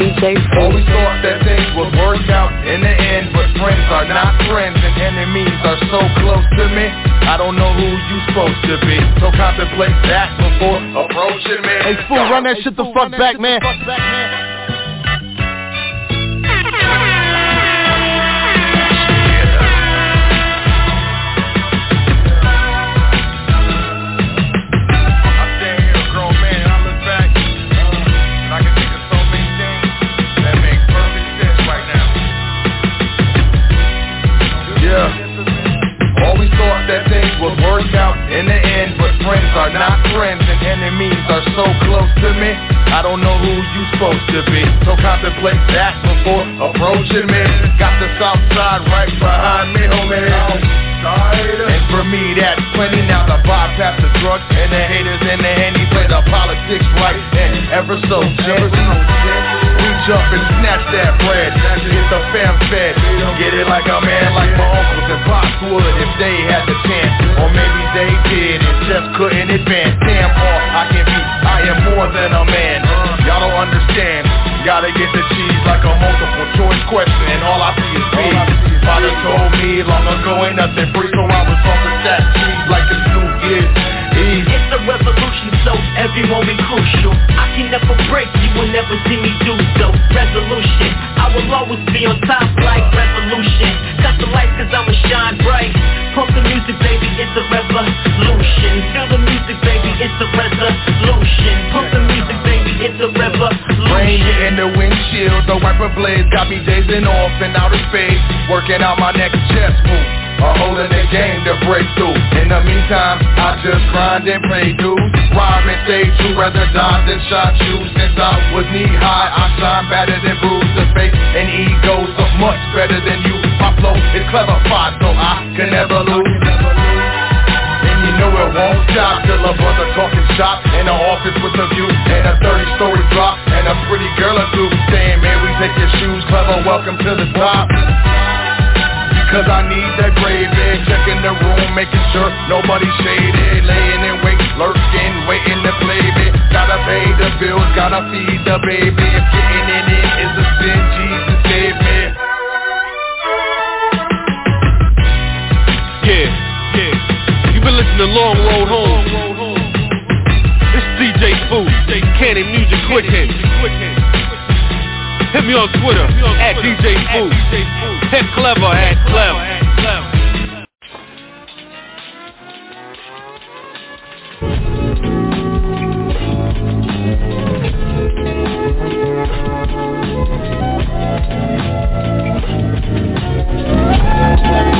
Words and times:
DJ 0.00 0.32
Always 0.56 0.80
thought 0.88 1.20
that 1.20 1.44
things 1.44 1.68
would 1.76 1.92
work 2.00 2.24
out 2.32 2.48
in 2.64 2.80
the 2.80 2.88
end, 2.88 3.36
but 3.36 3.52
friends 3.60 3.84
are 3.92 4.08
not 4.08 4.32
friends 4.48 4.80
and 4.80 4.96
enemies 4.96 5.52
are 5.60 5.76
so 5.92 6.00
close 6.24 6.46
to 6.56 6.64
me. 6.72 6.88
I 7.28 7.36
don't 7.36 7.52
know 7.52 7.68
who 7.76 7.84
you 7.84 8.16
supposed 8.32 8.64
to 8.64 8.80
be, 8.88 8.96
so 9.20 9.28
contemplate 9.36 9.92
that 10.08 10.32
before 10.40 10.80
approaching 11.04 11.60
me. 11.60 11.76
Hey 11.84 11.96
fool, 12.08 12.24
run 12.32 12.44
that 12.48 12.56
shit 12.64 12.76
the 12.80 12.88
fuck 12.96 13.12
back, 13.12 13.38
man. 13.38 13.60
are 41.30 41.46
so 41.54 41.64
close 41.86 42.10
to 42.26 42.30
me. 42.42 42.50
I 42.90 43.06
don't 43.06 43.22
know 43.22 43.38
who 43.38 43.52
you 43.54 43.82
supposed 43.94 44.26
to 44.34 44.42
be. 44.50 44.62
So 44.82 44.98
contemplate 44.98 45.62
that 45.70 45.94
before 46.02 46.42
approaching 46.58 47.30
me. 47.30 47.42
Got 47.78 47.94
the 48.02 48.10
south 48.18 48.42
side 48.50 48.82
right 48.90 49.14
behind 49.14 49.70
me, 49.78 49.86
homie. 49.86 50.18
And 51.00 51.84
for 51.88 52.04
me, 52.04 52.34
that's 52.34 52.60
plenty. 52.74 53.00
Now 53.06 53.24
the 53.30 53.38
bypass 53.46 54.02
the 54.02 54.10
drugs 54.20 54.44
and 54.50 54.68
the 54.74 54.82
haters 54.84 55.22
and 55.22 55.40
the 55.40 55.52
handy 55.54 55.86
play 55.94 56.06
the 56.10 56.20
politics 56.28 56.84
right 56.98 57.16
and 57.38 57.70
ever 57.72 57.96
so 58.10 58.20
gently 58.44 59.39
snatch 60.00 60.16
up 60.16 60.32
and 60.32 60.44
snatch 60.60 60.84
that 60.96 61.12
bread. 61.20 61.52
Get 61.84 62.06
the 62.08 62.20
fam 62.32 62.56
fed. 62.72 62.94
Get 63.36 63.52
it 63.52 63.66
like 63.68 63.84
a 63.84 64.00
man, 64.00 64.32
like 64.32 64.52
my 64.56 64.68
uncles 64.68 65.08
and 65.12 65.22
pops 65.28 65.56
would 65.68 65.94
if 66.00 66.12
they 66.16 66.36
had 66.48 66.64
the 66.64 66.76
chance. 66.88 67.12
Or 67.40 67.48
maybe 67.52 67.82
they 67.92 68.10
did 68.32 68.58
and 68.64 68.78
just 68.88 69.06
couldn't 69.16 69.50
advance. 69.50 69.96
Damn 70.04 70.32
all 70.32 70.60
I 70.72 70.84
can 70.92 71.04
be, 71.04 71.20
I 71.44 71.56
am 71.68 71.78
more 71.92 72.08
than 72.12 72.32
a 72.32 72.44
man. 72.44 72.80
Y'all 73.28 73.44
don't 73.44 73.60
understand. 73.60 74.24
Gotta 74.64 74.92
get 74.92 75.08
the 75.12 75.24
cheese 75.36 75.60
like 75.64 75.84
a 75.84 75.92
multiple 75.92 76.48
choice 76.56 76.82
question 76.88 77.26
and 77.32 77.40
all 77.44 77.60
I 77.60 77.72
see 77.76 77.92
is 77.96 78.06
beef. 78.16 78.40
Father 78.84 79.12
told 79.24 79.52
me 79.60 79.84
long 79.84 80.04
ago 80.08 80.32
ain't 80.44 80.56
nothing 80.56 80.88
free, 80.96 81.08
so 81.12 81.22
I 81.24 81.40
was 81.44 81.60
on 81.64 81.78
the 81.84 81.92
that 82.08 82.22
cheese 82.36 82.64
like 82.68 82.86
it's 82.88 83.04
New 83.12 83.28
Year's 83.48 83.79
word 84.86 85.00
revolution, 85.00 85.50
so 85.64 85.72
every 85.96 86.24
moment 86.28 86.60
crucial. 86.68 87.12
I 87.12 87.52
can 87.56 87.68
never 87.72 87.96
break, 88.08 88.28
you 88.40 88.50
will 88.56 88.70
never 88.70 88.94
see 89.08 89.18
me 89.18 89.32
do 89.44 89.54
so. 89.76 89.92
Resolution, 90.12 90.90
I 91.18 91.26
will 91.34 91.48
always 91.52 91.82
be 91.92 92.06
on 92.06 92.20
top 92.24 92.48
like 92.60 92.84
revolution. 92.94 93.72
The 94.00 94.26
cause 94.28 94.72
I'ma 94.72 94.94
shine 95.08 95.36
bright. 95.40 95.72
Pump 96.14 96.32
the 96.34 96.42
music, 96.44 96.76
baby, 96.80 97.08
it's 97.18 97.34
a 97.36 97.44
revolution. 97.50 98.72
Feel 98.92 99.08
the 99.10 99.20
music, 99.20 99.58
baby, 99.64 99.90
it's 100.00 100.18
a 100.20 100.28
resolution. 100.32 101.54
Pump 101.72 101.88
the 101.92 102.02
music, 102.04 102.38
baby, 102.44 102.72
it's 102.84 103.00
a 103.00 103.08
revolution. 103.10 103.90
Rain 103.90 104.22
in 104.48 104.54
the 104.56 104.68
windshield, 104.76 105.44
the 105.48 105.56
wiper 105.60 105.92
blades 105.96 106.28
got 106.32 106.48
me 106.48 106.62
dazing 106.64 107.04
off 107.04 107.34
in 107.42 107.56
outer 107.56 107.80
space. 107.90 108.22
Working 108.48 108.80
out 108.80 108.98
my 108.98 109.12
next 109.12 109.40
chest 109.52 109.76
move 109.84 110.19
are 110.40 110.56
holding 110.56 110.88
the 110.88 111.04
game 111.12 111.44
to 111.44 111.54
break 111.68 111.84
through. 111.96 112.16
In 112.40 112.48
the 112.48 112.60
meantime, 112.64 113.20
I 113.36 113.60
just 113.60 113.84
grind 113.92 114.24
and 114.24 114.40
pray 114.48 114.72
dues. 114.72 115.12
Rhyme 115.36 115.68
and 115.68 115.80
stay 115.84 116.04
true, 116.20 116.34
rather 116.34 116.64
die 116.72 117.00
than 117.04 117.20
shot 117.28 117.54
you. 117.60 117.76
Since 117.92 118.16
I 118.16 118.32
was 118.56 118.66
knee 118.72 118.88
high, 118.88 119.28
I 119.30 119.44
shine 119.60 119.86
better 119.92 120.16
than 120.16 120.36
bruised. 120.40 120.72
The 120.74 120.84
fake 120.96 121.14
and 121.14 121.48
ego's 121.48 122.10
so 122.16 122.26
much 122.40 122.60
better 122.72 122.98
than 123.04 123.20
you. 123.28 123.36
My 123.60 123.76
flow 123.78 123.94
is 123.94 124.24
clarified, 124.32 124.96
so 124.98 125.08
I 125.12 125.44
can 125.54 125.68
never 125.70 126.00
lose. 126.08 126.44
And 127.80 127.98
you 128.04 128.12
know 128.16 128.32
it 128.32 128.50
won't 128.56 128.80
stop 128.92 129.24
till 129.24 129.40
a 129.40 129.52
brother 129.56 129.88
talking 129.96 130.26
shop 130.36 130.64
in 130.76 130.84
the 130.88 130.96
office 130.96 131.36
with 131.40 131.56
a 131.56 131.66
view 131.72 131.88
and 131.88 132.24
a 132.28 132.34
30 132.40 132.76
story 132.76 133.04
drop 133.12 133.40
and 133.48 133.64
a 133.68 133.74
pretty 133.88 134.08
girl 134.20 134.36
or 134.36 134.48
two 134.52 134.68
saying, 134.92 135.20
man, 135.20 135.36
we 135.44 135.48
take 135.60 135.72
your 135.76 135.88
shoes, 136.00 136.22
clever, 136.28 136.60
welcome 136.64 136.96
to 136.96 137.12
the 137.16 137.28
top. 137.36 137.68
Cause 139.30 139.46
I 139.46 139.62
need 139.62 139.94
that 140.02 140.10
gravy. 140.18 140.82
Checking 140.90 141.22
the 141.22 141.30
room, 141.30 141.70
making 141.78 142.02
sure 142.10 142.26
nobody's 142.50 142.90
shaded. 142.98 143.62
Laying 143.62 144.02
in 144.02 144.16
wait, 144.26 144.42
lurking, 144.58 145.14
waiting 145.30 145.62
to 145.62 145.72
play 145.78 146.02
me. 146.02 146.34
Gotta 146.50 146.82
pay 146.82 147.06
the 147.14 147.30
bills, 147.38 147.62
gotta 147.78 148.10
feed 148.10 148.42
the 148.42 148.58
baby. 148.58 148.90
If 148.90 149.26
getting 149.30 149.68
in 149.70 149.86
it 149.86 150.10
is 150.26 150.34
a 150.34 150.46
sin, 150.58 150.80
Jesus 150.98 151.38
save 151.46 151.78
me. 151.78 151.98
Yeah, 156.10 156.26
yeah. 156.74 157.54
You've 157.54 157.62
been 157.62 157.78
listening 157.78 158.02
to 158.02 158.10
Long 158.10 158.34
Road 158.34 158.66
Home. 158.66 159.06
It's 160.74 160.90
DJ 160.98 161.38
Food, 161.46 161.70
Cannon 162.18 162.50
Music 162.50 162.82
Quick 162.90 163.06
Hit 163.06 163.30
Hit 165.40 165.46
me 165.46 165.54
on 165.54 165.72
Twitter, 165.80 166.06
me 166.16 166.20
on 166.20 166.36
at, 166.36 166.52
Twitter 166.52 166.76
DJ 166.76 167.00
at 167.00 167.16
DJ 167.16 167.64
Foo. 167.80 168.08
Hit 168.12 168.26
clever 168.34 168.60
at 168.76 169.00
clever. 169.08 169.40
Thank 184.42 184.74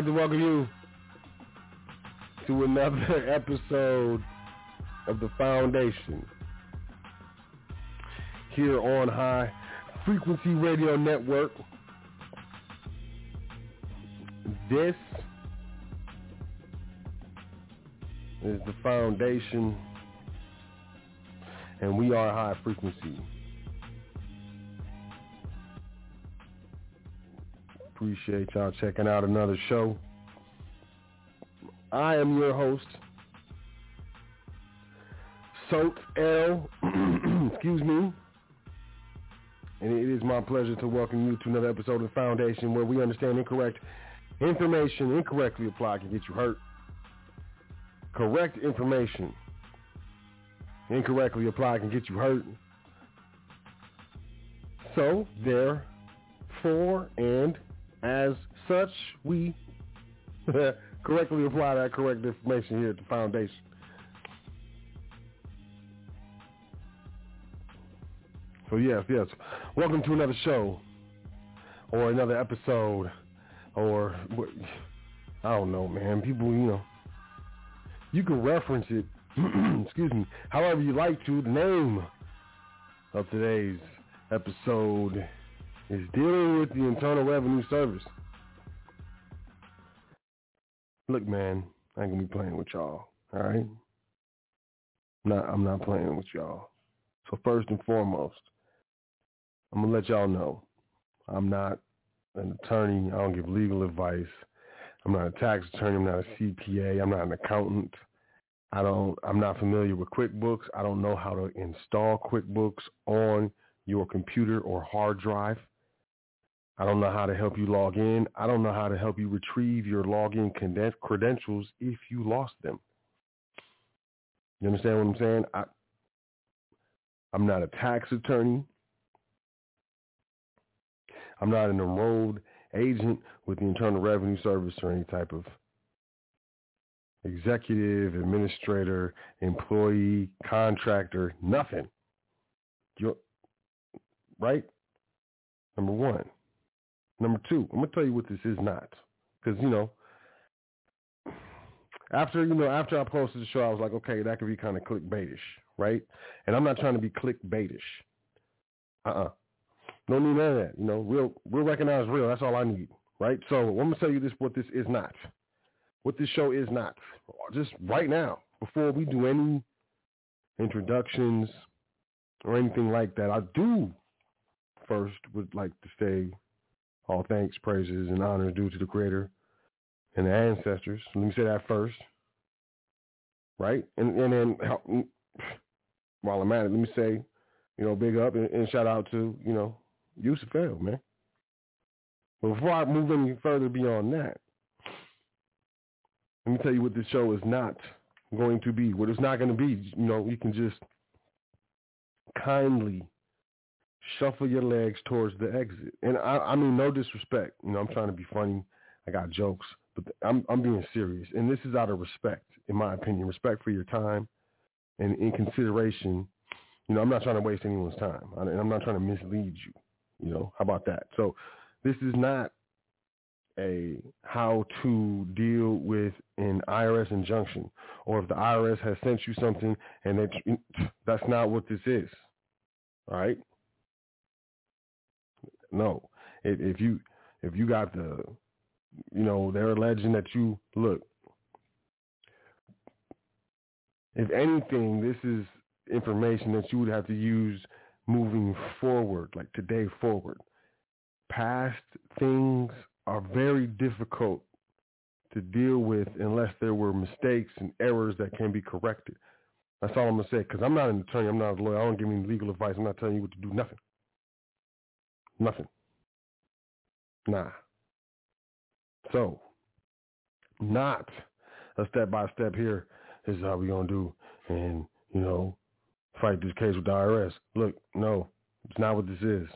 like 0.00 0.06
to 0.06 0.12
welcome 0.12 0.40
you 0.40 0.66
to 2.46 2.64
another 2.64 3.28
episode 3.28 4.24
of 5.06 5.20
The 5.20 5.28
Foundation 5.36 6.24
here 8.54 8.80
on 8.80 9.08
High 9.08 9.52
Frequency 10.06 10.54
Radio 10.54 10.96
Network. 10.96 11.52
This 14.70 14.94
is 18.42 18.58
The 18.64 18.74
Foundation, 18.82 19.76
and 21.82 21.98
we 21.98 22.14
are 22.14 22.32
High 22.32 22.58
Frequency. 22.64 23.20
Appreciate 28.00 28.48
y'all 28.54 28.72
checking 28.80 29.06
out 29.06 29.24
another 29.24 29.58
show. 29.68 29.94
I 31.92 32.16
am 32.16 32.38
your 32.38 32.54
host, 32.54 32.86
Sot 35.68 35.98
El. 36.16 36.66
Excuse 37.52 37.82
me. 37.82 38.10
And 39.82 39.92
it 39.92 40.08
is 40.08 40.22
my 40.22 40.40
pleasure 40.40 40.74
to 40.76 40.88
welcome 40.88 41.26
you 41.26 41.36
to 41.42 41.50
another 41.50 41.68
episode 41.68 41.96
of 41.96 42.00
the 42.00 42.08
Foundation 42.14 42.72
where 42.72 42.86
we 42.86 43.02
understand 43.02 43.36
incorrect 43.36 43.80
information 44.40 45.14
incorrectly 45.18 45.66
applied 45.66 46.00
can 46.00 46.10
get 46.10 46.22
you 46.26 46.34
hurt. 46.34 46.56
Correct 48.14 48.56
information 48.64 49.34
incorrectly 50.88 51.48
applied 51.48 51.82
can 51.82 51.90
get 51.90 52.08
you 52.08 52.16
hurt. 52.16 52.44
So, 54.94 55.26
therefore, 55.44 57.10
and 57.18 57.58
as 58.02 58.32
such, 58.68 58.90
we 59.24 59.54
correctly 61.02 61.44
apply 61.46 61.74
that 61.74 61.92
correct 61.92 62.24
information 62.24 62.78
here 62.78 62.90
at 62.90 62.96
the 62.96 63.04
foundation. 63.04 63.54
So 68.70 68.76
yes, 68.76 69.04
yes. 69.08 69.26
Welcome 69.74 70.02
to 70.04 70.12
another 70.12 70.36
show 70.44 70.80
or 71.90 72.10
another 72.10 72.38
episode 72.38 73.10
or 73.74 74.16
I 75.42 75.56
don't 75.56 75.72
know, 75.72 75.88
man. 75.88 76.20
People, 76.22 76.48
you 76.48 76.66
know, 76.66 76.80
you 78.12 78.22
can 78.22 78.42
reference 78.42 78.86
it, 78.90 79.04
excuse 79.84 80.12
me, 80.12 80.26
however 80.50 80.80
you 80.82 80.92
like 80.92 81.24
to. 81.26 81.42
The 81.42 81.48
name 81.48 82.04
of 83.14 83.28
today's 83.30 83.80
episode 84.30 85.26
is 85.90 86.08
dealing 86.14 86.60
with 86.60 86.70
the 86.70 86.84
Internal 86.84 87.24
Revenue 87.24 87.64
Service. 87.68 88.02
Look, 91.08 91.26
man, 91.26 91.64
I 91.96 92.02
ain't 92.02 92.12
gonna 92.12 92.22
be 92.22 92.28
playing 92.28 92.56
with 92.56 92.68
y'all. 92.72 93.08
All 93.34 93.40
right, 93.40 93.66
not 95.24 95.48
I'm 95.48 95.64
not 95.64 95.82
playing 95.82 96.16
with 96.16 96.26
y'all. 96.32 96.70
So 97.28 97.38
first 97.44 97.68
and 97.70 97.82
foremost, 97.84 98.38
I'm 99.72 99.82
gonna 99.82 99.92
let 99.92 100.08
y'all 100.08 100.28
know 100.28 100.62
I'm 101.28 101.48
not 101.48 101.80
an 102.36 102.56
attorney. 102.62 103.10
I 103.12 103.16
don't 103.18 103.34
give 103.34 103.48
legal 103.48 103.82
advice. 103.82 104.24
I'm 105.04 105.12
not 105.12 105.26
a 105.26 105.32
tax 105.32 105.66
attorney. 105.74 105.96
I'm 105.96 106.04
not 106.04 106.20
a 106.20 106.42
CPA. 106.42 107.02
I'm 107.02 107.10
not 107.10 107.22
an 107.22 107.32
accountant. 107.32 107.92
I 108.72 108.82
don't. 108.82 109.18
I'm 109.24 109.40
not 109.40 109.58
familiar 109.58 109.96
with 109.96 110.10
QuickBooks. 110.10 110.68
I 110.72 110.84
don't 110.84 111.02
know 111.02 111.16
how 111.16 111.34
to 111.34 111.50
install 111.56 112.18
QuickBooks 112.30 112.82
on 113.06 113.50
your 113.86 114.06
computer 114.06 114.60
or 114.60 114.82
hard 114.84 115.18
drive. 115.18 115.58
I 116.80 116.86
don't 116.86 116.98
know 116.98 117.10
how 117.10 117.26
to 117.26 117.36
help 117.36 117.58
you 117.58 117.66
log 117.66 117.98
in. 117.98 118.26
I 118.34 118.46
don't 118.46 118.62
know 118.62 118.72
how 118.72 118.88
to 118.88 118.96
help 118.96 119.18
you 119.18 119.28
retrieve 119.28 119.86
your 119.86 120.02
login 120.02 120.50
credentials 121.02 121.66
if 121.78 121.98
you 122.10 122.26
lost 122.26 122.54
them. 122.62 122.80
You 124.60 124.68
understand 124.68 124.96
what 124.96 125.06
I'm 125.06 125.16
saying? 125.18 125.44
I, 125.52 125.64
I'm 127.34 127.46
not 127.46 127.62
a 127.62 127.66
tax 127.66 128.10
attorney. 128.10 128.64
I'm 131.42 131.50
not 131.50 131.68
an 131.68 131.80
enrolled 131.80 132.40
agent 132.74 133.20
with 133.44 133.58
the 133.58 133.66
Internal 133.66 134.00
Revenue 134.00 134.40
Service 134.42 134.74
or 134.82 134.90
any 134.90 135.04
type 135.04 135.34
of 135.34 135.44
executive, 137.24 138.14
administrator, 138.14 139.12
employee, 139.42 140.30
contractor, 140.48 141.34
nothing. 141.42 141.88
You're, 142.96 143.16
right? 144.38 144.64
Number 145.76 145.92
one. 145.92 146.24
Number 147.20 147.40
two, 147.48 147.68
I'm 147.72 147.80
gonna 147.80 147.92
tell 147.92 148.04
you 148.04 148.14
what 148.14 148.28
this 148.28 148.38
is 148.44 148.58
not, 148.60 148.88
because 149.44 149.60
you 149.62 149.68
know, 149.68 149.90
after 152.12 152.44
you 152.44 152.54
know, 152.54 152.66
after 152.66 152.98
I 152.98 153.04
posted 153.04 153.42
the 153.42 153.46
show, 153.46 153.60
I 153.60 153.68
was 153.68 153.78
like, 153.78 153.92
okay, 153.92 154.22
that 154.22 154.38
could 154.38 154.48
be 154.48 154.56
kind 154.56 154.76
of 154.76 154.82
clickbaitish, 154.84 155.38
right? 155.76 156.02
And 156.46 156.56
I'm 156.56 156.64
not 156.64 156.78
trying 156.78 156.94
to 156.94 157.00
be 157.00 157.10
clickbaitish. 157.10 157.78
Uh-uh. 159.04 159.28
No 160.08 160.18
need 160.18 160.36
none 160.36 160.40
of 160.40 160.56
that. 160.56 160.72
You 160.78 160.86
know, 160.86 161.00
real, 161.00 161.32
real 161.50 161.64
recognize 161.64 162.08
real. 162.08 162.26
That's 162.28 162.42
all 162.42 162.56
I 162.56 162.64
need, 162.64 162.88
right? 163.20 163.38
So 163.48 163.56
I'm 163.56 163.76
gonna 163.76 163.96
tell 163.96 164.10
you 164.10 164.18
this: 164.18 164.32
what 164.38 164.54
this 164.54 164.66
is 164.74 164.86
not, 164.88 165.14
what 166.02 166.18
this 166.18 166.28
show 166.30 166.52
is 166.52 166.68
not. 166.70 166.96
Just 167.52 167.70
right 167.86 168.08
now, 168.08 168.38
before 168.60 168.92
we 168.92 169.04
do 169.04 169.26
any 169.26 169.62
introductions 170.58 171.48
or 172.44 172.56
anything 172.56 172.90
like 172.90 173.14
that, 173.16 173.30
I 173.30 173.40
do 173.54 173.92
first 174.88 175.18
would 175.34 175.54
like 175.54 175.70
to 175.82 175.88
say 176.00 176.36
all 177.10 177.26
thanks, 177.28 177.56
praises, 177.58 178.08
and 178.08 178.22
honors 178.22 178.54
due 178.54 178.70
to 178.70 178.78
the 178.78 178.86
Creator 178.86 179.28
and 180.16 180.26
the 180.26 180.32
ancestors. 180.32 181.00
Let 181.14 181.24
me 181.24 181.32
say 181.36 181.42
that 181.42 181.66
first, 181.66 181.96
right? 183.58 183.84
And 183.96 184.18
and 184.18 184.32
then 184.32 185.04
while 186.22 186.40
I'm 186.40 186.52
at 186.52 186.66
it, 186.66 186.70
let 186.70 186.80
me 186.80 186.88
say, 186.94 187.20
you 187.78 187.84
know, 187.84 187.96
big 187.96 188.16
up 188.16 188.34
and, 188.36 188.48
and 188.50 188.68
shout 188.70 188.86
out 188.86 189.10
to 189.10 189.36
you 189.44 189.52
know 189.52 189.76
Yusuf 190.20 190.48
man. 190.54 191.00
But 192.40 192.54
before 192.54 192.72
I 192.72 192.84
move 192.84 193.10
any 193.10 193.36
further 193.42 193.68
beyond 193.68 194.12
that, 194.14 194.38
let 196.46 196.52
me 196.52 196.58
tell 196.62 196.72
you 196.72 196.82
what 196.82 196.94
this 196.94 197.06
show 197.10 197.32
is 197.32 197.40
not 197.44 197.76
going 198.36 198.60
to 198.60 198.72
be. 198.72 198.94
What 198.94 199.10
it's 199.10 199.20
not 199.20 199.38
going 199.38 199.50
to 199.50 199.56
be, 199.56 199.92
you 199.96 200.06
know, 200.06 200.26
you 200.28 200.36
can 200.36 200.52
just 200.52 200.76
kindly 202.42 203.02
shuffle 204.18 204.48
your 204.48 204.62
legs 204.62 204.98
towards 205.06 205.38
the 205.38 205.52
exit. 205.54 205.94
And 206.02 206.16
I, 206.18 206.38
I 206.38 206.56
mean, 206.56 206.76
no 206.76 206.90
disrespect. 206.90 207.52
You 207.64 207.72
know, 207.72 207.80
I'm 207.80 207.88
trying 207.88 208.08
to 208.08 208.12
be 208.12 208.26
funny. 208.32 208.64
I 209.08 209.10
got 209.10 209.30
jokes, 209.30 209.66
but 209.94 210.04
I'm 210.22 210.44
I'm 210.48 210.62
being 210.62 210.84
serious. 210.92 211.28
And 211.34 211.50
this 211.50 211.58
is 211.64 211.74
out 211.74 211.90
of 211.90 211.98
respect, 212.00 212.44
in 212.68 212.76
my 212.76 212.94
opinion, 212.94 213.26
respect 213.26 213.64
for 213.64 213.70
your 213.70 213.84
time, 213.84 214.28
and 214.98 215.18
in 215.18 215.32
consideration. 215.32 216.26
You 216.88 216.96
know, 216.96 217.02
I'm 217.02 217.08
not 217.08 217.22
trying 217.22 217.36
to 217.36 217.40
waste 217.40 217.64
anyone's 217.64 217.96
time, 217.96 218.24
and 218.36 218.48
I'm 218.58 218.68
not 218.68 218.82
trying 218.82 218.96
to 218.96 219.00
mislead 219.00 219.54
you. 219.64 219.72
You 220.18 220.34
know, 220.34 220.52
how 220.58 220.64
about 220.64 220.84
that? 220.86 221.04
So, 221.16 221.36
this 221.84 221.94
is 222.02 222.14
not 222.16 222.50
a 223.58 223.96
how 224.22 224.64
to 224.82 225.26
deal 225.34 225.76
with 225.76 226.12
an 226.38 226.62
IRS 226.68 227.10
injunction, 227.10 227.70
or 228.06 228.20
if 228.20 228.28
the 228.28 228.34
IRS 228.34 228.78
has 228.80 228.96
sent 229.04 229.20
you 229.26 229.34
something 229.34 229.76
and 230.04 230.18
they, 230.18 230.56
that's 231.06 231.22
not 231.28 231.50
what 231.50 231.68
this 231.68 231.80
is. 231.86 232.08
All 233.10 233.18
right. 233.18 233.38
No, 235.72 236.08
if, 236.44 236.60
if 236.60 236.80
you 236.80 237.00
if 237.42 237.56
you 237.56 237.66
got 237.66 237.92
the, 237.94 238.22
you 239.12 239.22
know, 239.22 239.50
they're 239.50 239.70
alleging 239.70 240.12
that 240.12 240.34
you 240.34 240.58
look. 240.76 241.00
If 244.14 244.30
anything, 244.30 245.00
this 245.00 245.16
is 245.22 245.46
information 245.90 246.52
that 246.52 246.70
you 246.72 246.78
would 246.80 246.88
have 246.88 247.06
to 247.06 247.14
use 247.14 247.60
moving 248.06 248.54
forward, 248.80 249.30
like 249.34 249.52
today 249.52 249.86
forward. 250.00 250.38
Past 251.30 251.78
things 252.18 252.70
are 253.06 253.20
very 253.20 253.66
difficult 253.66 254.42
to 255.32 255.40
deal 255.40 255.78
with 255.78 256.08
unless 256.18 256.52
there 256.60 256.74
were 256.74 256.92
mistakes 256.92 257.52
and 257.58 257.72
errors 257.80 258.16
that 258.18 258.36
can 258.36 258.50
be 258.50 258.60
corrected. 258.60 259.16
That's 259.80 259.96
all 259.96 260.08
I'm 260.08 260.16
gonna 260.16 260.28
say. 260.30 260.38
Because 260.38 260.60
I'm 260.62 260.74
not 260.74 260.90
an 260.90 261.04
attorney, 261.08 261.28
I'm 261.28 261.38
not 261.38 261.58
a 261.58 261.62
lawyer. 261.62 261.80
I 261.80 261.84
don't 261.84 261.98
give 261.98 262.08
any 262.08 262.26
legal 262.26 262.50
advice. 262.50 262.74
I'm 262.76 262.84
not 262.84 262.98
telling 262.98 263.16
you 263.16 263.22
what 263.22 263.32
to 263.32 263.38
do. 263.38 263.52
Nothing. 263.52 263.78
Nothing. 265.40 265.66
Nah. 267.26 267.50
So, 269.10 269.40
not 270.60 271.08
a 271.78 271.86
step 271.88 272.10
by 272.10 272.28
step 272.34 272.54
here. 272.54 272.86
Is 273.26 273.40
how 273.42 273.56
we 273.56 273.68
gonna 273.68 273.86
do, 273.86 274.14
and 274.48 274.86
you 275.14 275.20
know, 275.20 275.56
fight 276.20 276.40
this 276.40 276.52
case 276.54 276.74
with 276.74 276.84
the 276.84 276.90
IRS. 276.90 277.32
Look, 277.54 277.74
no, 277.94 278.28
it's 278.68 278.78
not 278.78 278.96
what 278.96 279.06
this 279.06 279.20
is. 279.20 279.48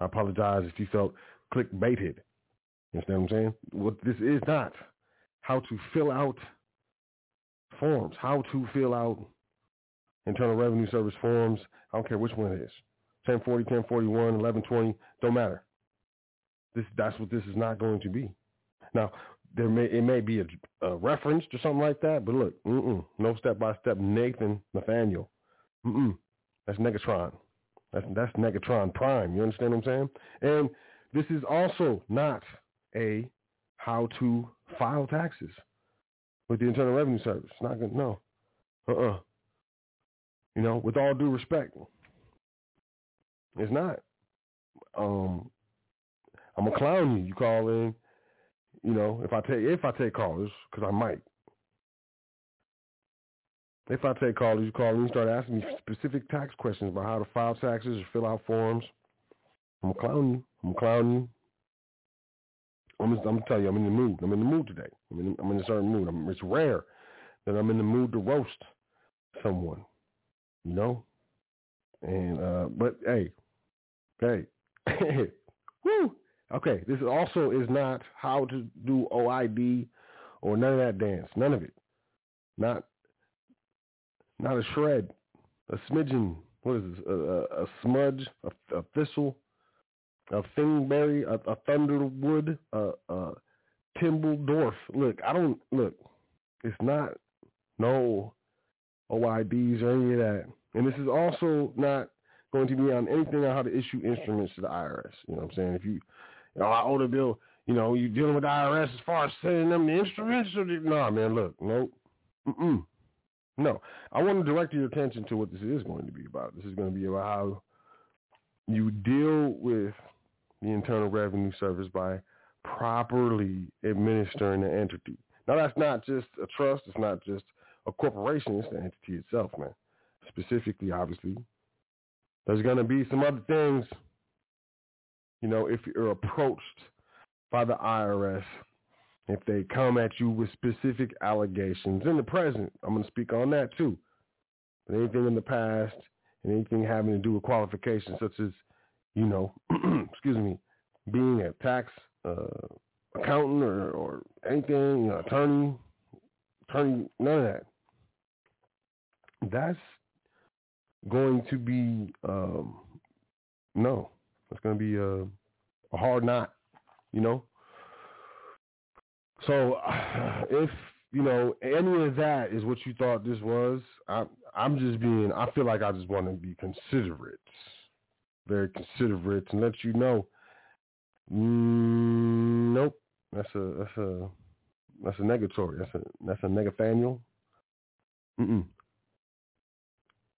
I 0.00 0.06
apologize 0.06 0.64
if 0.66 0.78
you 0.78 0.88
felt 0.90 1.14
clickbaited. 1.54 2.16
You 2.92 3.00
understand 3.00 3.22
what 3.22 3.22
I'm 3.22 3.28
saying? 3.28 3.54
What 3.70 3.94
this 4.04 4.16
is 4.16 4.40
not. 4.46 4.72
How 5.42 5.60
to 5.60 5.78
fill 5.92 6.10
out 6.10 6.36
forms. 7.78 8.14
How 8.18 8.42
to 8.52 8.68
fill 8.72 8.94
out 8.94 9.18
Internal 10.26 10.56
Revenue 10.56 10.90
Service 10.90 11.14
forms. 11.20 11.60
I 11.92 11.98
don't 11.98 12.08
care 12.08 12.18
which 12.18 12.32
one 12.32 12.52
it 12.52 12.62
is. 12.62 12.70
1040, 13.26 13.64
1041, 13.64 14.38
1120, 14.38 14.94
don't 15.22 15.34
matter. 15.34 15.62
This 16.74 16.84
that's 16.96 17.18
what 17.18 17.30
this 17.30 17.42
is 17.44 17.56
not 17.56 17.78
going 17.78 18.00
to 18.00 18.08
be. 18.08 18.30
Now 18.94 19.12
there 19.56 19.68
may 19.68 19.84
it 19.84 20.02
may 20.02 20.20
be 20.20 20.40
a, 20.40 20.46
a 20.82 20.96
reference 20.96 21.44
to 21.50 21.58
something 21.62 21.80
like 21.80 22.00
that, 22.00 22.24
but 22.24 22.34
look, 22.34 22.54
no 22.66 23.36
step 23.38 23.58
by 23.58 23.74
step 23.80 23.98
Nathan 23.98 24.60
Nathaniel. 24.74 25.30
Mm-mm, 25.86 26.16
that's 26.66 26.78
Negatron. 26.78 27.32
That's 27.92 28.06
that's 28.14 28.32
Negatron 28.32 28.92
Prime. 28.92 29.34
You 29.36 29.42
understand 29.42 29.70
what 29.70 29.78
I'm 29.78 29.84
saying? 29.84 30.08
And 30.42 30.70
this 31.12 31.24
is 31.30 31.42
also 31.48 32.02
not 32.08 32.42
a 32.96 33.28
how 33.76 34.08
to 34.18 34.48
file 34.78 35.06
taxes 35.06 35.50
with 36.48 36.60
the 36.60 36.66
Internal 36.66 36.94
Revenue 36.94 37.22
Service. 37.22 37.50
It's 37.50 37.62
not 37.62 37.78
gonna 37.78 37.94
no. 37.94 38.20
Uh-uh. 38.88 39.18
You 40.56 40.62
know, 40.62 40.76
with 40.76 40.96
all 40.96 41.14
due 41.14 41.30
respect, 41.30 41.76
it's 43.58 43.72
not. 43.72 44.00
Um, 44.96 45.50
I'm 46.56 46.64
gonna 46.64 46.76
clown 46.76 47.16
you. 47.16 47.24
You 47.24 47.34
call 47.34 47.68
in. 47.68 47.94
You 48.82 48.92
know, 48.92 49.22
if 49.24 49.32
I 49.32 49.40
take 49.40 49.60
if 49.60 49.84
I 49.84 49.92
take 49.92 50.14
callers, 50.14 50.50
because 50.70 50.86
I 50.86 50.90
might. 50.90 51.20
If 53.90 54.04
I 54.04 54.14
take 54.14 54.36
callers, 54.36 54.64
you 54.64 54.72
call 54.72 54.94
in, 54.94 55.02
you 55.02 55.08
start 55.08 55.28
asking 55.28 55.56
me 55.56 55.64
specific 55.78 56.28
tax 56.28 56.54
questions 56.56 56.90
about 56.90 57.04
how 57.04 57.18
to 57.18 57.26
file 57.34 57.54
taxes 57.54 58.00
or 58.00 58.06
fill 58.12 58.26
out 58.26 58.40
forms. 58.46 58.84
I'm 59.82 59.92
gonna 59.92 60.00
clown. 60.00 60.44
I'm 60.62 60.72
gonna 60.72 60.78
clown. 60.78 61.28
I'm 63.00 63.14
gonna, 63.14 63.28
I'm 63.28 63.36
gonna 63.36 63.44
tell 63.46 63.60
you, 63.60 63.68
I'm 63.68 63.76
in 63.76 63.84
the 63.84 63.90
mood. 63.90 64.20
I'm 64.22 64.32
in 64.32 64.38
the 64.38 64.44
mood 64.44 64.66
today. 64.66 64.88
I'm 65.10 65.20
in, 65.20 65.36
I'm 65.38 65.50
in 65.50 65.60
a 65.60 65.64
certain 65.66 65.92
mood. 65.92 66.08
I'm, 66.08 66.28
it's 66.30 66.42
rare 66.42 66.84
that 67.44 67.56
I'm 67.56 67.70
in 67.70 67.76
the 67.76 67.82
mood 67.82 68.12
to 68.12 68.18
roast 68.18 68.48
someone, 69.42 69.84
you 70.64 70.74
know. 70.74 71.04
And 72.02 72.40
uh, 72.40 72.68
but 72.70 72.96
hey, 73.04 73.32
hey, 74.86 75.30
woo. 75.84 76.14
Okay, 76.54 76.82
this 76.86 76.98
also 77.02 77.50
is 77.50 77.68
not 77.68 78.02
how 78.14 78.44
to 78.46 78.66
do 78.84 79.06
OID 79.12 79.86
or 80.42 80.56
none 80.56 80.74
of 80.74 80.78
that 80.78 80.98
dance. 80.98 81.28
None 81.36 81.54
of 81.54 81.62
it. 81.62 81.72
Not 82.58 82.84
not 84.38 84.58
a 84.58 84.62
shred, 84.74 85.10
a 85.70 85.76
smidgen. 85.90 86.36
What 86.62 86.76
is 86.76 86.82
this? 86.94 87.04
A, 87.06 87.12
a, 87.12 87.42
a 87.62 87.66
smudge, 87.82 88.26
a, 88.44 88.78
a 88.78 88.82
thistle, 88.94 89.36
a 90.30 90.42
thingberry, 90.56 91.24
a, 91.26 91.50
a 91.50 91.56
thunderwood, 91.68 92.58
a, 92.72 92.90
a 93.08 93.32
Timbledorf. 93.98 94.74
Look, 94.94 95.20
I 95.26 95.32
don't 95.32 95.58
look. 95.70 95.94
It's 96.62 96.76
not 96.82 97.12
no 97.78 98.34
OIDs 99.10 99.82
or 99.82 99.90
any 99.90 100.12
of 100.14 100.18
that. 100.18 100.44
And 100.74 100.86
this 100.86 100.98
is 100.98 101.08
also 101.08 101.72
not 101.76 102.08
going 102.54 102.68
to 102.68 102.76
be 102.76 102.92
on 102.92 103.08
anything 103.08 103.44
on 103.44 103.54
how 103.54 103.62
to 103.62 103.76
issue 103.76 104.00
instruments 104.04 104.54
to 104.54 104.60
the 104.60 104.68
IRS. 104.68 105.10
You 105.26 105.34
know 105.34 105.42
what 105.42 105.50
I'm 105.50 105.56
saying? 105.56 105.74
If 105.74 105.84
you, 105.84 105.94
you 105.94 106.00
know, 106.60 106.66
I 106.66 106.82
owe 106.84 106.98
the 106.98 107.08
bill, 107.08 107.40
you 107.66 107.74
know, 107.74 107.94
you 107.94 108.08
dealing 108.08 108.34
with 108.34 108.44
the 108.44 108.48
IRS 108.48 108.94
as 108.94 109.00
far 109.04 109.26
as 109.26 109.32
sending 109.42 109.70
them 109.70 109.86
the 109.86 109.98
instruments? 109.98 110.50
Or 110.56 110.64
the, 110.64 110.78
nah, 110.80 111.10
man, 111.10 111.34
look, 111.34 111.54
nope. 111.60 111.92
Mm-mm. 112.46 112.84
No. 113.58 113.82
I 114.12 114.22
want 114.22 114.38
to 114.38 114.44
direct 114.44 114.72
your 114.72 114.86
attention 114.86 115.24
to 115.24 115.36
what 115.36 115.52
this 115.52 115.62
is 115.62 115.82
going 115.82 116.06
to 116.06 116.12
be 116.12 116.26
about. 116.26 116.54
This 116.56 116.64
is 116.64 116.76
going 116.76 116.92
to 116.92 116.98
be 116.98 117.06
about 117.06 117.24
how 117.24 117.62
you 118.68 118.92
deal 118.92 119.48
with 119.58 119.94
the 120.62 120.68
Internal 120.68 121.08
Revenue 121.08 121.50
Service 121.58 121.88
by 121.92 122.20
properly 122.62 123.66
administering 123.84 124.60
the 124.60 124.72
entity. 124.72 125.18
Now, 125.48 125.56
that's 125.56 125.76
not 125.76 126.06
just 126.06 126.28
a 126.40 126.46
trust. 126.56 126.84
It's 126.86 126.96
not 126.98 127.22
just 127.24 127.44
a 127.86 127.92
corporation. 127.92 128.60
It's 128.60 128.68
the 128.70 128.78
entity 128.78 129.14
itself, 129.14 129.50
man. 129.58 129.74
Specifically, 130.28 130.92
obviously, 130.92 131.36
there's 132.46 132.62
going 132.62 132.76
to 132.76 132.84
be 132.84 133.06
some 133.10 133.22
other 133.22 133.40
things, 133.46 133.84
you 135.40 135.48
know, 135.48 135.66
if 135.66 135.80
you're 135.86 136.10
approached 136.10 136.60
by 137.50 137.64
the 137.64 137.74
IRS, 137.74 138.44
if 139.28 139.40
they 139.46 139.64
come 139.74 139.96
at 139.96 140.12
you 140.18 140.28
with 140.28 140.50
specific 140.52 141.12
allegations 141.22 142.02
in 142.04 142.16
the 142.16 142.22
present, 142.22 142.72
I'm 142.82 142.94
going 142.94 143.04
to 143.04 143.10
speak 143.10 143.32
on 143.32 143.50
that 143.50 143.76
too. 143.76 143.96
But 144.86 144.96
anything 144.96 145.26
in 145.26 145.34
the 145.34 145.40
past 145.40 145.94
and 146.42 146.52
anything 146.52 146.84
having 146.84 147.12
to 147.12 147.18
do 147.18 147.32
with 147.32 147.42
qualifications 147.42 148.18
such 148.20 148.38
as, 148.38 148.50
you 149.14 149.24
know, 149.24 149.52
excuse 150.12 150.36
me, 150.36 150.58
being 151.10 151.40
a 151.40 151.52
tax 151.62 151.90
uh, 152.26 152.66
accountant 153.14 153.62
or, 153.62 153.90
or 153.92 154.22
anything, 154.48 155.04
you 155.04 155.08
know, 155.08 155.22
attorney, 155.24 155.74
attorney, 156.68 157.06
none 157.18 157.38
of 157.38 157.44
that. 157.44 157.64
That's 159.50 159.78
going 161.08 161.44
to 161.50 161.58
be 161.58 162.12
um, 162.28 162.76
no. 163.74 164.10
It's 164.50 164.60
going 164.60 164.78
to 164.78 164.78
be 164.78 164.96
a, 164.96 165.22
a 165.94 165.98
hard 165.98 166.24
knot, 166.24 166.52
you 167.12 167.20
know. 167.20 167.44
So 169.46 169.78
if 170.50 170.70
you 171.12 171.22
know 171.22 171.56
any 171.62 172.06
of 172.06 172.16
that 172.16 172.52
is 172.52 172.64
what 172.64 172.78
you 172.86 172.94
thought 172.94 173.24
this 173.24 173.40
was, 173.40 173.80
I, 174.08 174.24
I'm 174.54 174.78
just 174.78 175.00
being. 175.00 175.32
I 175.34 175.50
feel 175.52 175.64
like 175.64 175.82
I 175.82 175.92
just 175.92 176.08
want 176.08 176.26
to 176.26 176.32
be 176.32 176.54
considerate, 176.54 177.40
very 178.46 178.68
considerate, 178.68 179.46
and 179.52 179.60
let 179.60 179.72
you 179.82 179.92
know. 179.92 180.26
Mm, 181.32 182.74
nope, 182.74 182.98
that's 183.32 183.54
a 183.54 183.72
that's 183.78 183.96
a 183.96 184.28
that's 185.02 185.18
a 185.18 185.22
negatory. 185.22 185.78
That's 185.78 185.94
a 185.94 186.00
that's 186.26 186.42
a 186.42 186.46
negathaniel. 186.46 187.20
Mm-mm 188.40 188.64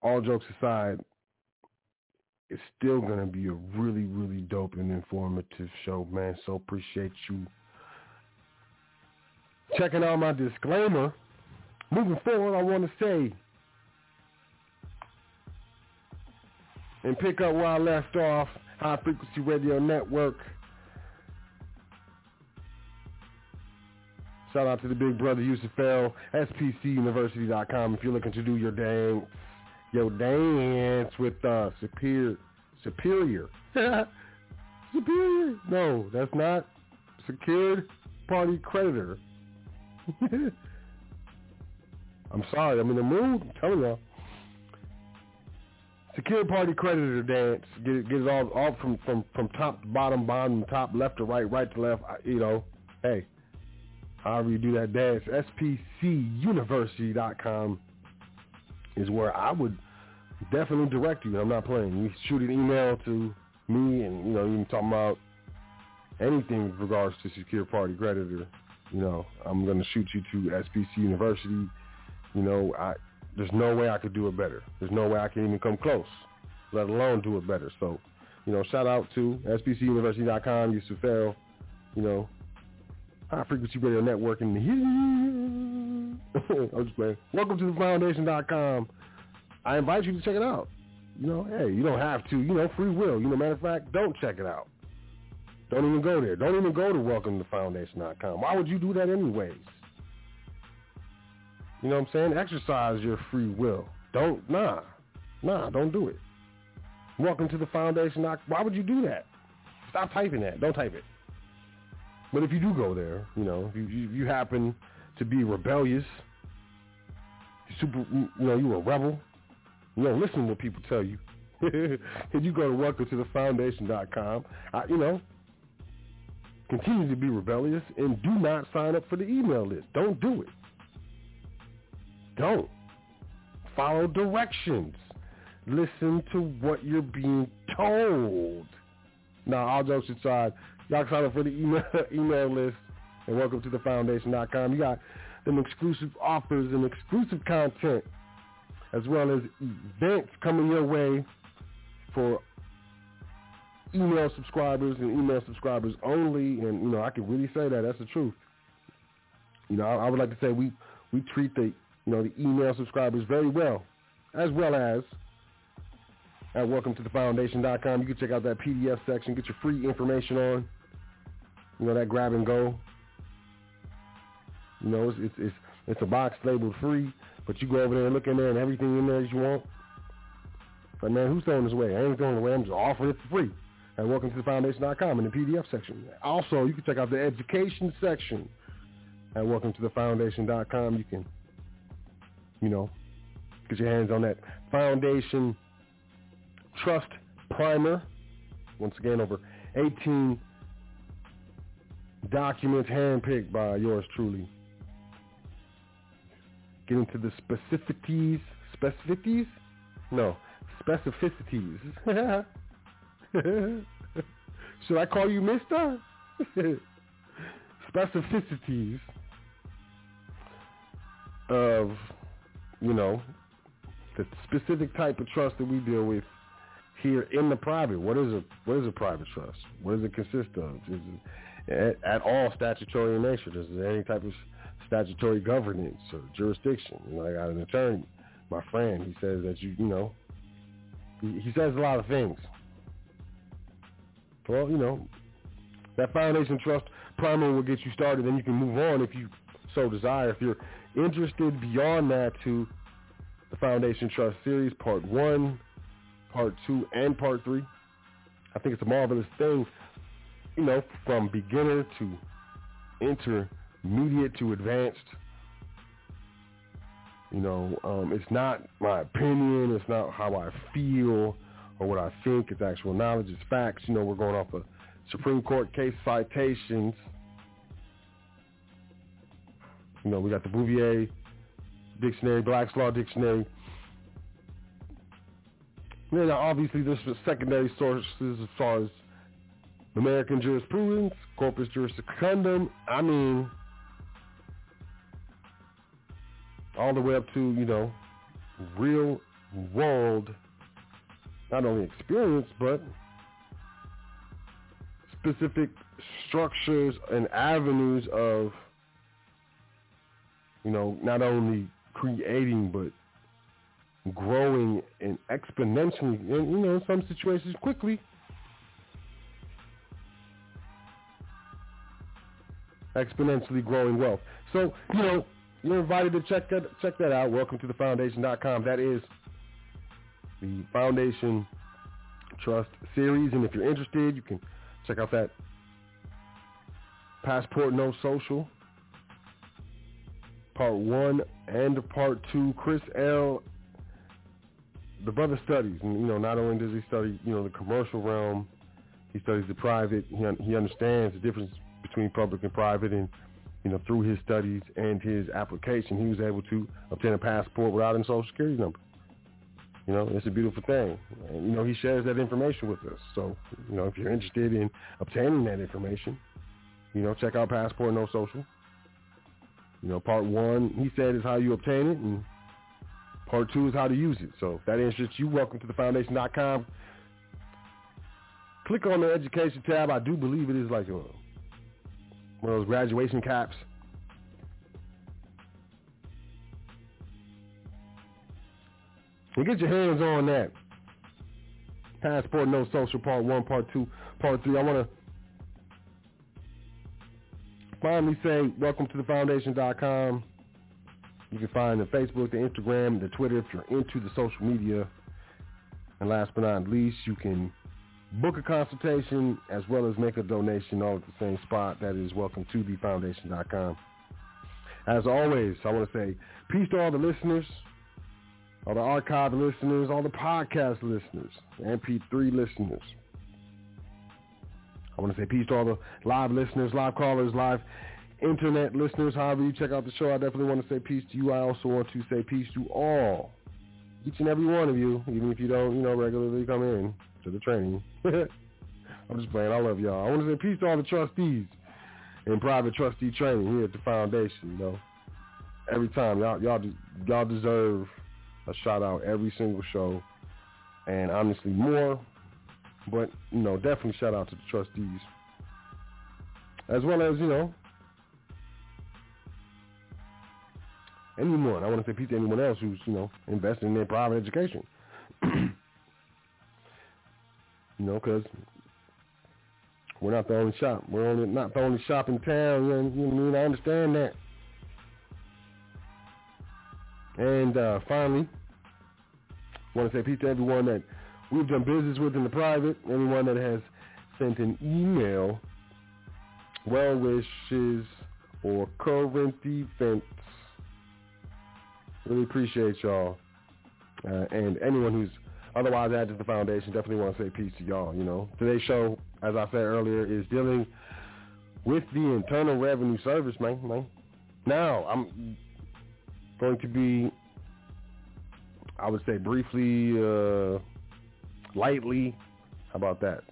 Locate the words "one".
340.74-341.20, 370.24-370.70, 380.92-381.04, 434.46-434.68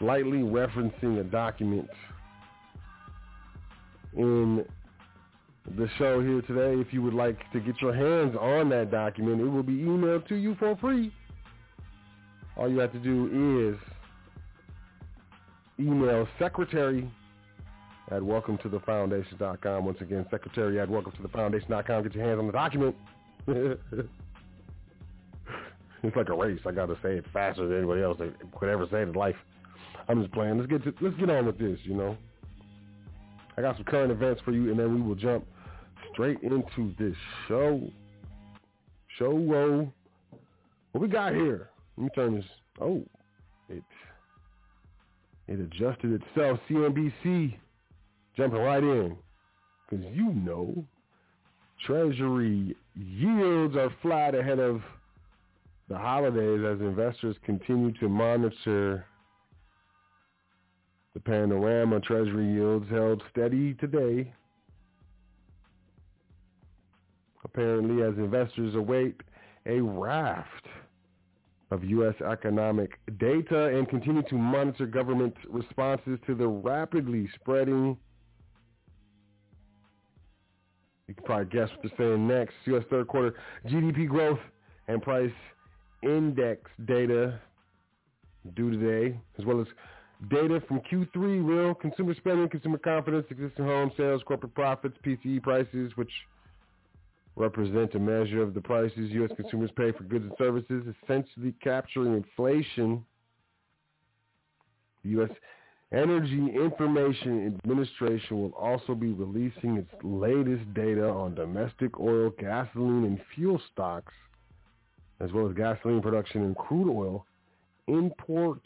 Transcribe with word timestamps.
Lightly 0.00 0.38
referencing 0.38 1.20
a 1.20 1.24
document 1.24 1.90
in 4.16 4.64
the 5.64 5.88
show 5.98 6.20
here 6.20 6.42
today. 6.42 6.80
If 6.80 6.92
you 6.92 7.02
would 7.02 7.14
like 7.14 7.38
to 7.52 7.60
get 7.60 7.80
your 7.80 7.94
hands 7.94 8.36
on 8.38 8.68
that 8.70 8.90
document, 8.90 9.40
it 9.40 9.46
will 9.46 9.62
be 9.62 9.78
emailed 9.78 10.26
to 10.28 10.34
you 10.34 10.56
for 10.56 10.76
free. 10.76 11.12
All 12.56 12.68
you 12.68 12.78
have 12.78 12.92
to 12.92 12.98
do 12.98 13.70
is 13.70 13.76
email 15.80 16.28
secretary 16.38 17.10
at 18.10 18.22
welcome 18.22 18.58
to 18.58 18.68
the 18.68 18.80
foundation.com. 18.80 19.86
Once 19.86 20.00
again, 20.00 20.26
secretary 20.30 20.80
at 20.80 20.88
welcome 20.88 21.12
to 21.12 21.22
the 21.22 21.28
foundation.com. 21.28 22.02
Get 22.02 22.14
your 22.14 22.26
hands 22.26 22.38
on 22.38 22.46
the 22.46 22.52
document. 22.52 22.94
it's 23.46 23.80
like 26.16 26.28
a 26.28 26.34
race. 26.34 26.60
I 26.66 26.72
got 26.72 26.86
to 26.86 26.96
say 27.02 27.16
it 27.16 27.24
faster 27.32 27.66
than 27.66 27.78
anybody 27.78 28.02
else 28.02 28.18
could 28.58 28.68
ever 28.68 28.86
say 28.90 28.98
it 28.98 29.08
in 29.08 29.14
life. 29.14 29.36
I'm 30.08 30.20
just 30.20 30.34
playing. 30.34 30.58
Let's 30.58 30.70
get 30.70 30.84
to, 30.84 30.92
let's 31.00 31.16
get 31.16 31.30
on 31.30 31.46
with 31.46 31.58
this, 31.58 31.78
you 31.84 31.94
know. 31.94 32.18
I 33.56 33.62
got 33.62 33.76
some 33.76 33.84
current 33.84 34.10
events 34.10 34.42
for 34.44 34.52
you, 34.52 34.70
and 34.70 34.78
then 34.78 34.94
we 34.94 35.00
will 35.00 35.14
jump 35.14 35.46
straight 36.12 36.40
into 36.42 36.94
this 36.98 37.16
show. 37.48 37.80
Show 39.18 39.36
roll. 39.36 39.92
What 40.92 41.00
we 41.00 41.08
got 41.08 41.34
here? 41.34 41.70
Let 41.96 42.04
me 42.04 42.10
turn 42.14 42.34
this. 42.34 42.44
Oh, 42.80 43.02
it 43.68 43.82
it 45.48 45.60
adjusted 45.60 46.22
itself. 46.22 46.58
CNBC 46.68 47.54
jumping 48.36 48.60
right 48.60 48.82
in 48.82 49.16
because 49.88 50.04
you 50.14 50.32
know 50.32 50.84
Treasury 51.86 52.76
yields 52.94 53.76
are 53.76 53.90
flat 54.00 54.34
ahead 54.34 54.58
of 54.58 54.80
the 55.88 55.98
holidays 55.98 56.60
as 56.66 56.80
investors 56.80 57.36
continue 57.44 57.92
to 57.98 58.08
monitor 58.08 59.04
the 61.14 61.20
panorama. 61.20 62.00
Treasury 62.00 62.54
yields 62.54 62.88
held 62.88 63.22
steady 63.30 63.74
today 63.74 64.32
apparently 67.52 68.02
as 68.02 68.16
investors 68.16 68.74
await 68.74 69.20
a 69.66 69.80
raft 69.80 70.66
of 71.70 71.84
U.S. 71.84 72.14
economic 72.30 72.98
data 73.18 73.66
and 73.76 73.88
continue 73.88 74.22
to 74.24 74.34
monitor 74.34 74.86
government 74.86 75.34
responses 75.48 76.18
to 76.26 76.34
the 76.34 76.46
rapidly 76.46 77.28
spreading, 77.34 77.96
you 81.08 81.14
can 81.14 81.24
probably 81.24 81.46
guess 81.46 81.68
what 81.70 81.92
they're 81.96 82.08
saying 82.08 82.26
next, 82.28 82.54
U.S. 82.66 82.84
third 82.90 83.08
quarter 83.08 83.34
GDP 83.66 84.08
growth 84.08 84.40
and 84.88 85.02
price 85.02 85.32
index 86.02 86.70
data 86.84 87.40
due 88.54 88.70
today, 88.70 89.18
as 89.38 89.44
well 89.44 89.60
as 89.60 89.66
data 90.28 90.60
from 90.68 90.80
Q3, 90.80 91.44
real 91.44 91.74
consumer 91.74 92.14
spending, 92.14 92.48
consumer 92.48 92.78
confidence, 92.78 93.26
existing 93.30 93.64
home 93.64 93.90
sales, 93.96 94.22
corporate 94.26 94.54
profits, 94.54 94.96
PCE 95.04 95.42
prices, 95.42 95.92
which 95.96 96.10
represent 97.36 97.94
a 97.94 97.98
measure 97.98 98.42
of 98.42 98.54
the 98.54 98.60
prices 98.60 99.10
U.S. 99.10 99.30
consumers 99.36 99.70
pay 99.76 99.92
for 99.92 100.04
goods 100.04 100.24
and 100.24 100.34
services, 100.36 100.84
essentially 101.02 101.54
capturing 101.62 102.14
inflation. 102.14 103.04
The 105.02 105.10
U.S. 105.10 105.30
Energy 105.92 106.54
Information 106.54 107.58
Administration 107.62 108.40
will 108.40 108.52
also 108.52 108.94
be 108.94 109.12
releasing 109.12 109.76
its 109.76 109.90
latest 110.02 110.72
data 110.74 111.06
on 111.06 111.34
domestic 111.34 111.98
oil, 112.00 112.30
gasoline, 112.38 113.04
and 113.04 113.20
fuel 113.34 113.60
stocks, 113.72 114.12
as 115.20 115.32
well 115.32 115.48
as 115.48 115.54
gasoline 115.54 116.00
production 116.00 116.42
and 116.42 116.56
crude 116.56 116.90
oil 116.90 117.26
import 117.88 118.60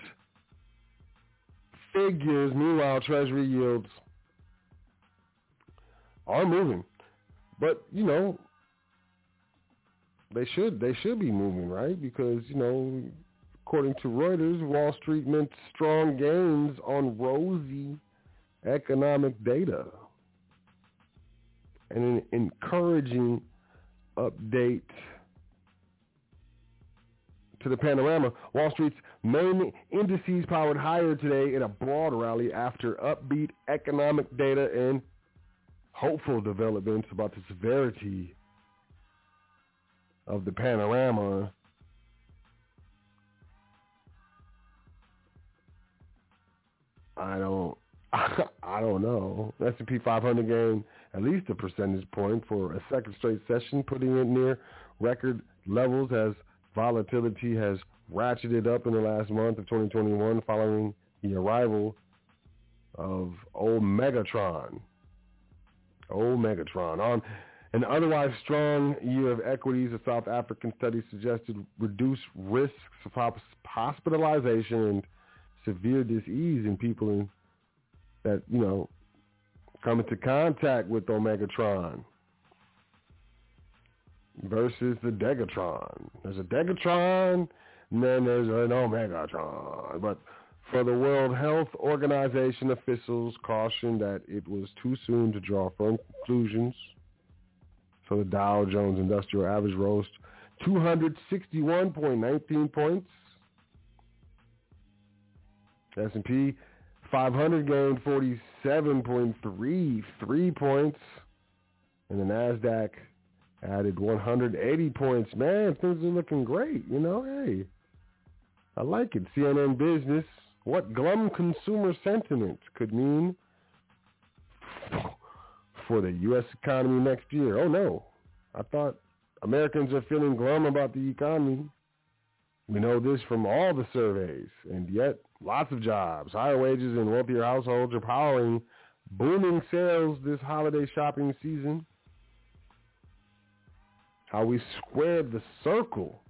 figures. 1.92 2.52
Meanwhile, 2.54 3.00
Treasury 3.00 3.46
yields 3.46 3.88
are 6.26 6.44
moving. 6.44 6.84
But, 7.58 7.82
you 7.92 8.04
know, 8.04 8.38
they 10.36 10.44
should 10.54 10.78
they 10.78 10.94
should 11.02 11.18
be 11.18 11.30
moving 11.32 11.68
right 11.68 12.00
because 12.00 12.42
you 12.46 12.56
know 12.56 13.02
according 13.66 13.94
to 13.94 14.08
Reuters, 14.08 14.64
Wall 14.64 14.94
Street 15.02 15.26
meant 15.26 15.50
strong 15.74 16.16
gains 16.16 16.78
on 16.84 17.18
rosy 17.18 17.96
economic 18.64 19.42
data 19.42 19.86
and 21.90 22.04
an 22.04 22.22
encouraging 22.32 23.40
update 24.16 24.82
to 27.60 27.68
the 27.68 27.76
panorama. 27.76 28.32
Wall 28.52 28.70
Street's 28.70 28.96
main 29.24 29.72
indices 29.90 30.44
powered 30.48 30.76
higher 30.76 31.16
today 31.16 31.54
in 31.56 31.62
a 31.62 31.68
broad 31.68 32.12
rally 32.12 32.52
after 32.52 32.94
upbeat 32.94 33.50
economic 33.68 34.36
data 34.36 34.68
and 34.76 35.00
hopeful 35.90 36.40
developments 36.40 37.08
about 37.10 37.34
the 37.34 37.40
severity 37.48 38.35
of 40.26 40.44
the 40.44 40.52
panorama 40.52 41.52
I 47.16 47.38
don't 47.38 47.76
I 48.62 48.80
don't 48.80 49.02
know. 49.02 49.52
S&P 49.64 49.98
500 49.98 50.48
gained 50.48 50.84
at 51.14 51.22
least 51.22 51.48
a 51.50 51.54
percentage 51.54 52.08
point 52.12 52.44
for 52.48 52.74
a 52.74 52.82
second 52.90 53.14
straight 53.18 53.40
session, 53.48 53.82
putting 53.82 54.16
it 54.16 54.26
near 54.26 54.58
record 55.00 55.42
levels 55.66 56.10
as 56.12 56.32
volatility 56.74 57.54
has 57.56 57.78
ratcheted 58.12 58.66
up 58.66 58.86
in 58.86 58.92
the 58.92 59.00
last 59.00 59.30
month 59.30 59.58
of 59.58 59.66
2021 59.68 60.42
following 60.46 60.94
the 61.22 61.34
arrival 61.34 61.96
of 62.96 63.32
old 63.54 63.82
Megatron. 63.82 64.80
Old 66.10 66.38
Megatron. 66.38 67.00
On 67.00 67.20
an 67.76 67.84
otherwise 67.84 68.30
strong 68.42 68.96
year 69.02 69.30
of 69.30 69.40
equities, 69.44 69.90
a 69.92 70.00
South 70.08 70.28
African 70.28 70.72
study 70.78 71.02
suggested 71.10 71.56
reduced 71.78 72.22
risks 72.34 72.74
of 73.04 73.34
hospitalization 73.66 74.86
and 74.88 75.02
severe 75.62 76.02
disease 76.02 76.64
in 76.64 76.78
people 76.80 77.10
in, 77.10 77.28
that, 78.22 78.42
you 78.48 78.60
know, 78.60 78.88
come 79.84 80.00
into 80.00 80.16
contact 80.16 80.88
with 80.88 81.04
Omegatron 81.06 82.02
versus 84.44 84.96
the 85.02 85.10
Degatron. 85.10 86.08
There's 86.24 86.38
a 86.38 86.44
Degatron, 86.44 87.46
and 87.90 88.02
then 88.02 88.24
there's 88.24 88.48
an 88.48 88.70
Omegatron. 88.70 90.00
But 90.00 90.18
For 90.70 90.82
the 90.82 90.94
World 90.94 91.36
Health 91.36 91.68
Organization 91.76 92.70
officials 92.70 93.34
cautioned 93.44 94.00
that 94.00 94.22
it 94.26 94.48
was 94.48 94.68
too 94.82 94.96
soon 95.06 95.32
to 95.32 95.40
draw 95.40 95.70
firm 95.76 95.98
conclusions. 96.26 96.74
So 98.08 98.18
the 98.18 98.24
Dow 98.24 98.64
Jones 98.64 98.98
Industrial 98.98 99.46
Average 99.46 99.74
rose 99.74 100.06
261.19 100.64 102.72
points. 102.72 103.10
S&P 105.96 106.54
500 107.10 107.66
gained 107.66 108.04
47.33 108.04 110.56
points. 110.56 110.98
And 112.10 112.20
the 112.20 112.24
NASDAQ 112.24 112.90
added 113.62 113.98
180 113.98 114.90
points. 114.90 115.34
Man, 115.34 115.74
things 115.80 116.04
are 116.04 116.08
looking 116.08 116.44
great. 116.44 116.86
You 116.88 117.00
know, 117.00 117.24
hey, 117.24 117.64
I 118.76 118.82
like 118.82 119.16
it. 119.16 119.24
CNN 119.34 119.78
Business, 119.78 120.26
what 120.64 120.92
glum 120.92 121.30
consumer 121.30 121.94
sentiment 122.04 122.60
could 122.74 122.92
mean 122.92 123.34
for 125.86 126.00
the 126.00 126.12
U.S. 126.12 126.44
economy 126.62 127.02
next 127.02 127.32
year. 127.32 127.58
Oh, 127.58 127.68
no. 127.68 128.04
I 128.54 128.62
thought 128.62 128.98
Americans 129.42 129.92
are 129.92 130.02
feeling 130.02 130.36
glum 130.36 130.66
about 130.66 130.92
the 130.94 131.08
economy. 131.08 131.64
We 132.68 132.80
know 132.80 132.98
this 132.98 133.20
from 133.28 133.46
all 133.46 133.74
the 133.74 133.86
surveys, 133.92 134.48
and 134.70 134.90
yet 134.90 135.18
lots 135.40 135.70
of 135.72 135.82
jobs, 135.82 136.32
higher 136.32 136.58
wages, 136.58 136.96
and 136.96 137.10
wealthier 137.10 137.44
households 137.44 137.94
are 137.94 138.00
powering 138.00 138.60
booming 139.12 139.62
sales 139.70 140.18
this 140.24 140.40
holiday 140.40 140.90
shopping 140.94 141.32
season. 141.40 141.86
How 144.26 144.44
we 144.44 144.60
squared 144.78 145.30
the 145.30 145.42
circle 145.62 146.22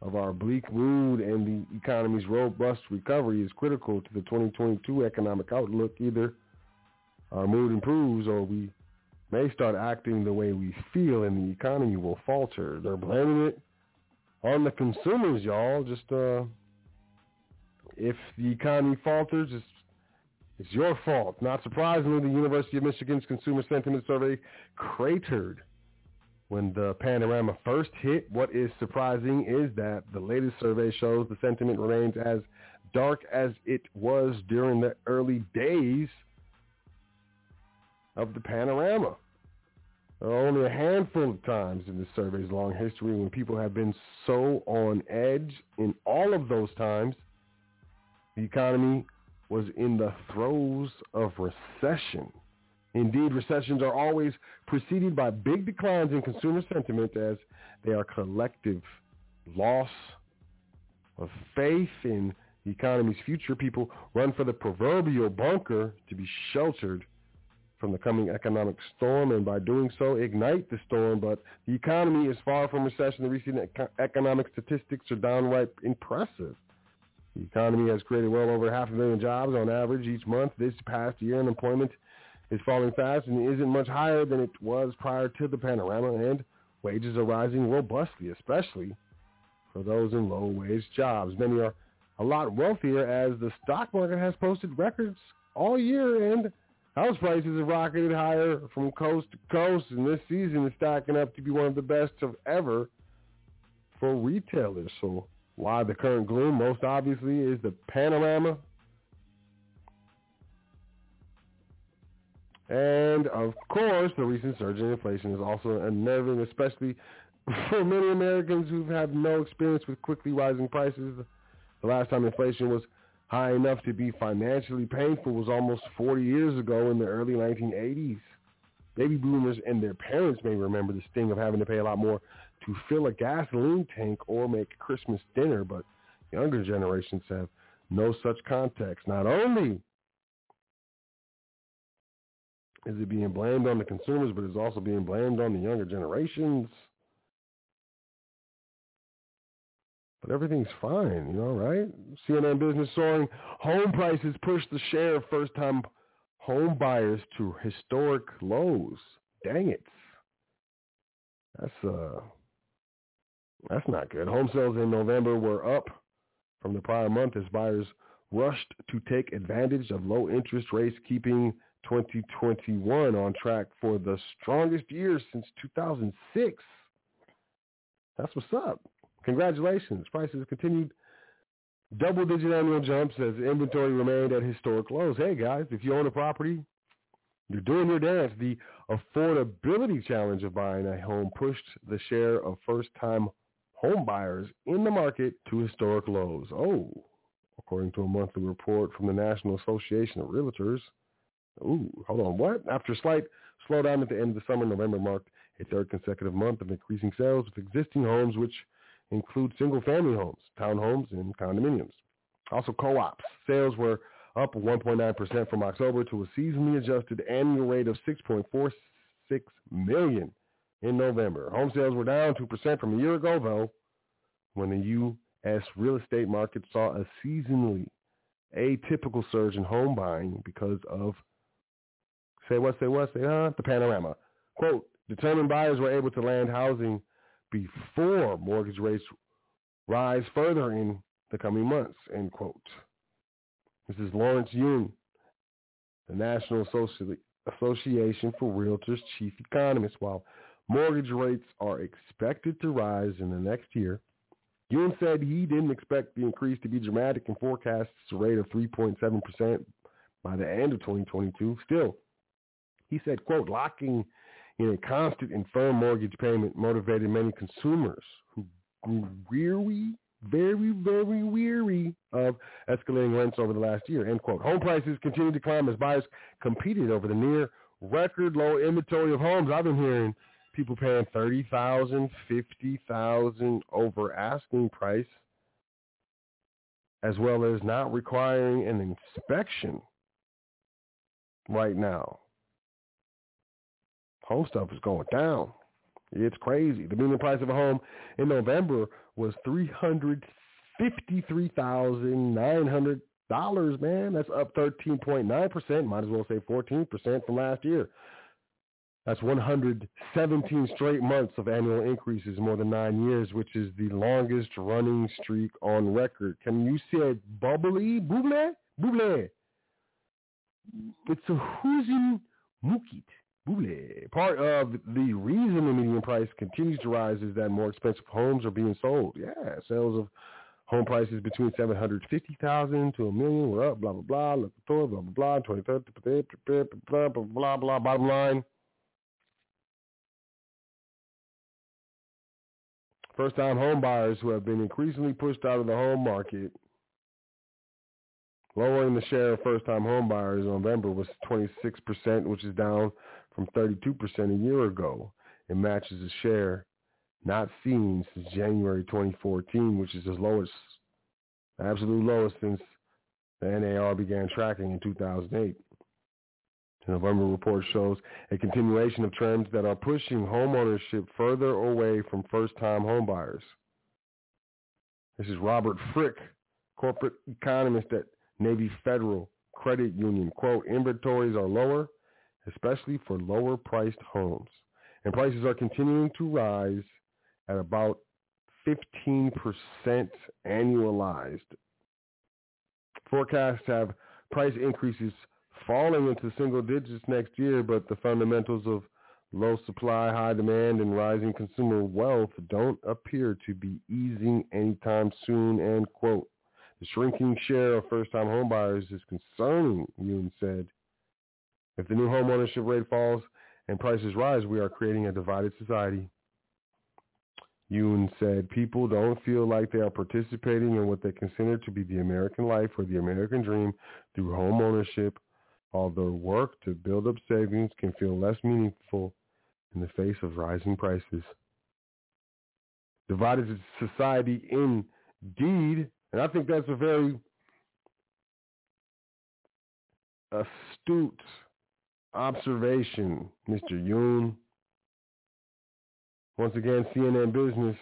of 0.00 0.16
our 0.16 0.32
bleak 0.32 0.72
mood 0.72 1.20
and 1.20 1.46
the 1.46 1.76
economy's 1.76 2.26
robust 2.26 2.80
recovery 2.90 3.42
is 3.42 3.52
critical 3.54 4.00
to 4.00 4.08
the 4.14 4.22
2022 4.22 5.04
economic 5.04 5.52
outlook. 5.52 5.94
Either 6.00 6.34
our 7.32 7.46
mood 7.46 7.72
improves 7.72 8.26
or 8.26 8.42
we 8.42 8.70
may 9.30 9.50
start 9.52 9.76
acting 9.76 10.24
the 10.24 10.32
way 10.32 10.52
we 10.52 10.74
feel 10.92 11.24
and 11.24 11.36
the 11.36 11.52
economy 11.52 11.96
will 11.96 12.18
falter. 12.26 12.80
They're 12.82 12.96
blaming 12.96 13.46
it 13.46 13.60
on 14.42 14.64
the 14.64 14.70
consumers, 14.70 15.42
y'all. 15.42 15.84
Just 15.84 16.10
uh, 16.10 16.42
if 17.96 18.16
the 18.36 18.50
economy 18.50 18.96
falters, 19.04 19.48
it's, 19.52 19.64
it's 20.58 20.72
your 20.72 20.98
fault. 21.04 21.36
Not 21.40 21.62
surprisingly, 21.62 22.20
the 22.20 22.34
University 22.34 22.76
of 22.78 22.82
Michigan's 22.82 23.24
Consumer 23.26 23.62
Sentiment 23.68 24.04
Survey 24.06 24.38
cratered 24.76 25.62
when 26.48 26.72
the 26.72 26.94
panorama 26.94 27.56
first 27.64 27.90
hit. 28.00 28.30
What 28.30 28.54
is 28.54 28.70
surprising 28.78 29.46
is 29.48 29.74
that 29.76 30.02
the 30.12 30.20
latest 30.20 30.54
survey 30.60 30.90
shows 30.98 31.28
the 31.28 31.36
sentiment 31.40 31.78
remains 31.78 32.14
as 32.24 32.40
dark 32.92 33.22
as 33.32 33.52
it 33.64 33.82
was 33.94 34.34
during 34.48 34.80
the 34.80 34.96
early 35.06 35.44
days 35.54 36.08
of 38.20 38.34
the 38.34 38.40
panorama. 38.40 39.16
There 40.20 40.30
are 40.30 40.46
only 40.46 40.66
a 40.66 40.68
handful 40.68 41.30
of 41.30 41.42
times 41.44 41.84
in 41.86 41.98
the 41.98 42.06
survey's 42.14 42.50
long 42.50 42.74
history 42.74 43.14
when 43.14 43.30
people 43.30 43.56
have 43.56 43.72
been 43.72 43.94
so 44.26 44.62
on 44.66 45.02
edge. 45.08 45.54
In 45.78 45.94
all 46.04 46.34
of 46.34 46.48
those 46.48 46.68
times, 46.76 47.14
the 48.36 48.42
economy 48.42 49.06
was 49.48 49.64
in 49.76 49.96
the 49.96 50.12
throes 50.32 50.90
of 51.14 51.32
recession. 51.38 52.30
Indeed, 52.92 53.32
recessions 53.32 53.82
are 53.82 53.94
always 53.94 54.32
preceded 54.66 55.16
by 55.16 55.30
big 55.30 55.64
declines 55.64 56.12
in 56.12 56.20
consumer 56.20 56.62
sentiment 56.70 57.16
as 57.16 57.38
they 57.84 57.92
are 57.92 58.04
collective 58.04 58.82
loss 59.56 59.88
of 61.16 61.30
faith 61.56 61.88
in 62.04 62.34
the 62.64 62.72
economy's 62.72 63.16
future. 63.24 63.56
People 63.56 63.90
run 64.12 64.32
for 64.34 64.44
the 64.44 64.52
proverbial 64.52 65.30
bunker 65.30 65.94
to 66.08 66.14
be 66.14 66.28
sheltered 66.52 67.06
from 67.80 67.92
the 67.92 67.98
coming 67.98 68.28
economic 68.28 68.76
storm 68.96 69.32
and 69.32 69.44
by 69.44 69.58
doing 69.58 69.90
so 69.98 70.16
ignite 70.16 70.68
the 70.70 70.78
storm. 70.86 71.18
But 71.18 71.42
the 71.66 71.74
economy 71.74 72.28
is 72.28 72.36
far 72.44 72.68
from 72.68 72.84
recession. 72.84 73.24
The 73.24 73.30
recent 73.30 73.58
economic 73.98 74.48
statistics 74.52 75.10
are 75.10 75.16
downright 75.16 75.70
impressive. 75.82 76.54
The 77.34 77.42
economy 77.42 77.90
has 77.90 78.02
created 78.02 78.28
well 78.28 78.50
over 78.50 78.70
half 78.70 78.90
a 78.90 78.92
million 78.92 79.18
jobs 79.18 79.54
on 79.54 79.70
average 79.70 80.06
each 80.06 80.26
month. 80.26 80.52
This 80.58 80.74
past 80.84 81.20
year, 81.22 81.40
unemployment 81.40 81.92
is 82.50 82.60
falling 82.66 82.92
fast 82.92 83.28
and 83.28 83.52
isn't 83.54 83.68
much 83.68 83.86
higher 83.86 84.24
than 84.24 84.40
it 84.40 84.50
was 84.60 84.92
prior 84.98 85.28
to 85.28 85.48
the 85.48 85.56
panorama, 85.56 86.12
and 86.14 86.44
wages 86.82 87.16
are 87.16 87.24
rising 87.24 87.70
robustly, 87.70 88.30
especially 88.30 88.94
for 89.72 89.84
those 89.84 90.12
in 90.12 90.28
low-wage 90.28 90.84
jobs. 90.94 91.38
Many 91.38 91.60
are 91.60 91.74
a 92.18 92.24
lot 92.24 92.52
wealthier 92.52 93.06
as 93.06 93.38
the 93.38 93.52
stock 93.62 93.94
market 93.94 94.18
has 94.18 94.34
posted 94.40 94.76
records 94.76 95.16
all 95.54 95.78
year, 95.78 96.32
and 96.32 96.52
House 96.96 97.16
prices 97.18 97.56
have 97.58 97.68
rocketed 97.68 98.12
higher 98.12 98.60
from 98.74 98.90
coast 98.92 99.28
to 99.32 99.38
coast, 99.50 99.86
and 99.90 100.06
this 100.06 100.20
season 100.28 100.66
is 100.66 100.72
stacking 100.76 101.16
up 101.16 101.34
to 101.36 101.42
be 101.42 101.50
one 101.50 101.66
of 101.66 101.74
the 101.74 101.82
best 101.82 102.12
of 102.22 102.34
ever 102.46 102.90
for 104.00 104.16
retailers. 104.16 104.90
So 105.00 105.26
why 105.54 105.84
the 105.84 105.94
current 105.94 106.26
gloom? 106.26 106.56
Most 106.56 106.82
obviously 106.82 107.38
is 107.38 107.60
the 107.62 107.72
panorama. 107.88 108.56
And 112.68 113.26
of 113.28 113.54
course, 113.68 114.12
the 114.16 114.24
recent 114.24 114.58
surge 114.58 114.78
in 114.78 114.90
inflation 114.90 115.34
is 115.34 115.40
also 115.40 115.80
unnerving, 115.82 116.40
especially 116.40 116.96
for 117.68 117.84
many 117.84 118.10
Americans 118.10 118.68
who 118.68 118.84
have 118.84 118.94
had 118.94 119.14
no 119.14 119.42
experience 119.42 119.86
with 119.86 120.00
quickly 120.02 120.32
rising 120.32 120.68
prices. 120.68 121.24
The 121.82 121.86
last 121.86 122.10
time 122.10 122.24
inflation 122.24 122.68
was 122.68 122.82
high 123.30 123.52
enough 123.52 123.80
to 123.84 123.92
be 123.92 124.10
financially 124.18 124.86
painful 124.86 125.32
was 125.32 125.48
almost 125.48 125.82
40 125.96 126.22
years 126.22 126.58
ago 126.58 126.90
in 126.90 126.98
the 126.98 127.06
early 127.06 127.34
1980s. 127.34 128.18
Baby 128.96 129.16
boomers 129.16 129.56
and 129.66 129.80
their 129.80 129.94
parents 129.94 130.42
may 130.42 130.56
remember 130.56 130.92
the 130.92 131.02
sting 131.12 131.30
of 131.30 131.38
having 131.38 131.60
to 131.60 131.66
pay 131.66 131.78
a 131.78 131.84
lot 131.84 131.98
more 131.98 132.20
to 132.66 132.76
fill 132.88 133.06
a 133.06 133.12
gasoline 133.12 133.86
tank 133.96 134.18
or 134.26 134.48
make 134.48 134.76
Christmas 134.80 135.20
dinner, 135.36 135.64
but 135.64 135.84
younger 136.32 136.64
generations 136.64 137.22
have 137.28 137.48
no 137.88 138.12
such 138.20 138.36
context. 138.48 139.06
Not 139.06 139.26
only 139.26 139.80
is 142.86 143.00
it 143.00 143.08
being 143.08 143.28
blamed 143.28 143.68
on 143.68 143.78
the 143.78 143.84
consumers, 143.84 144.32
but 144.34 144.42
it's 144.42 144.56
also 144.56 144.80
being 144.80 145.04
blamed 145.04 145.38
on 145.40 145.52
the 145.52 145.60
younger 145.60 145.84
generations. 145.84 146.68
But 150.22 150.32
everything's 150.32 150.68
fine, 150.80 151.30
you 151.30 151.40
know, 151.40 151.52
right? 151.52 151.88
CNN 152.28 152.58
Business 152.58 152.88
soaring 152.94 153.26
home 153.58 153.90
prices 153.92 154.34
push 154.42 154.62
the 154.70 154.78
share 154.90 155.16
of 155.16 155.24
first-time 155.30 155.82
home 156.36 156.76
buyers 156.78 157.20
to 157.38 157.54
historic 157.62 158.22
lows. 158.42 158.98
Dang 159.44 159.68
it. 159.68 159.82
That's 161.58 161.84
uh 161.84 162.20
that's 163.68 163.86
not 163.88 164.08
good. 164.10 164.28
Home 164.28 164.48
sales 164.54 164.76
in 164.76 164.90
November 164.90 165.38
were 165.38 165.76
up 165.76 165.88
from 166.62 166.74
the 166.74 166.80
prior 166.80 167.10
month 167.10 167.36
as 167.36 167.44
buyers 167.52 167.86
rushed 168.30 168.74
to 168.90 169.00
take 169.08 169.32
advantage 169.32 169.90
of 169.90 170.04
low 170.04 170.30
interest 170.30 170.68
rates, 170.72 170.96
keeping 171.06 171.52
2021 171.84 173.14
on 173.14 173.34
track 173.40 173.66
for 173.80 173.98
the 173.98 174.18
strongest 174.40 174.90
year 174.90 175.20
since 175.32 175.46
2006. 175.60 176.62
That's 178.16 178.34
what's 178.36 178.52
up. 178.52 178.80
Congratulations. 179.24 180.06
Prices 180.10 180.44
continued 180.48 180.92
double-digit 181.98 182.52
annual 182.52 182.80
jumps 182.80 183.14
as 183.18 183.34
inventory 183.36 183.92
remained 183.92 184.32
at 184.32 184.42
historic 184.42 184.90
lows. 184.90 185.16
Hey, 185.16 185.34
guys, 185.34 185.66
if 185.70 185.84
you 185.84 185.94
own 185.94 186.06
a 186.06 186.10
property, 186.10 186.62
you're 187.48 187.60
doing 187.60 187.88
your 187.88 187.98
dance. 187.98 188.32
The 188.38 188.56
affordability 188.90 190.04
challenge 190.06 190.44
of 190.44 190.54
buying 190.54 190.86
a 190.86 191.00
home 191.00 191.30
pushed 191.36 191.64
the 191.88 191.98
share 192.08 192.44
of 192.44 192.58
first-time 192.64 193.28
home 193.72 194.04
buyers 194.04 194.48
in 194.66 194.84
the 194.84 194.90
market 194.90 195.34
to 195.50 195.58
historic 195.58 196.06
lows. 196.06 196.46
Oh, 196.52 196.90
according 197.58 197.92
to 197.92 198.02
a 198.02 198.08
monthly 198.08 198.42
report 198.42 198.92
from 198.94 199.06
the 199.06 199.12
National 199.12 199.58
Association 199.58 200.20
of 200.20 200.28
Realtors. 200.28 200.80
Ooh, 201.62 201.90
hold 202.06 202.20
on, 202.20 202.38
what? 202.38 202.62
After 202.70 202.92
a 202.92 202.96
slight 202.96 203.24
slowdown 203.68 204.02
at 204.02 204.08
the 204.08 204.18
end 204.18 204.30
of 204.30 204.34
the 204.36 204.42
summer, 204.46 204.64
November 204.64 204.98
marked 204.98 205.28
a 205.60 205.64
third 205.64 205.90
consecutive 205.90 206.34
month 206.34 206.60
of 206.60 206.70
increasing 206.70 207.12
sales 207.18 207.46
of 207.46 207.58
existing 207.58 208.04
homes, 208.04 208.36
which 208.36 208.54
include 209.10 209.52
single-family 209.58 210.16
homes, 210.16 210.42
townhomes, 210.58 211.10
and 211.12 211.36
condominiums. 211.36 211.92
Also, 212.52 212.72
co-ops. 212.72 213.24
Sales 213.46 213.76
were 213.76 214.00
up 214.36 214.54
1.9% 214.54 215.50
from 215.50 215.62
October 215.62 216.04
to 216.04 216.22
a 216.22 216.40
seasonally 216.40 216.78
adjusted 216.78 217.22
annual 217.28 217.66
rate 217.66 217.88
of 217.88 217.96
6.46 218.06 218.72
million 219.70 220.30
in 220.82 220.96
November. 220.96 221.50
Home 221.50 221.70
sales 221.74 221.94
were 221.94 222.04
down 222.04 222.34
2% 222.34 222.80
from 222.80 222.98
a 222.98 223.02
year 223.02 223.14
ago, 223.14 223.38
though, 223.38 223.70
when 224.54 224.70
the 224.70 224.86
U.S. 224.86 225.62
real 225.76 225.96
estate 225.96 226.28
market 226.28 226.64
saw 226.72 226.96
a 226.96 227.06
seasonally 227.24 227.86
atypical 228.56 229.24
surge 229.30 229.56
in 229.56 229.64
home 229.64 229.94
buying 229.94 230.42
because 230.44 230.78
of, 230.88 231.14
say 232.48 232.58
what, 232.58 232.78
say 232.80 232.86
what, 232.86 233.12
say 233.14 233.20
huh, 233.22 233.50
the 233.56 233.62
panorama. 233.62 234.16
Quote, 234.56 234.86
determined 235.08 235.48
buyers 235.48 235.78
were 235.78 235.96
able 235.96 236.10
to 236.10 236.20
land 236.20 236.48
housing 236.48 237.00
before 237.50 238.38
mortgage 238.38 238.78
rates 238.78 239.04
rise 239.88 240.22
further 240.34 240.72
in 240.72 240.98
the 241.30 241.38
coming 241.38 241.64
months, 241.64 241.98
end 242.14 242.32
quote. 242.32 242.56
This 243.88 243.96
is 243.98 244.14
Lawrence 244.14 244.48
Yun, 244.52 244.92
the 246.08 246.14
National 246.14 246.64
Association 247.46 248.32
for 248.38 248.52
Realtors 248.52 249.00
chief 249.18 249.32
economist. 249.38 249.96
While 249.98 250.24
mortgage 250.68 251.10
rates 251.10 251.44
are 251.60 251.80
expected 251.80 252.60
to 252.60 252.70
rise 252.70 253.14
in 253.18 253.30
the 253.30 253.38
next 253.38 253.74
year, 253.74 254.00
Yun 254.70 254.96
said 255.00 255.22
he 255.22 255.46
didn't 255.46 255.72
expect 255.72 256.14
the 256.14 256.22
increase 256.22 256.60
to 256.62 256.68
be 256.68 256.78
dramatic 256.78 257.26
and 257.26 257.36
forecasts 257.38 257.88
a 258.12 258.16
rate 258.16 258.38
of 258.38 258.48
3.7% 258.50 259.64
by 260.22 260.36
the 260.36 260.48
end 260.48 260.72
of 260.72 260.78
2022. 260.80 261.58
Still, 261.64 261.96
he 262.88 263.00
said, 263.04 263.24
quote, 263.24 263.48
locking 263.48 264.04
in 264.62 264.70
a 264.70 264.76
constant 264.86 265.32
and 265.32 265.44
firm 265.52 265.76
mortgage 265.76 266.14
payment 266.18 266.56
motivated 266.56 267.08
many 267.10 267.32
consumers 267.32 268.04
who 268.34 268.46
grew 268.82 269.08
weary, 269.30 269.94
very, 270.24 270.72
very 270.72 271.22
weary 271.22 271.94
of 272.12 272.36
escalating 272.68 273.16
rents 273.16 273.38
over 273.38 273.52
the 273.52 273.58
last 273.58 273.88
year, 273.88 274.08
end 274.08 274.22
quote. 274.22 274.42
Home 274.42 274.60
prices 274.60 274.98
continued 275.02 275.34
to 275.34 275.40
climb 275.40 275.68
as 275.68 275.76
buyers 275.76 276.04
competed 276.42 276.90
over 276.90 277.08
the 277.08 277.14
near 277.14 277.50
record 277.80 278.36
low 278.36 278.58
inventory 278.58 279.12
of 279.12 279.20
homes. 279.20 279.50
I've 279.52 279.64
been 279.64 279.76
hearing– 279.76 280.14
people 280.52 280.74
paying 280.74 281.06
thirty 281.12 281.46
thousand, 281.48 282.10
fifty 282.28 282.80
thousand 282.88 283.62
over 283.72 284.12
asking 284.14 284.68
price, 284.70 285.06
as 287.02 287.16
well 287.18 287.44
as 287.44 287.62
not 287.62 287.92
requiring 287.92 288.66
an 288.66 288.96
inspection 289.16 289.80
right 291.48 291.76
now. 291.76 292.18
Home 294.30 294.46
stuff 294.48 294.68
is 294.72 294.78
going 294.80 295.06
down. 295.10 295.50
It's 296.12 296.36
crazy. 296.38 296.86
The 296.86 296.94
median 296.94 297.18
price 297.18 297.42
of 297.42 297.50
a 297.50 297.52
home 297.52 297.80
in 298.18 298.28
November 298.28 298.86
was 299.16 299.34
three 299.44 299.66
hundred 299.66 300.24
fifty-three 300.78 301.50
thousand 301.56 302.34
nine 302.34 302.66
hundred 302.66 303.00
dollars. 303.28 303.80
Man, 303.80 304.12
that's 304.12 304.30
up 304.34 304.54
thirteen 304.54 304.98
point 304.98 305.26
nine 305.26 305.48
percent. 305.48 305.86
Might 305.86 306.04
as 306.04 306.10
well 306.10 306.24
say 306.28 306.40
fourteen 306.46 306.86
percent 306.86 307.26
from 307.26 307.36
last 307.36 307.64
year. 307.64 307.88
That's 309.06 309.22
117 309.22 310.68
straight 310.74 311.02
months 311.02 311.32
of 311.38 311.48
annual 311.48 311.80
increases 311.80 312.38
more 312.38 312.56
than 312.56 312.68
nine 312.68 313.02
years, 313.08 313.32
which 313.32 313.56
is 313.56 313.72
the 313.78 313.88
longest 313.88 314.50
running 314.58 315.08
streak 315.22 315.50
on 315.62 315.92
record. 315.94 316.36
Can 316.44 316.66
you 316.66 316.78
say 316.92 317.18
bubbly? 317.40 317.98
Buble? 317.98 318.50
Buble. 318.80 319.28
It's 321.08 321.28
a 321.28 321.32
Huzin 321.32 322.20
Mukit. 322.62 323.02
Part 324.12 324.38
of 324.38 324.72
the 324.72 325.12
reason 325.12 325.54
the 325.54 325.72
median 325.72 326.02
price 326.02 326.28
continues 326.38 326.78
to 326.80 326.88
rise 326.88 327.20
is 327.22 327.34
that 327.34 327.48
more 327.48 327.70
expensive 327.70 328.04
homes 328.06 328.44
are 328.44 328.50
being 328.50 328.76
sold. 328.80 329.16
Yeah, 329.16 329.56
sales 329.68 329.98
of 329.98 330.08
home 330.66 330.84
prices 330.84 331.20
between 331.20 331.50
750000 331.56 332.94
to 332.94 333.08
a 333.08 333.12
million 333.12 333.50
were 333.50 333.70
up, 333.70 333.80
blah, 333.80 333.92
blah, 333.92 334.36
blah, 334.36 334.36
blah, 334.66 334.86
blah, 334.86 335.00
blah, 335.00 335.00
blah, 335.00 335.38
20, 335.40 335.62
blah, 335.62 335.78
blah, 336.86 337.08
blah, 337.08 337.56
blah, 337.56 337.78
bottom 337.80 338.06
line. 338.06 338.44
First-time 343.16 343.58
home 343.58 343.80
buyers 343.80 344.16
who 344.22 344.30
have 344.30 344.44
been 344.44 344.60
increasingly 344.60 345.12
pushed 345.12 345.44
out 345.44 345.58
of 345.58 345.66
the 345.66 345.74
home 345.74 346.04
market, 346.04 346.52
lowering 348.54 348.94
the 348.94 349.02
share 349.06 349.32
of 349.32 349.42
first-time 349.42 349.82
home 349.82 350.08
buyers 350.08 350.44
in 350.44 350.50
November 350.50 350.90
was 350.90 351.08
26%, 351.28 352.22
which 352.22 352.44
is 352.44 352.54
down 352.54 352.92
from 353.34 353.46
32% 353.56 353.94
a 354.18 354.42
year 354.42 354.64
ago. 354.64 355.12
It 355.48 355.56
matches 355.56 356.00
a 356.02 356.08
share 356.22 356.66
not 357.24 357.48
seen 357.64 358.04
since 358.14 358.26
January 358.34 358.84
2014, 358.84 359.78
which 359.78 359.94
is 359.94 360.04
the 360.04 360.12
lowest, 360.12 360.52
absolute 361.62 362.04
lowest 362.04 362.36
since 362.40 362.60
the 363.40 363.48
NAR 363.48 363.94
began 363.94 364.28
tracking 364.34 364.70
in 364.70 364.80
2008. 364.80 365.56
The 366.86 366.92
November 366.92 367.26
report 367.26 367.64
shows 367.72 367.98
a 368.30 368.38
continuation 368.38 369.04
of 369.04 369.12
trends 369.12 369.46
that 369.52 369.66
are 369.66 369.76
pushing 369.76 370.26
homeownership 370.26 371.06
further 371.16 371.50
away 371.50 372.02
from 372.10 372.24
first-time 372.30 372.82
homebuyers. 372.82 373.42
This 375.18 375.28
is 375.28 375.36
Robert 375.36 375.76
Frick, 375.92 376.16
corporate 376.76 377.12
economist 377.30 377.92
at 377.92 378.04
Navy 378.38 378.70
Federal 378.82 379.28
Credit 379.54 379.92
Union. 379.94 380.32
Quote, 380.34 380.64
inventories 380.66 381.36
are 381.36 381.46
lower, 381.46 381.88
especially 382.48 382.98
for 383.06 383.18
lower-priced 383.18 384.00
homes, 384.02 384.50
and 385.04 385.12
prices 385.12 385.44
are 385.44 385.54
continuing 385.54 386.10
to 386.18 386.28
rise 386.28 386.82
at 387.48 387.56
about 387.56 387.98
15% 388.66 389.32
annualized. 390.46 391.40
Forecasts 393.08 393.62
have 393.66 393.94
price 394.30 394.54
increases 394.62 395.12
falling 395.66 396.06
into 396.08 396.32
single 396.36 396.62
digits 396.62 397.04
next 397.08 397.38
year, 397.38 397.62
but 397.62 397.88
the 397.88 397.96
fundamentals 397.96 398.66
of 398.66 398.82
low 399.32 399.56
supply, 399.66 400.12
high 400.12 400.34
demand, 400.34 400.80
and 400.80 400.96
rising 400.96 401.32
consumer 401.32 401.82
wealth 401.82 402.30
don't 402.48 402.78
appear 402.86 403.36
to 403.46 403.54
be 403.54 403.78
easing 403.88 404.44
anytime 404.52 405.10
soon, 405.26 405.60
end 405.60 405.86
quote. 405.92 406.28
The 406.80 406.86
shrinking 406.94 407.36
share 407.46 407.74
of 407.74 407.88
first-time 407.88 408.26
homebuyers 408.26 408.92
is 408.92 409.02
concerning, 409.08 409.86
Yun 409.98 410.32
said. 410.40 410.66
If 411.80 411.88
the 411.88 411.94
new 411.94 412.08
home 412.08 412.30
ownership 412.30 412.62
rate 412.64 412.88
falls 412.88 413.22
and 413.68 413.80
prices 413.80 414.14
rise, 414.14 414.46
we 414.46 414.60
are 414.60 414.68
creating 414.68 415.06
a 415.06 415.12
divided 415.12 415.52
society. 415.58 416.08
Yun 417.68 418.10
said 418.18 418.50
people 418.50 418.88
don't 418.88 419.22
feel 419.24 419.46
like 419.46 419.70
they 419.70 419.78
are 419.78 419.90
participating 419.90 420.76
in 420.76 420.86
what 420.86 421.02
they 421.02 421.12
consider 421.12 421.56
to 421.56 421.70
be 421.70 421.84
the 421.84 421.98
American 421.98 422.46
life 422.46 422.70
or 422.76 422.84
the 422.84 422.98
American 422.98 423.42
dream 423.42 423.72
through 424.14 424.34
home 424.34 424.60
ownership 424.60 425.18
although 425.72 426.10
work 426.10 426.60
to 426.62 426.74
build 426.74 427.06
up 427.06 427.16
savings 427.28 427.70
can 427.78 427.92
feel 427.94 428.18
less 428.18 428.36
meaningful 428.42 429.14
in 429.74 429.80
the 429.80 429.88
face 429.88 430.16
of 430.22 430.36
rising 430.36 430.76
prices. 430.76 431.22
Divided 433.08 433.58
society 433.78 434.48
indeed, 434.50 435.88
and 436.12 436.20
I 436.20 436.28
think 436.28 436.46
that's 436.48 436.68
a 436.68 436.74
very 436.74 437.18
astute 440.32 441.20
observation, 442.14 443.28
Mr. 443.48 443.72
Yun. 443.72 444.36
Once 446.38 446.56
again, 446.56 446.86
CNN 446.94 447.32
Business. 447.32 447.76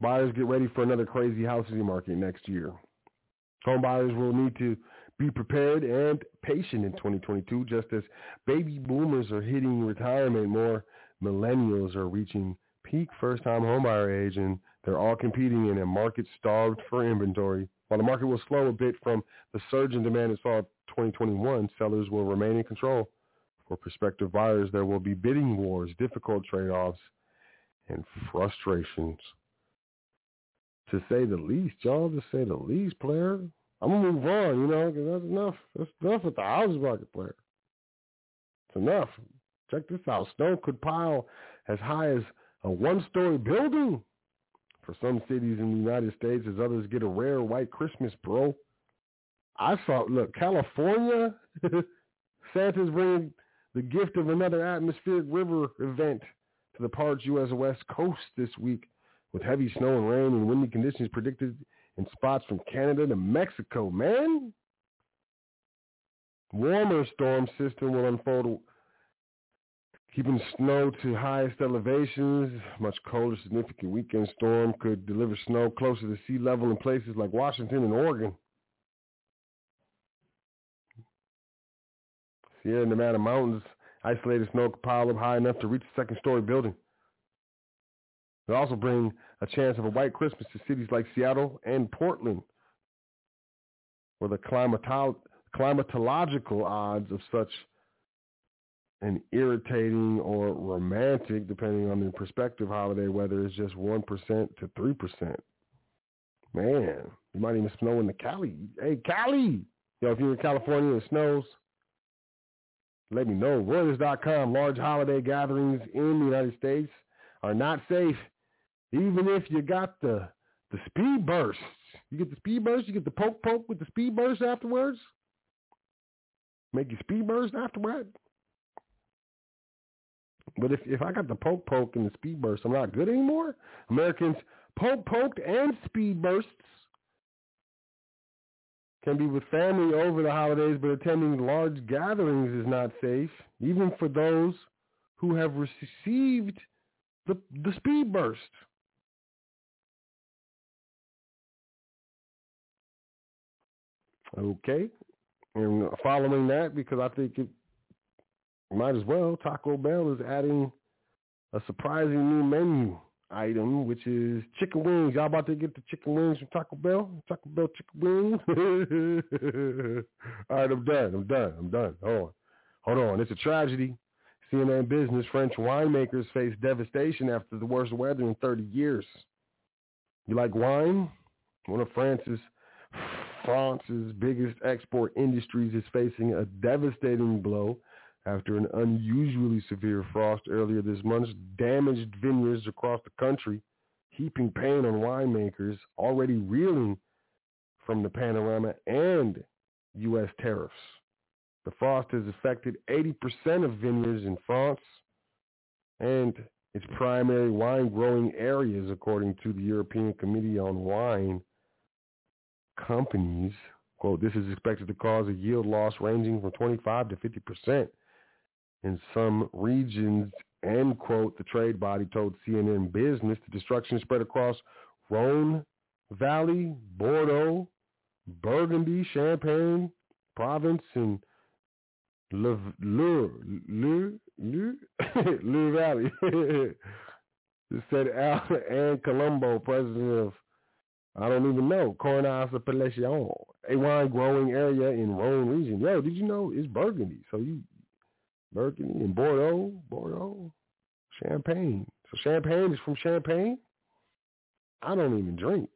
Buyers 0.00 0.32
get 0.36 0.46
ready 0.46 0.68
for 0.74 0.82
another 0.82 1.06
crazy 1.06 1.44
housing 1.44 1.84
market 1.84 2.16
next 2.16 2.48
year. 2.48 2.72
Home 3.64 3.82
buyers 3.82 4.12
will 4.14 4.32
need 4.32 4.56
to 4.58 4.76
be 5.18 5.30
prepared 5.30 5.82
and 5.82 6.22
patient 6.42 6.84
in 6.84 6.92
2022, 6.92 7.64
just 7.64 7.88
as 7.92 8.02
baby 8.46 8.78
boomers 8.78 9.32
are 9.32 9.42
hitting 9.42 9.82
retirement, 9.84 10.48
more 10.48 10.84
millennials 11.22 11.96
are 11.96 12.08
reaching 12.08 12.56
peak 12.84 13.08
first-time 13.20 13.62
homebuyer 13.62 14.26
age, 14.26 14.36
and 14.36 14.58
they're 14.84 14.98
all 14.98 15.16
competing 15.16 15.66
in 15.68 15.78
a 15.78 15.86
market 15.86 16.26
starved 16.38 16.80
for 16.88 17.04
inventory. 17.04 17.68
While 17.88 17.98
the 17.98 18.04
market 18.04 18.26
will 18.26 18.40
slow 18.48 18.68
a 18.68 18.72
bit 18.72 18.94
from 19.02 19.24
the 19.52 19.60
surge 19.70 19.94
in 19.94 20.02
demand 20.02 20.32
it 20.32 20.40
saw 20.42 20.62
2021, 20.88 21.68
sellers 21.78 22.08
will 22.10 22.24
remain 22.24 22.56
in 22.56 22.64
control. 22.64 23.08
For 23.66 23.76
prospective 23.76 24.32
buyers, 24.32 24.70
there 24.72 24.86
will 24.86 25.00
be 25.00 25.14
bidding 25.14 25.56
wars, 25.56 25.90
difficult 25.98 26.44
trade-offs, 26.44 26.98
and 27.88 28.04
frustrations. 28.32 29.18
To 30.90 31.00
say 31.10 31.26
the 31.26 31.36
least, 31.36 31.76
y'all, 31.82 32.10
to 32.10 32.22
say 32.32 32.44
the 32.44 32.56
least, 32.56 32.98
player. 32.98 33.40
I'm 33.80 33.90
gonna 33.90 34.12
move 34.12 34.26
on, 34.26 34.60
you 34.60 34.66
know, 34.66 34.90
because 34.90 35.06
that's 35.06 35.30
enough. 35.30 35.54
That's 35.76 35.90
enough 36.02 36.24
with 36.24 36.36
the 36.36 36.42
housing 36.42 36.82
market 36.82 37.12
player. 37.12 37.34
It's 38.68 38.76
enough. 38.76 39.10
Check 39.70 39.86
this 39.88 40.00
out. 40.08 40.26
Snow 40.36 40.56
could 40.56 40.80
pile 40.80 41.26
as 41.68 41.78
high 41.78 42.10
as 42.10 42.22
a 42.64 42.70
one-story 42.70 43.38
building 43.38 44.02
for 44.82 44.96
some 45.00 45.20
cities 45.28 45.58
in 45.58 45.72
the 45.72 45.76
United 45.76 46.14
States 46.16 46.44
as 46.48 46.58
others 46.58 46.86
get 46.86 47.02
a 47.02 47.06
rare 47.06 47.42
white 47.42 47.70
Christmas, 47.70 48.12
bro. 48.24 48.54
I 49.58 49.76
saw, 49.86 50.04
look, 50.08 50.34
California, 50.34 51.34
Santa's 52.54 52.90
bringing 52.90 53.32
the 53.74 53.82
gift 53.82 54.16
of 54.16 54.28
another 54.28 54.64
atmospheric 54.64 55.24
river 55.28 55.68
event 55.80 56.22
to 56.76 56.82
the 56.82 56.88
parts 56.88 57.24
U.S. 57.26 57.50
West 57.50 57.82
Coast 57.88 58.20
this 58.36 58.50
week 58.58 58.84
with 59.32 59.42
heavy 59.42 59.72
snow 59.76 59.98
and 59.98 60.08
rain 60.08 60.26
and 60.26 60.46
windy 60.46 60.68
conditions 60.68 61.08
predicted 61.12 61.56
in 61.96 62.06
spots 62.12 62.44
from 62.48 62.60
Canada 62.70 63.06
to 63.06 63.16
Mexico, 63.16 63.90
man. 63.90 64.52
Warmer 66.52 67.04
storm 67.12 67.46
system 67.58 67.92
will 67.92 68.06
unfold, 68.06 68.60
keeping 70.14 70.40
snow 70.56 70.90
to 71.02 71.14
highest 71.14 71.60
elevations. 71.60 72.58
Much 72.80 72.96
colder, 73.06 73.36
significant 73.42 73.90
weekend 73.90 74.30
storm 74.36 74.72
could 74.80 75.04
deliver 75.04 75.36
snow 75.46 75.68
closer 75.68 76.02
to 76.02 76.16
sea 76.26 76.38
level 76.38 76.70
in 76.70 76.76
places 76.78 77.16
like 77.16 77.32
Washington 77.32 77.84
and 77.84 77.92
Oregon. 77.92 78.32
Sierra 82.62 82.86
Nevada 82.86 83.18
mountains, 83.18 83.62
isolated 84.04 84.48
snow 84.52 84.68
pile 84.82 85.10
up 85.10 85.16
high 85.16 85.36
enough 85.36 85.58
to 85.60 85.66
reach 85.66 85.82
a 85.82 86.00
second-story 86.00 86.42
building. 86.42 86.74
It 88.48 88.52
also 88.52 88.76
bring 88.76 89.12
a 89.40 89.46
chance 89.46 89.78
of 89.78 89.84
a 89.84 89.90
white 89.90 90.12
Christmas 90.12 90.46
to 90.52 90.60
cities 90.66 90.88
like 90.90 91.06
Seattle 91.14 91.60
and 91.64 91.90
Portland. 91.90 92.42
or 94.20 94.28
the 94.28 94.38
climato- 94.38 95.16
climatological 95.54 96.64
odds 96.64 97.10
of 97.12 97.20
such 97.30 97.50
an 99.02 99.22
irritating 99.32 100.18
or 100.20 100.52
romantic, 100.52 101.46
depending 101.46 101.90
on 101.90 102.04
the 102.04 102.10
perspective, 102.12 102.68
holiday 102.68 103.06
weather 103.08 103.46
is 103.46 103.52
just 103.52 103.76
1% 103.76 104.56
to 104.58 104.68
3%. 104.68 105.36
Man, 106.54 107.10
you 107.34 107.40
might 107.40 107.56
even 107.56 107.70
snow 107.78 108.00
in 108.00 108.06
the 108.06 108.12
Cali. 108.12 108.56
Hey, 108.80 108.96
Cali! 109.04 109.60
Yo, 110.00 110.10
if 110.12 110.18
you're 110.18 110.32
in 110.34 110.40
California 110.40 110.96
it 110.96 111.04
snows, 111.10 111.44
let 113.10 113.26
me 113.26 113.34
know. 113.34 113.62
Reuters.com, 113.62 114.52
large 114.52 114.76
holiday 114.76 115.20
gatherings 115.20 115.80
in 115.94 116.18
the 116.18 116.24
United 116.26 116.56
States 116.58 116.90
are 117.42 117.54
not 117.54 117.80
safe, 117.88 118.16
even 118.92 119.28
if 119.28 119.44
you 119.48 119.62
got 119.62 120.00
the 120.00 120.28
the 120.70 120.78
speed 120.86 121.24
bursts. 121.24 121.62
You 122.10 122.18
get 122.18 122.30
the 122.30 122.36
speed 122.36 122.64
burst, 122.64 122.86
you 122.86 122.92
get 122.92 123.04
the 123.04 123.10
poke 123.10 123.42
poke 123.42 123.66
with 123.68 123.78
the 123.78 123.86
speed 123.86 124.14
burst 124.14 124.42
afterwards. 124.42 124.98
Make 126.74 126.90
you 126.90 126.98
speed 127.00 127.26
burst 127.26 127.54
afterward. 127.54 128.08
But 130.58 130.72
if 130.72 130.80
if 130.84 131.00
I 131.00 131.12
got 131.12 131.28
the 131.28 131.34
poke 131.34 131.64
poke 131.66 131.96
and 131.96 132.06
the 132.06 132.12
speed 132.14 132.42
burst, 132.42 132.64
I'm 132.66 132.72
not 132.72 132.92
good 132.92 133.08
anymore. 133.08 133.56
Americans 133.88 134.36
poke 134.78 135.06
poked 135.06 135.38
and 135.38 135.74
speed 135.86 136.20
bursts 136.20 136.50
can 139.08 139.16
be 139.16 139.26
with 139.26 139.42
family 139.50 139.94
over 139.94 140.22
the 140.22 140.30
holidays, 140.30 140.78
but 140.80 140.88
attending 140.88 141.46
large 141.46 141.86
gatherings 141.86 142.54
is 142.60 142.66
not 142.68 142.90
safe, 143.00 143.30
even 143.60 143.90
for 143.98 144.06
those 144.06 144.52
who 145.16 145.34
have 145.34 145.52
received 145.54 146.58
the, 147.26 147.36
the 147.64 147.72
speed 147.76 148.12
burst. 148.12 148.40
Okay. 154.36 154.88
And 155.54 155.88
following 156.02 156.46
that, 156.48 156.74
because 156.74 156.98
I 157.00 157.08
think 157.08 157.38
it 157.38 157.48
might 158.70 158.94
as 158.94 159.04
well, 159.04 159.38
Taco 159.42 159.78
Bell 159.78 160.12
is 160.12 160.20
adding 160.20 160.70
a 161.54 161.62
surprising 161.66 162.28
new 162.28 162.44
menu 162.44 162.98
item, 163.30 163.86
which 163.86 164.06
is 164.06 164.42
chicken 164.58 164.82
wings. 164.82 165.14
Y'all 165.14 165.26
about 165.26 165.46
to 165.46 165.54
get 165.54 165.74
the 165.74 165.82
chicken 165.88 166.14
wings 166.14 166.38
from 166.38 166.48
Taco 166.48 166.76
Bell? 166.76 167.10
Taco 167.28 167.48
Bell 167.48 167.68
chicken 167.68 168.40
wings? 168.48 170.04
All 170.50 170.56
right, 170.56 170.70
I'm 170.70 170.84
done. 170.84 171.14
I'm 171.14 171.26
done. 171.26 171.54
I'm 171.58 171.70
done. 171.70 171.94
Hold 172.02 172.22
on. 172.22 172.30
Hold 172.82 172.98
on. 172.98 173.20
It's 173.20 173.30
a 173.30 173.36
tragedy. 173.36 173.94
CNN 174.52 174.88
Business 174.88 175.26
French 175.30 175.52
winemakers 175.58 176.24
face 176.32 176.54
devastation 176.62 177.28
after 177.28 177.58
the 177.58 177.66
worst 177.66 177.92
weather 177.92 178.22
in 178.22 178.34
30 178.36 178.62
years. 178.64 179.04
You 180.26 180.34
like 180.36 180.54
wine? 180.54 181.10
One 181.66 181.80
of 181.80 181.88
France's 181.92 182.40
France's 183.44 184.12
biggest 184.18 184.56
export 184.64 185.12
industries 185.16 185.74
is 185.74 185.84
facing 185.92 186.34
a 186.34 186.44
devastating 186.44 187.40
blow 187.40 187.78
after 188.26 188.56
an 188.56 188.66
unusually 188.74 189.62
severe 189.68 190.04
frost 190.12 190.42
earlier 190.50 190.82
this 190.82 191.02
month 191.04 191.28
damaged 191.56 192.14
vineyards 192.20 192.66
across 192.66 193.00
the 193.04 193.10
country, 193.18 193.62
heaping 194.10 194.50
pain 194.50 194.84
on 194.84 195.00
winemakers 195.00 195.78
already 195.96 196.36
reeling 196.36 196.96
from 197.86 198.02
the 198.02 198.08
panorama 198.08 198.74
and 198.86 199.42
U.S. 199.94 200.28
tariffs. 200.40 200.74
The 201.64 201.70
frost 201.78 202.08
has 202.12 202.22
affected 202.28 202.76
80% 202.90 203.64
of 203.64 203.78
vineyards 203.78 204.24
in 204.24 204.36
France 204.46 204.80
and 206.00 206.34
its 206.74 206.84
primary 206.96 207.50
wine 207.50 207.88
growing 207.88 208.32
areas, 208.36 208.90
according 208.90 209.36
to 209.42 209.52
the 209.52 209.62
European 209.62 210.12
Committee 210.14 210.58
on 210.58 210.84
Wine 210.84 211.40
Companies. 212.86 213.52
Quote, 213.98 214.20
this 214.20 214.34
is 214.34 214.50
expected 214.52 214.86
to 214.88 214.94
cause 214.94 215.28
a 215.28 215.32
yield 215.32 215.66
loss 215.66 215.94
ranging 216.00 216.40
from 216.40 216.52
25 216.52 217.08
to 217.08 217.16
50 217.16 217.40
percent 217.40 217.90
in 218.84 219.00
some 219.14 219.48
regions, 219.52 220.32
end 220.64 220.98
quote, 220.98 221.36
the 221.38 221.44
trade 221.44 221.78
body 221.80 222.06
told 222.12 222.34
CNN 222.46 222.92
Business. 222.92 223.38
The 223.44 223.56
destruction 223.56 224.00
spread 224.00 224.20
across 224.20 224.56
Rhone 225.10 225.64
Valley, 226.12 226.74
Bordeaux, 226.96 227.68
Burgundy, 228.42 229.06
Champagne, 229.12 229.90
Provence, 230.36 230.82
and 230.94 231.18
Le, 232.32 232.58
Le, 232.80 233.30
Le, 233.68 234.12
Le, 234.38 234.74
Le 235.42 235.72
Valley. 235.72 236.10
said 237.90 238.08
Al 238.08 238.42
and 238.70 239.02
Colombo, 239.02 239.58
president 239.58 240.18
of, 240.18 240.32
I 241.16 241.28
don't 241.28 241.50
even 241.50 241.68
know, 241.68 241.96
Cornas 241.98 242.54
Appellation, 242.54 243.04
a 243.04 243.76
wine 243.76 244.08
growing 244.08 244.52
area 244.52 244.90
in 244.90 245.14
Rhone 245.14 245.48
region. 245.48 245.80
Yo, 245.80 246.00
did 246.00 246.14
you 246.14 246.24
know 246.24 246.52
it's 246.54 246.66
Burgundy? 246.66 247.20
So 247.30 247.38
you 247.38 247.60
Burgundy 248.52 249.00
and 249.00 249.14
Bordeaux, 249.14 249.72
Bordeaux, 249.90 250.52
Champagne. 251.22 251.86
So 252.10 252.18
Champagne 252.22 252.72
is 252.72 252.78
from 252.84 252.96
Champagne. 253.02 253.58
I 254.82 254.94
don't 254.94 255.18
even 255.18 255.36
drink, 255.36 255.68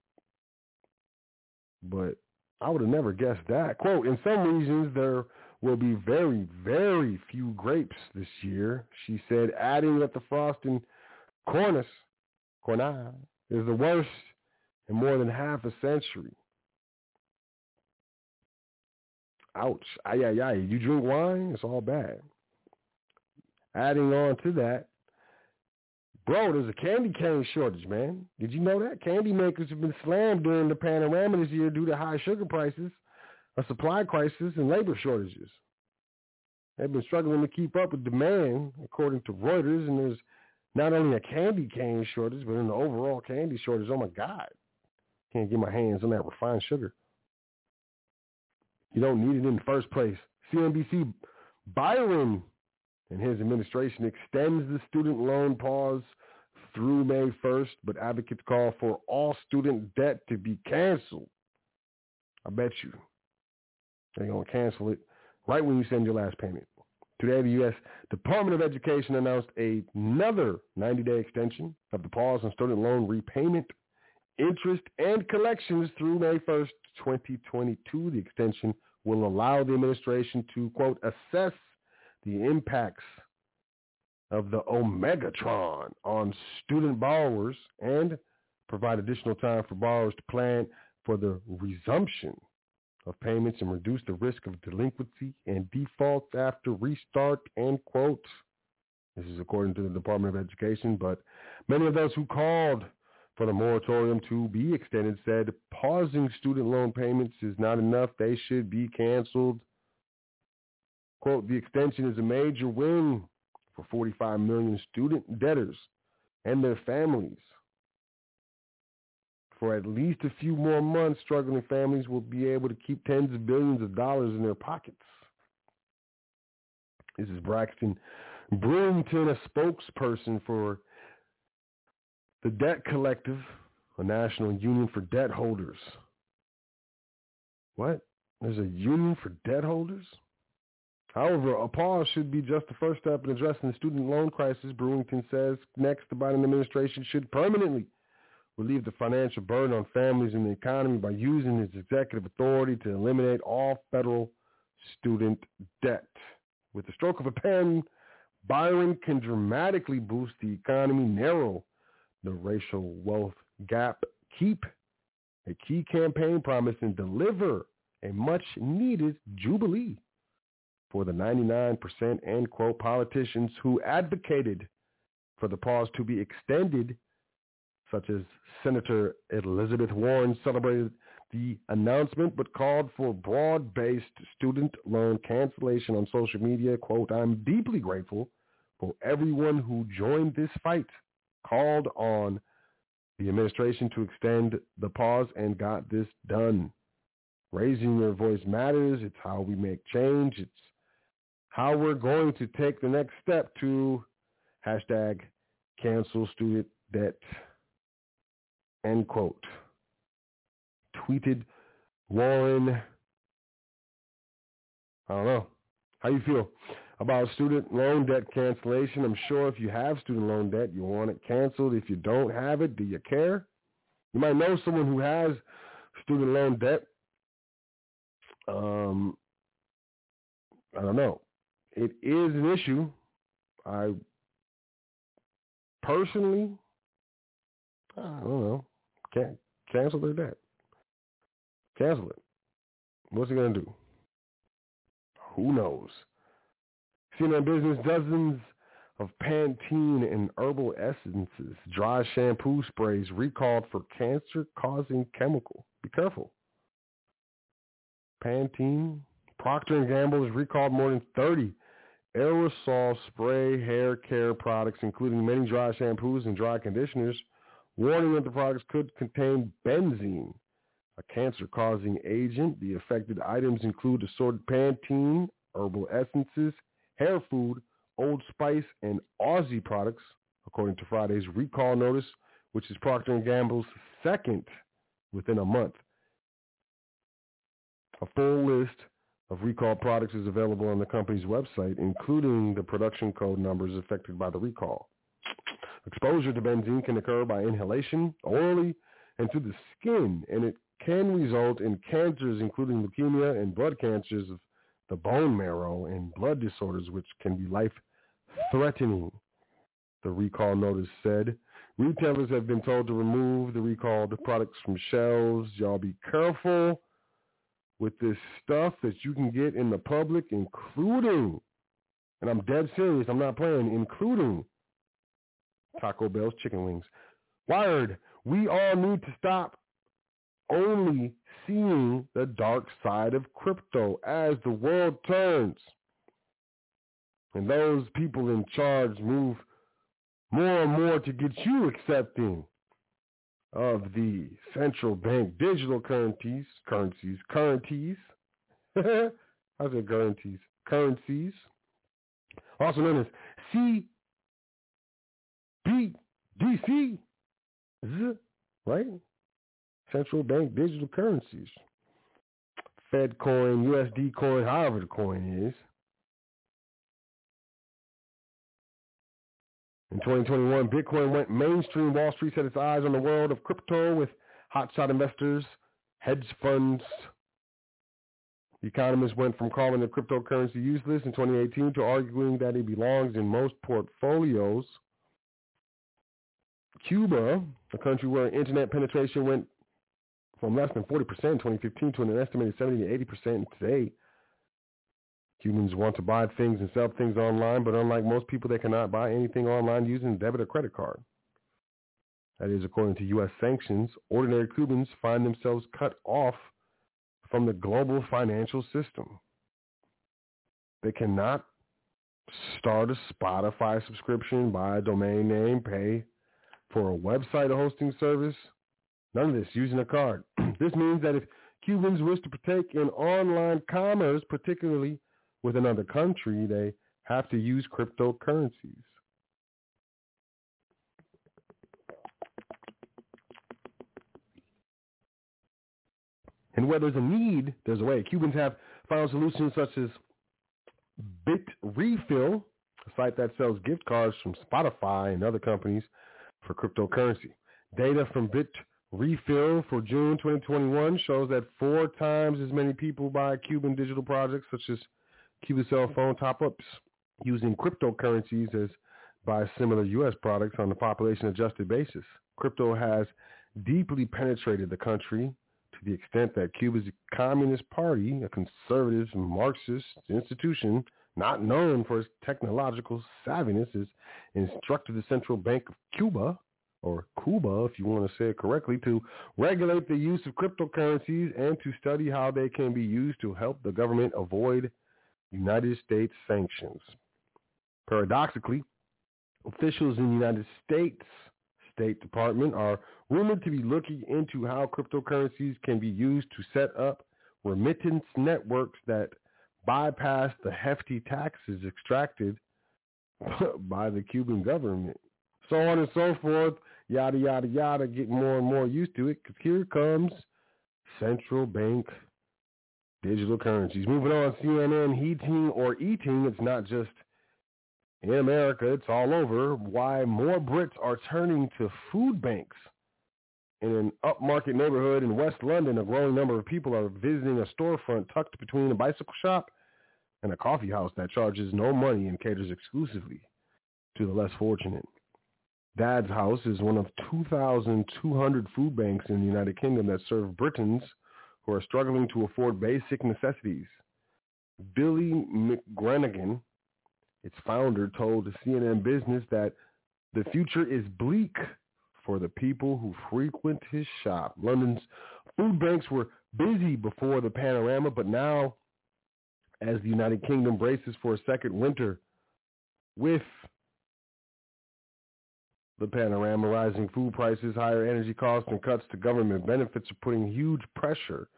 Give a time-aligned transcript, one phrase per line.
[1.83, 2.14] but
[2.61, 3.79] I would have never guessed that.
[3.79, 5.25] Quote, in some regions there
[5.61, 10.81] will be very, very few grapes this year, she said, adding that the frost in
[11.49, 11.85] Cornice,
[12.64, 13.14] Cornal,
[13.51, 14.09] is the worst
[14.89, 16.33] in more than half a century.
[19.57, 19.85] Ouch.
[20.07, 20.55] Ay, ay, ay.
[20.55, 22.20] You drink wine, it's all bad
[23.75, 24.87] adding on to that,
[26.27, 28.27] bro, there's a candy cane shortage, man.
[28.39, 29.03] Did you know that?
[29.03, 32.91] Candy makers have been slammed during the panorama this year due to high sugar prices,
[33.57, 35.49] a supply crisis, and labor shortages.
[36.79, 40.18] They've been struggling to keep up with demand, according to Reuters, and there's
[40.75, 43.89] not only a candy cane shortage, but an overall candy shortage.
[43.91, 44.49] Oh my God.
[45.33, 46.95] Can't get my hands on that refined sugar.
[48.95, 50.16] You don't need it in the first place.
[50.53, 51.12] CNBC
[51.75, 52.43] Byron
[53.11, 56.03] and his administration extends the student loan pause
[56.75, 61.29] through May 1st, but advocates call for all student debt to be canceled.
[62.47, 62.93] I bet you
[64.17, 64.99] they're going to cancel it
[65.47, 66.67] right when you send your last payment.
[67.21, 67.75] Today, the U.S.
[68.11, 73.67] Department of Education announced another 90-day extension of the pause on student loan repayment,
[74.39, 78.11] interest, and collections through May 1st, 2022.
[78.11, 78.75] The extension
[79.05, 81.53] will allow the administration to, quote, assess
[82.25, 83.05] the impacts
[84.31, 88.18] of the Omegatron on student borrowers and
[88.68, 90.66] provide additional time for borrowers to plan
[91.05, 92.35] for the resumption
[93.07, 98.25] of payments and reduce the risk of delinquency and defaults after restart, end quote.
[99.16, 101.20] This is according to the Department of Education, but
[101.68, 102.85] many of those who called
[103.37, 108.11] for the moratorium to be extended said pausing student loan payments is not enough.
[108.18, 109.61] They should be canceled.
[111.23, 113.23] Quote, the extension is a major win
[113.77, 115.77] for 45 million student debtors
[116.45, 117.39] and their families.
[119.61, 123.33] For at least a few more months, struggling families will be able to keep tens
[123.33, 124.97] of billions of dollars in their pockets.
[127.16, 127.97] This is Braxton
[128.55, 130.81] Brewington, a spokesperson for
[132.43, 133.39] the Debt Collective,
[133.99, 135.79] a national union for debt holders.
[137.77, 138.01] What?
[138.41, 140.05] There's a union for debt holders.
[141.15, 144.73] However, a pause should be just the first step in addressing the student loan crisis.
[144.73, 147.87] Brewington says next, the Biden administration should permanently
[148.57, 152.91] relieve the financial burden on families and the economy by using its executive authority to
[152.91, 154.31] eliminate all federal
[154.99, 155.39] student
[155.83, 156.07] debt.
[156.73, 157.83] With the stroke of a pen,
[158.49, 161.63] Byron can dramatically boost the economy, narrow
[162.25, 163.35] the racial wealth
[163.69, 164.03] gap,
[164.39, 164.65] keep
[165.47, 167.67] a key campaign promise, and deliver
[168.03, 169.99] a much-needed jubilee
[170.93, 171.78] for the 99%
[172.26, 174.68] end quote politicians who advocated
[175.38, 176.97] for the pause to be extended,
[177.90, 178.20] such as
[178.62, 180.90] Senator Elizabeth Warren celebrated
[181.32, 184.05] the announcement but called for broad-based
[184.36, 186.76] student loan cancellation on social media.
[186.76, 188.28] Quote, I'm deeply grateful
[188.78, 190.86] for everyone who joined this fight,
[191.47, 192.38] called on
[193.18, 196.70] the administration to extend the pause and got this done.
[197.53, 199.01] Raising your voice matters.
[199.03, 200.34] It's how we make change.
[200.38, 200.51] It's
[201.53, 204.03] how we're going to take the next step to
[204.67, 205.21] hashtag
[205.81, 207.15] cancel student debt,
[208.87, 209.45] end quote.
[210.97, 211.45] Tweeted
[212.09, 212.81] Warren,
[215.09, 215.47] I don't know.
[215.99, 216.49] How you feel
[217.01, 219.05] about student loan debt cancellation?
[219.05, 221.75] I'm sure if you have student loan debt, you want it canceled.
[221.75, 223.47] If you don't have it, do you care?
[224.15, 225.33] You might know someone who has
[226.03, 226.83] student loan debt.
[228.49, 229.19] Um,
[230.77, 231.21] I don't know
[231.77, 232.91] it is an issue.
[233.64, 233.93] I
[235.83, 236.51] personally,
[237.97, 238.64] I don't know,
[239.12, 239.39] can't
[239.70, 240.37] cancel their debt.
[241.79, 242.23] Cancel it.
[243.11, 243.75] What's it to do?
[245.35, 245.91] Who knows?
[247.18, 248.41] CNN Business, dozens
[248.99, 255.64] of Pantene and herbal essences, dry shampoo sprays recalled for cancer-causing chemical.
[255.83, 256.31] Be careful.
[258.25, 259.01] Pantene,
[259.39, 261.53] Procter & Gamble has recalled more than 30
[262.17, 267.17] aerosol spray hair care products, including many dry shampoos and dry conditioners,
[267.77, 270.35] warning that the products could contain benzene,
[270.99, 272.61] a cancer-causing agent.
[272.61, 276.55] The affected items include assorted Pantene, herbal essences,
[276.97, 277.63] hair food,
[277.99, 280.03] Old Spice, and Aussie products,
[280.47, 282.05] according to Friday's recall notice,
[282.53, 283.67] which is Procter & Gamble's
[284.03, 284.45] second
[285.13, 285.75] within a month.
[288.03, 288.77] A full list
[289.33, 294.18] of recalled products is available on the company's website, including the production code numbers affected
[294.18, 294.91] by the recall.
[295.87, 298.74] Exposure to benzene can occur by inhalation, orally,
[299.18, 300.55] and through the skin, and it
[300.85, 304.39] can result in cancers, including leukemia and blood cancers of
[304.91, 309.11] the bone marrow and blood disorders, which can be life-threatening.
[310.03, 311.39] The recall notice said
[311.78, 315.49] retailers have been told to remove the recalled products from shelves.
[315.55, 316.83] Y'all be careful
[317.83, 321.41] with this stuff that you can get in the public, including,
[322.20, 324.45] and I'm dead serious, I'm not playing, including
[325.80, 326.85] Taco Bell's chicken wings.
[327.49, 329.59] Wired, we all need to stop
[330.49, 331.12] only
[331.45, 335.59] seeing the dark side of crypto as the world turns.
[337.35, 339.37] And those people in charge move
[340.30, 342.45] more and more to get you accepting
[343.53, 347.97] of the central bank digital currencies, currencies, currencies.
[348.77, 349.11] I
[349.71, 351.33] said currencies, currencies,
[352.59, 353.07] also known as
[355.67, 356.99] CBDC,
[358.67, 358.87] right?
[359.93, 361.49] Central bank digital currencies.
[362.91, 365.55] Fed coin, USD coin, however the coin is.
[369.93, 371.93] In 2021, Bitcoin went mainstream.
[371.93, 374.09] Wall Street set its eyes on the world of crypto with
[374.55, 375.45] hotshot investors,
[375.99, 376.82] hedge funds.
[378.62, 383.16] The economists went from calling the cryptocurrency useless in 2018 to arguing that it belongs
[383.16, 384.64] in most portfolios.
[386.88, 387.43] Cuba,
[387.74, 389.47] a country where internet penetration went
[390.40, 393.93] from less than 40% in 2015 to an estimated 70 to 80% today,
[395.43, 398.93] Cubans want to buy things and sell things online, but unlike most people, they cannot
[398.93, 401.03] buy anything online using debit or credit card.
[402.38, 403.30] That is, according to U.S.
[403.40, 406.34] sanctions, ordinary Cubans find themselves cut off
[407.30, 409.18] from the global financial system.
[410.82, 411.45] They cannot
[412.59, 416.05] start a Spotify subscription, buy a domain name, pay
[416.72, 418.34] for a website hosting service.
[419.14, 420.24] None of this using a card.
[420.61, 421.24] this means that if
[421.64, 424.99] Cubans wish to partake in online commerce, particularly
[425.43, 426.72] with another country, they
[427.05, 428.82] have to use cryptocurrencies.
[436.55, 438.03] And where there's a need, there's a way.
[438.03, 438.57] Cubans have
[438.88, 439.88] found solutions such as
[441.24, 442.45] Bit Refill,
[442.86, 445.82] a site that sells gift cards from Spotify and other companies
[446.47, 447.32] for cryptocurrency.
[447.76, 448.51] Data from Bit
[448.93, 454.47] Refill for June 2021 shows that four times as many people buy Cuban digital projects
[454.51, 454.78] such as
[455.45, 456.64] Cuban cell phone top-ups
[457.24, 458.70] using cryptocurrencies as
[459.24, 460.14] buy similar U.S.
[460.22, 462.05] products on a population-adjusted basis.
[462.36, 463.07] Crypto has
[463.64, 465.32] deeply penetrated the country
[465.72, 466.84] to the extent that Cuba's
[467.14, 470.84] Communist Party, a conservative Marxist institution
[471.16, 473.86] not known for its technological savviness, has
[474.34, 476.38] instructed the Central Bank of Cuba,
[476.82, 479.01] or Cuba if you want to say it correctly, to
[479.36, 483.62] regulate the use of cryptocurrencies and to study how they can be used to help
[483.62, 484.70] the government avoid
[485.33, 486.80] United States sanctions.
[487.89, 488.62] Paradoxically,
[489.47, 491.03] officials in the United States
[491.74, 492.80] State Department are
[493.11, 497.05] rumored to be looking into how cryptocurrencies can be used to set up
[497.45, 499.11] remittance networks that
[499.66, 502.37] bypass the hefty taxes extracted
[503.68, 504.99] by the Cuban government.
[505.49, 506.55] So on and so forth,
[506.89, 510.12] yada, yada, yada, get more and more used to it because here comes
[511.01, 511.87] central bank
[513.03, 513.87] digital currencies.
[513.87, 516.91] Moving on, CNN heating or eating, it's not just
[518.03, 522.57] in America, it's all over, why more Brits are turning to food banks.
[523.61, 527.47] In an upmarket neighborhood in West London, a growing number of people are visiting a
[527.57, 529.51] storefront tucked between a bicycle shop
[530.25, 533.21] and a coffee house that charges no money and caters exclusively
[533.97, 534.85] to the less fortunate.
[535.77, 540.83] Dad's House is one of 2,200 food banks in the United Kingdom that serve Britons
[541.45, 543.66] who are struggling to afford basic necessities.
[544.74, 546.40] Billy McGranaghan,
[547.24, 549.53] its founder told CNN Business that
[550.14, 551.36] the future is bleak
[552.05, 554.34] for the people who frequent his shop.
[554.40, 554.80] London's
[555.36, 558.55] food banks were busy before the panorama, but now,
[559.61, 562.01] as the United Kingdom braces for a second winter
[562.97, 563.22] with
[565.83, 570.28] the panorama, rising food prices, higher energy costs, and cuts to government benefits are putting
[570.33, 571.28] huge pressure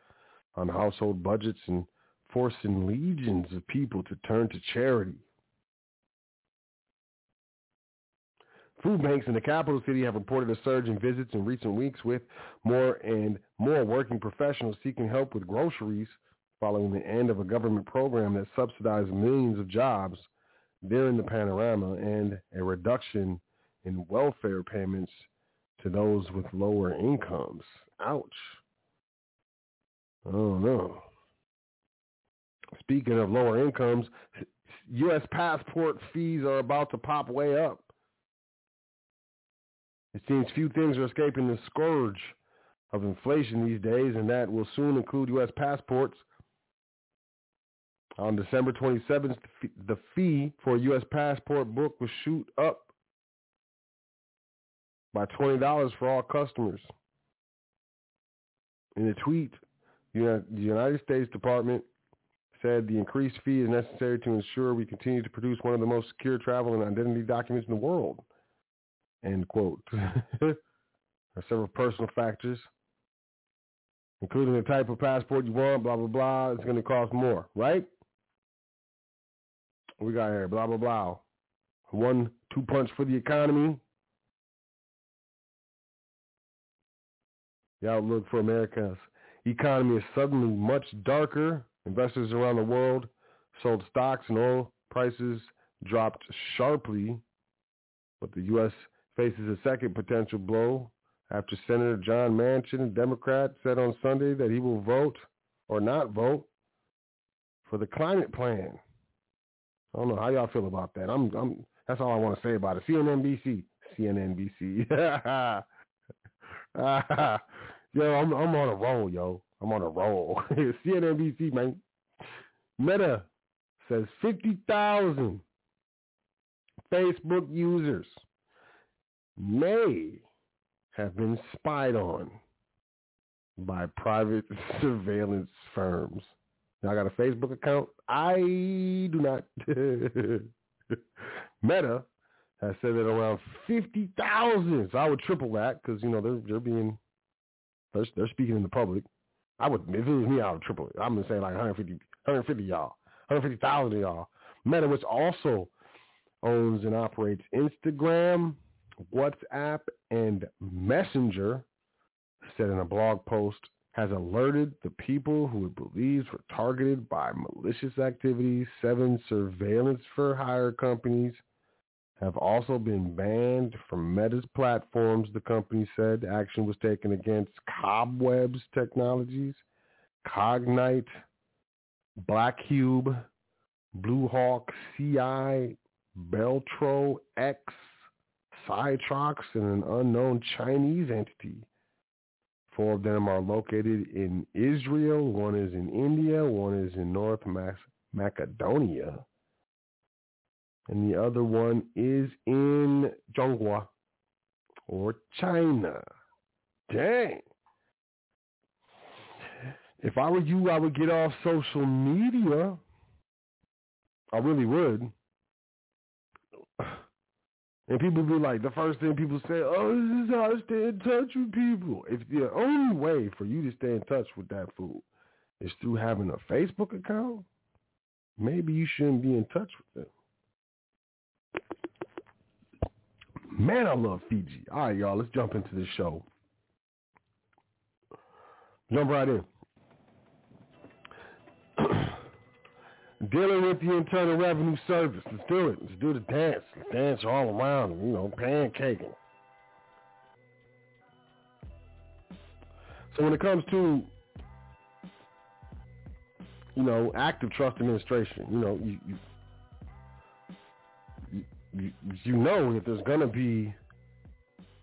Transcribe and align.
on 0.55 0.68
household 0.68 1.22
budgets 1.22 1.59
and 1.66 1.84
forcing 2.30 2.86
legions 2.86 3.47
of 3.57 3.66
people 3.66 4.03
to 4.03 4.14
turn 4.26 4.49
to 4.51 4.61
charity. 4.74 5.16
Food 8.82 9.03
banks 9.03 9.26
in 9.26 9.32
the 9.32 9.40
capital 9.40 9.80
city 9.86 10.03
have 10.03 10.14
reported 10.14 10.51
a 10.51 10.62
surge 10.62 10.88
in 10.88 10.99
visits 10.99 11.30
in 11.32 11.42
recent 11.42 11.72
weeks 11.72 12.05
with 12.05 12.20
more 12.64 12.95
and 12.97 13.38
more 13.59 13.82
working 13.82 14.20
professionals 14.20 14.76
seeking 14.82 15.09
help 15.09 15.32
with 15.34 15.47
groceries 15.47 16.09
following 16.61 16.92
the 16.92 17.07
end 17.07 17.30
of 17.30 17.40
a 17.40 17.45
government 17.45 17.86
program 17.86 18.34
that 18.34 18.47
subsidized 18.55 19.11
millions 19.11 19.59
of 19.59 19.68
jobs 19.68 20.18
during 20.88 21.16
the 21.16 21.22
panorama 21.22 21.92
and 21.95 22.38
a 22.55 22.62
reduction 22.62 23.40
in 23.85 24.05
welfare 24.09 24.62
payments 24.62 25.12
to 25.82 25.91
those 25.91 26.24
with 26.32 26.47
lower 26.53 26.95
incomes. 26.95 27.62
Ouch. 28.01 28.24
Oh 30.26 30.59
no. 30.59 31.03
Speaking 32.80 33.18
of 33.18 33.30
lower 33.30 33.62
incomes, 33.62 34.07
U.S. 34.93 35.22
passport 35.30 35.99
fees 36.12 36.43
are 36.45 36.59
about 36.59 36.91
to 36.91 36.99
pop 36.99 37.28
way 37.28 37.62
up. 37.62 37.80
It 40.14 40.22
seems 40.28 40.47
few 40.55 40.68
things 40.70 40.97
are 40.97 41.05
escaping 41.05 41.49
the 41.49 41.59
scourge 41.66 42.18
of 42.93 43.05
inflation 43.05 43.66
these 43.66 43.80
days, 43.80 44.14
and 44.14 44.28
that 44.30 44.51
will 44.51 44.66
soon 44.76 44.97
include 44.97 45.28
U.S. 45.30 45.51
passports. 45.57 46.16
On 48.16 48.37
December 48.37 48.72
27th, 48.72 49.37
the 49.89 49.99
fee 50.14 50.53
for 50.62 50.76
a 50.76 50.80
U.S. 50.80 51.03
passport 51.11 51.74
book 51.74 52.01
will 52.01 52.09
shoot 52.24 52.47
up 52.59 52.84
by 55.15 55.25
$20 55.27 55.91
for 55.99 56.09
all 56.09 56.23
customers. 56.23 56.81
In 58.97 59.09
a 59.09 59.15
tweet, 59.15 59.55
the 60.12 60.43
United 60.55 61.01
States 61.03 61.31
Department 61.33 61.83
said 62.61 62.87
the 62.87 62.99
increased 62.99 63.37
fee 63.45 63.61
is 63.61 63.69
necessary 63.69 64.19
to 64.21 64.31
ensure 64.31 64.75
we 64.75 64.85
continue 64.85 65.23
to 65.23 65.31
produce 65.31 65.59
one 65.62 65.75
of 65.75 65.81
the 65.81 65.87
most 65.87 66.09
secure 66.09 66.39
travel 66.39 66.75
and 66.75 66.83
identity 66.83 67.23
documents 67.23 67.69
in 67.69 67.75
the 67.75 67.81
world. 67.81 68.21
End 69.25 69.47
quote. 69.49 69.81
there 70.41 70.57
are 71.37 71.45
several 71.49 71.69
personal 71.69 72.11
factors, 72.15 72.59
including 74.23 74.55
the 74.55 74.62
type 74.62 74.89
of 74.89 74.99
passport 74.99 75.47
you 75.47 75.53
want, 75.53 75.83
blah, 75.83 75.97
blah, 75.97 76.07
blah. 76.07 76.53
It's 76.53 76.65
going 76.65 76.77
to 76.77 76.83
cost 76.83 77.12
more, 77.12 77.49
right? 77.55 77.85
We 80.01 80.12
got 80.12 80.29
here, 80.31 80.49
blah, 80.49 80.67
blah, 80.67 80.77
blah. 80.77 81.17
One, 81.91 82.31
two 82.53 82.62
punch 82.62 82.91
for 82.97 83.05
the 83.05 83.15
economy. 83.15 83.79
The 87.85 87.91
outlook 87.91 88.24
for 88.30 88.41
America's 88.41 88.97
economy 89.45 89.99
is 89.99 90.03
suddenly 90.14 90.57
much 90.57 90.87
darker. 91.05 91.66
Investors 91.85 92.32
around 92.32 92.57
the 92.57 92.64
world 92.64 93.07
sold 93.62 93.85
stocks 93.91 94.24
and 94.28 94.39
oil 94.39 94.72
prices 94.91 95.39
dropped 95.85 96.24
sharply, 96.57 97.18
but 98.22 98.32
the 98.32 98.41
U.S 98.45 98.72
faces 99.16 99.47
a 99.49 99.59
second 99.62 99.95
potential 99.95 100.39
blow 100.39 100.91
after 101.30 101.57
Senator 101.66 101.99
John 101.99 102.32
Manchin, 102.32 102.85
a 102.85 102.87
Democrat, 102.87 103.53
said 103.62 103.78
on 103.78 103.95
Sunday 104.03 104.32
that 104.32 104.51
he 104.51 104.61
will 104.61 104.80
vote 104.80 105.18
or 105.68 105.78
not 105.78 106.11
vote 106.11 106.47
for 107.68 107.76
the 107.76 107.87
climate 107.87 108.32
plan. 108.32 108.78
I 109.95 109.99
don't 109.99 110.09
know 110.09 110.16
how 110.16 110.30
y'all 110.30 110.49
feel 110.49 110.66
about 110.66 110.95
that. 110.95 111.11
I'm, 111.11 111.30
I'm. 111.35 111.66
That's 111.87 112.01
all 112.01 112.12
I 112.12 112.16
want 112.16 112.41
to 112.41 112.49
say 112.49 112.55
about 112.55 112.78
it. 112.78 112.82
CNNBC, 112.89 113.62
CNNBC. 113.99 115.62
yo, 117.95 118.14
I'm, 118.14 118.32
I'm 118.32 118.55
on 118.55 118.68
a 118.68 118.74
roll, 118.74 119.09
yo. 119.11 119.42
I'm 119.61 119.72
on 119.72 119.82
a 119.82 119.88
roll. 119.88 120.42
CNNBC, 120.51 121.53
man. 121.53 121.76
Meta 122.78 123.22
says 123.88 124.05
50,000 124.20 125.40
Facebook 126.92 127.47
users 127.51 128.07
may 129.38 130.12
have 130.92 131.16
been 131.16 131.38
spied 131.55 131.97
on 131.97 132.30
by 133.59 133.86
private 133.97 134.45
surveillance 134.80 135.51
firms. 135.74 136.22
Now 136.82 136.90
I 136.92 136.95
got 136.95 137.07
a 137.07 137.11
Facebook 137.11 137.53
account. 137.53 137.88
I 138.09 138.36
do 138.36 139.11
not. 139.14 139.45
Meta 141.62 142.03
has 142.61 142.74
said 142.82 142.95
that 142.95 143.07
around 143.07 143.38
fifty 143.66 144.11
thousand. 144.18 144.90
So 144.92 144.99
I 144.99 145.09
would 145.09 145.20
triple 145.20 145.51
that 145.53 145.80
because 145.82 146.03
you 146.03 146.11
know 146.11 146.20
they're 146.20 146.40
they're 146.47 146.61
being 146.61 146.99
they're, 147.95 148.07
they're 148.16 148.28
speaking 148.28 148.57
in 148.57 148.62
the 148.62 148.68
public. 148.68 149.05
I 149.61 149.68
would 149.68 149.82
if 149.88 150.07
it 150.07 150.11
was 150.11 150.26
me, 150.28 150.40
I 150.40 150.51
would 150.51 150.62
triple 150.62 150.88
it. 150.88 150.97
I'm 151.01 151.14
gonna 151.14 151.28
say 151.28 151.34
like 151.34 151.55
150, 151.55 151.92
150 152.24 152.64
y'all, 152.64 152.97
150,000 153.28 154.01
y'all. 154.01 154.28
Meta, 154.64 154.88
which 154.88 155.05
also 155.05 155.68
owns 156.42 156.84
and 156.84 156.95
operates 156.95 157.42
Instagram, 157.55 158.55
WhatsApp 159.14 159.80
and 160.11 160.47
Messenger 160.61 161.64
said 162.57 162.70
in 162.70 162.78
a 162.78 162.84
blog 162.84 163.24
post 163.26 163.59
has 163.92 164.11
alerted 164.11 164.74
the 164.82 164.90
people 164.90 165.47
who 165.47 165.66
it 165.66 165.76
believes 165.76 166.26
were 166.32 166.40
targeted 166.55 167.09
by 167.09 167.30
malicious 167.32 167.97
activities. 167.99 168.66
Seven 168.82 169.20
surveillance 169.28 170.03
for 170.14 170.34
hire 170.34 170.72
companies 170.72 171.32
have 172.21 172.37
also 172.37 172.79
been 172.79 173.15
banned 173.15 173.75
from 173.89 174.15
Meta's 174.15 174.45
platforms, 174.55 175.29
the 175.35 175.41
company 175.41 175.89
said. 175.97 176.25
Action 176.25 176.65
was 176.65 176.77
taken 176.81 177.12
against 177.12 177.53
Cobwebs 177.81 178.61
Technologies, 178.73 179.55
Cognyte, 180.27 181.07
Blackcube, 182.29 183.23
Bluehawk, 184.01 184.69
CI, 184.97 185.77
Beltro, 186.31 187.17
X, 187.37 187.61
Cytrox, 188.69 189.37
and 189.55 189.83
an 189.83 189.91
unknown 189.91 190.41
Chinese 190.57 191.11
entity. 191.11 191.57
Four 192.75 192.95
of 192.95 193.03
them 193.03 193.29
are 193.29 193.41
located 193.41 194.09
in 194.15 194.47
Israel. 194.55 195.31
One 195.31 195.55
is 195.55 195.73
in 195.74 195.89
India. 195.89 196.45
One 196.45 196.74
is 196.86 196.95
in 196.95 197.12
North 197.12 197.41
Macedonia. 198.12 199.24
And 200.89 201.11
the 201.11 201.20
other 201.23 201.43
one 201.43 201.85
is 201.97 202.31
in 202.47 203.11
Zhonghua 203.36 203.86
or 204.86 205.16
China. 205.40 206.02
Dang. 206.93 207.40
If 210.02 210.19
I 210.19 210.31
were 210.31 210.40
you, 210.40 210.69
I 210.69 210.78
would 210.78 210.94
get 210.94 211.11
off 211.11 211.32
social 211.43 211.86
media. 211.86 212.77
I 214.32 214.39
really 214.39 214.66
would. 214.66 215.11
And 217.89 218.01
people 218.01 218.23
be 218.23 218.35
like, 218.35 218.62
the 218.62 218.70
first 218.70 219.01
thing 219.01 219.15
people 219.15 219.40
say, 219.47 219.61
oh, 219.62 219.94
this 219.94 220.24
is 220.24 220.31
how 220.35 220.52
I 220.52 220.61
stay 220.65 220.89
in 220.89 220.98
touch 221.01 221.31
with 221.35 221.52
people. 221.52 222.05
If 222.11 222.20
the 222.28 222.51
only 222.52 222.97
way 222.97 223.31
for 223.36 223.44
you 223.44 223.62
to 223.70 223.77
stay 223.77 223.93
in 223.93 224.01
touch 224.02 224.27
with 224.36 224.48
that 224.48 224.69
fool 224.77 225.02
is 225.61 225.70
through 225.81 225.97
having 225.97 226.31
a 226.31 226.52
Facebook 226.52 226.94
account, 226.94 227.44
maybe 228.39 228.73
you 228.73 228.86
shouldn't 228.97 229.23
be 229.23 229.35
in 229.35 229.44
touch 229.47 229.70
with 229.78 230.05
them. 230.05 230.06
Man, 233.56 233.86
I 233.86 233.94
love 233.94 234.20
Fiji. 234.28 234.64
All 234.72 234.89
right, 234.89 234.97
y'all, 234.97 235.16
let's 235.16 235.31
jump 235.32 235.55
into 235.55 235.74
the 235.74 235.86
show. 235.97 236.24
Jump 238.93 239.10
right 239.10 239.28
in. 239.28 239.44
Dealing 243.31 243.62
with 243.62 243.81
the 243.81 243.93
Internal 243.93 244.36
Revenue 244.36 244.76
Service. 244.89 245.22
Let's 245.31 245.44
do 245.48 245.68
it. 245.68 245.78
Let's 245.81 245.94
do 246.01 246.12
the 246.12 246.20
dance. 246.20 246.64
Let's 246.76 246.90
dance 246.93 247.20
all 247.24 247.48
around, 247.48 248.01
you 248.01 248.12
know, 248.12 248.32
pancaking. 248.36 249.14
So 253.16 253.22
when 253.22 253.32
it 253.32 253.40
comes 253.40 253.62
to, 253.70 254.02
you 256.74 256.82
know, 256.82 257.12
active 257.14 257.52
trust 257.52 257.76
administration, 257.76 258.47
you 258.51 258.59
know, 258.59 258.81
you 258.82 258.98
you, 259.06 259.16
you, 261.76 262.36
know 262.36 262.72
that 262.74 262.84
there's 262.84 263.02
going 263.02 263.20
to 263.20 263.26
be 263.26 263.74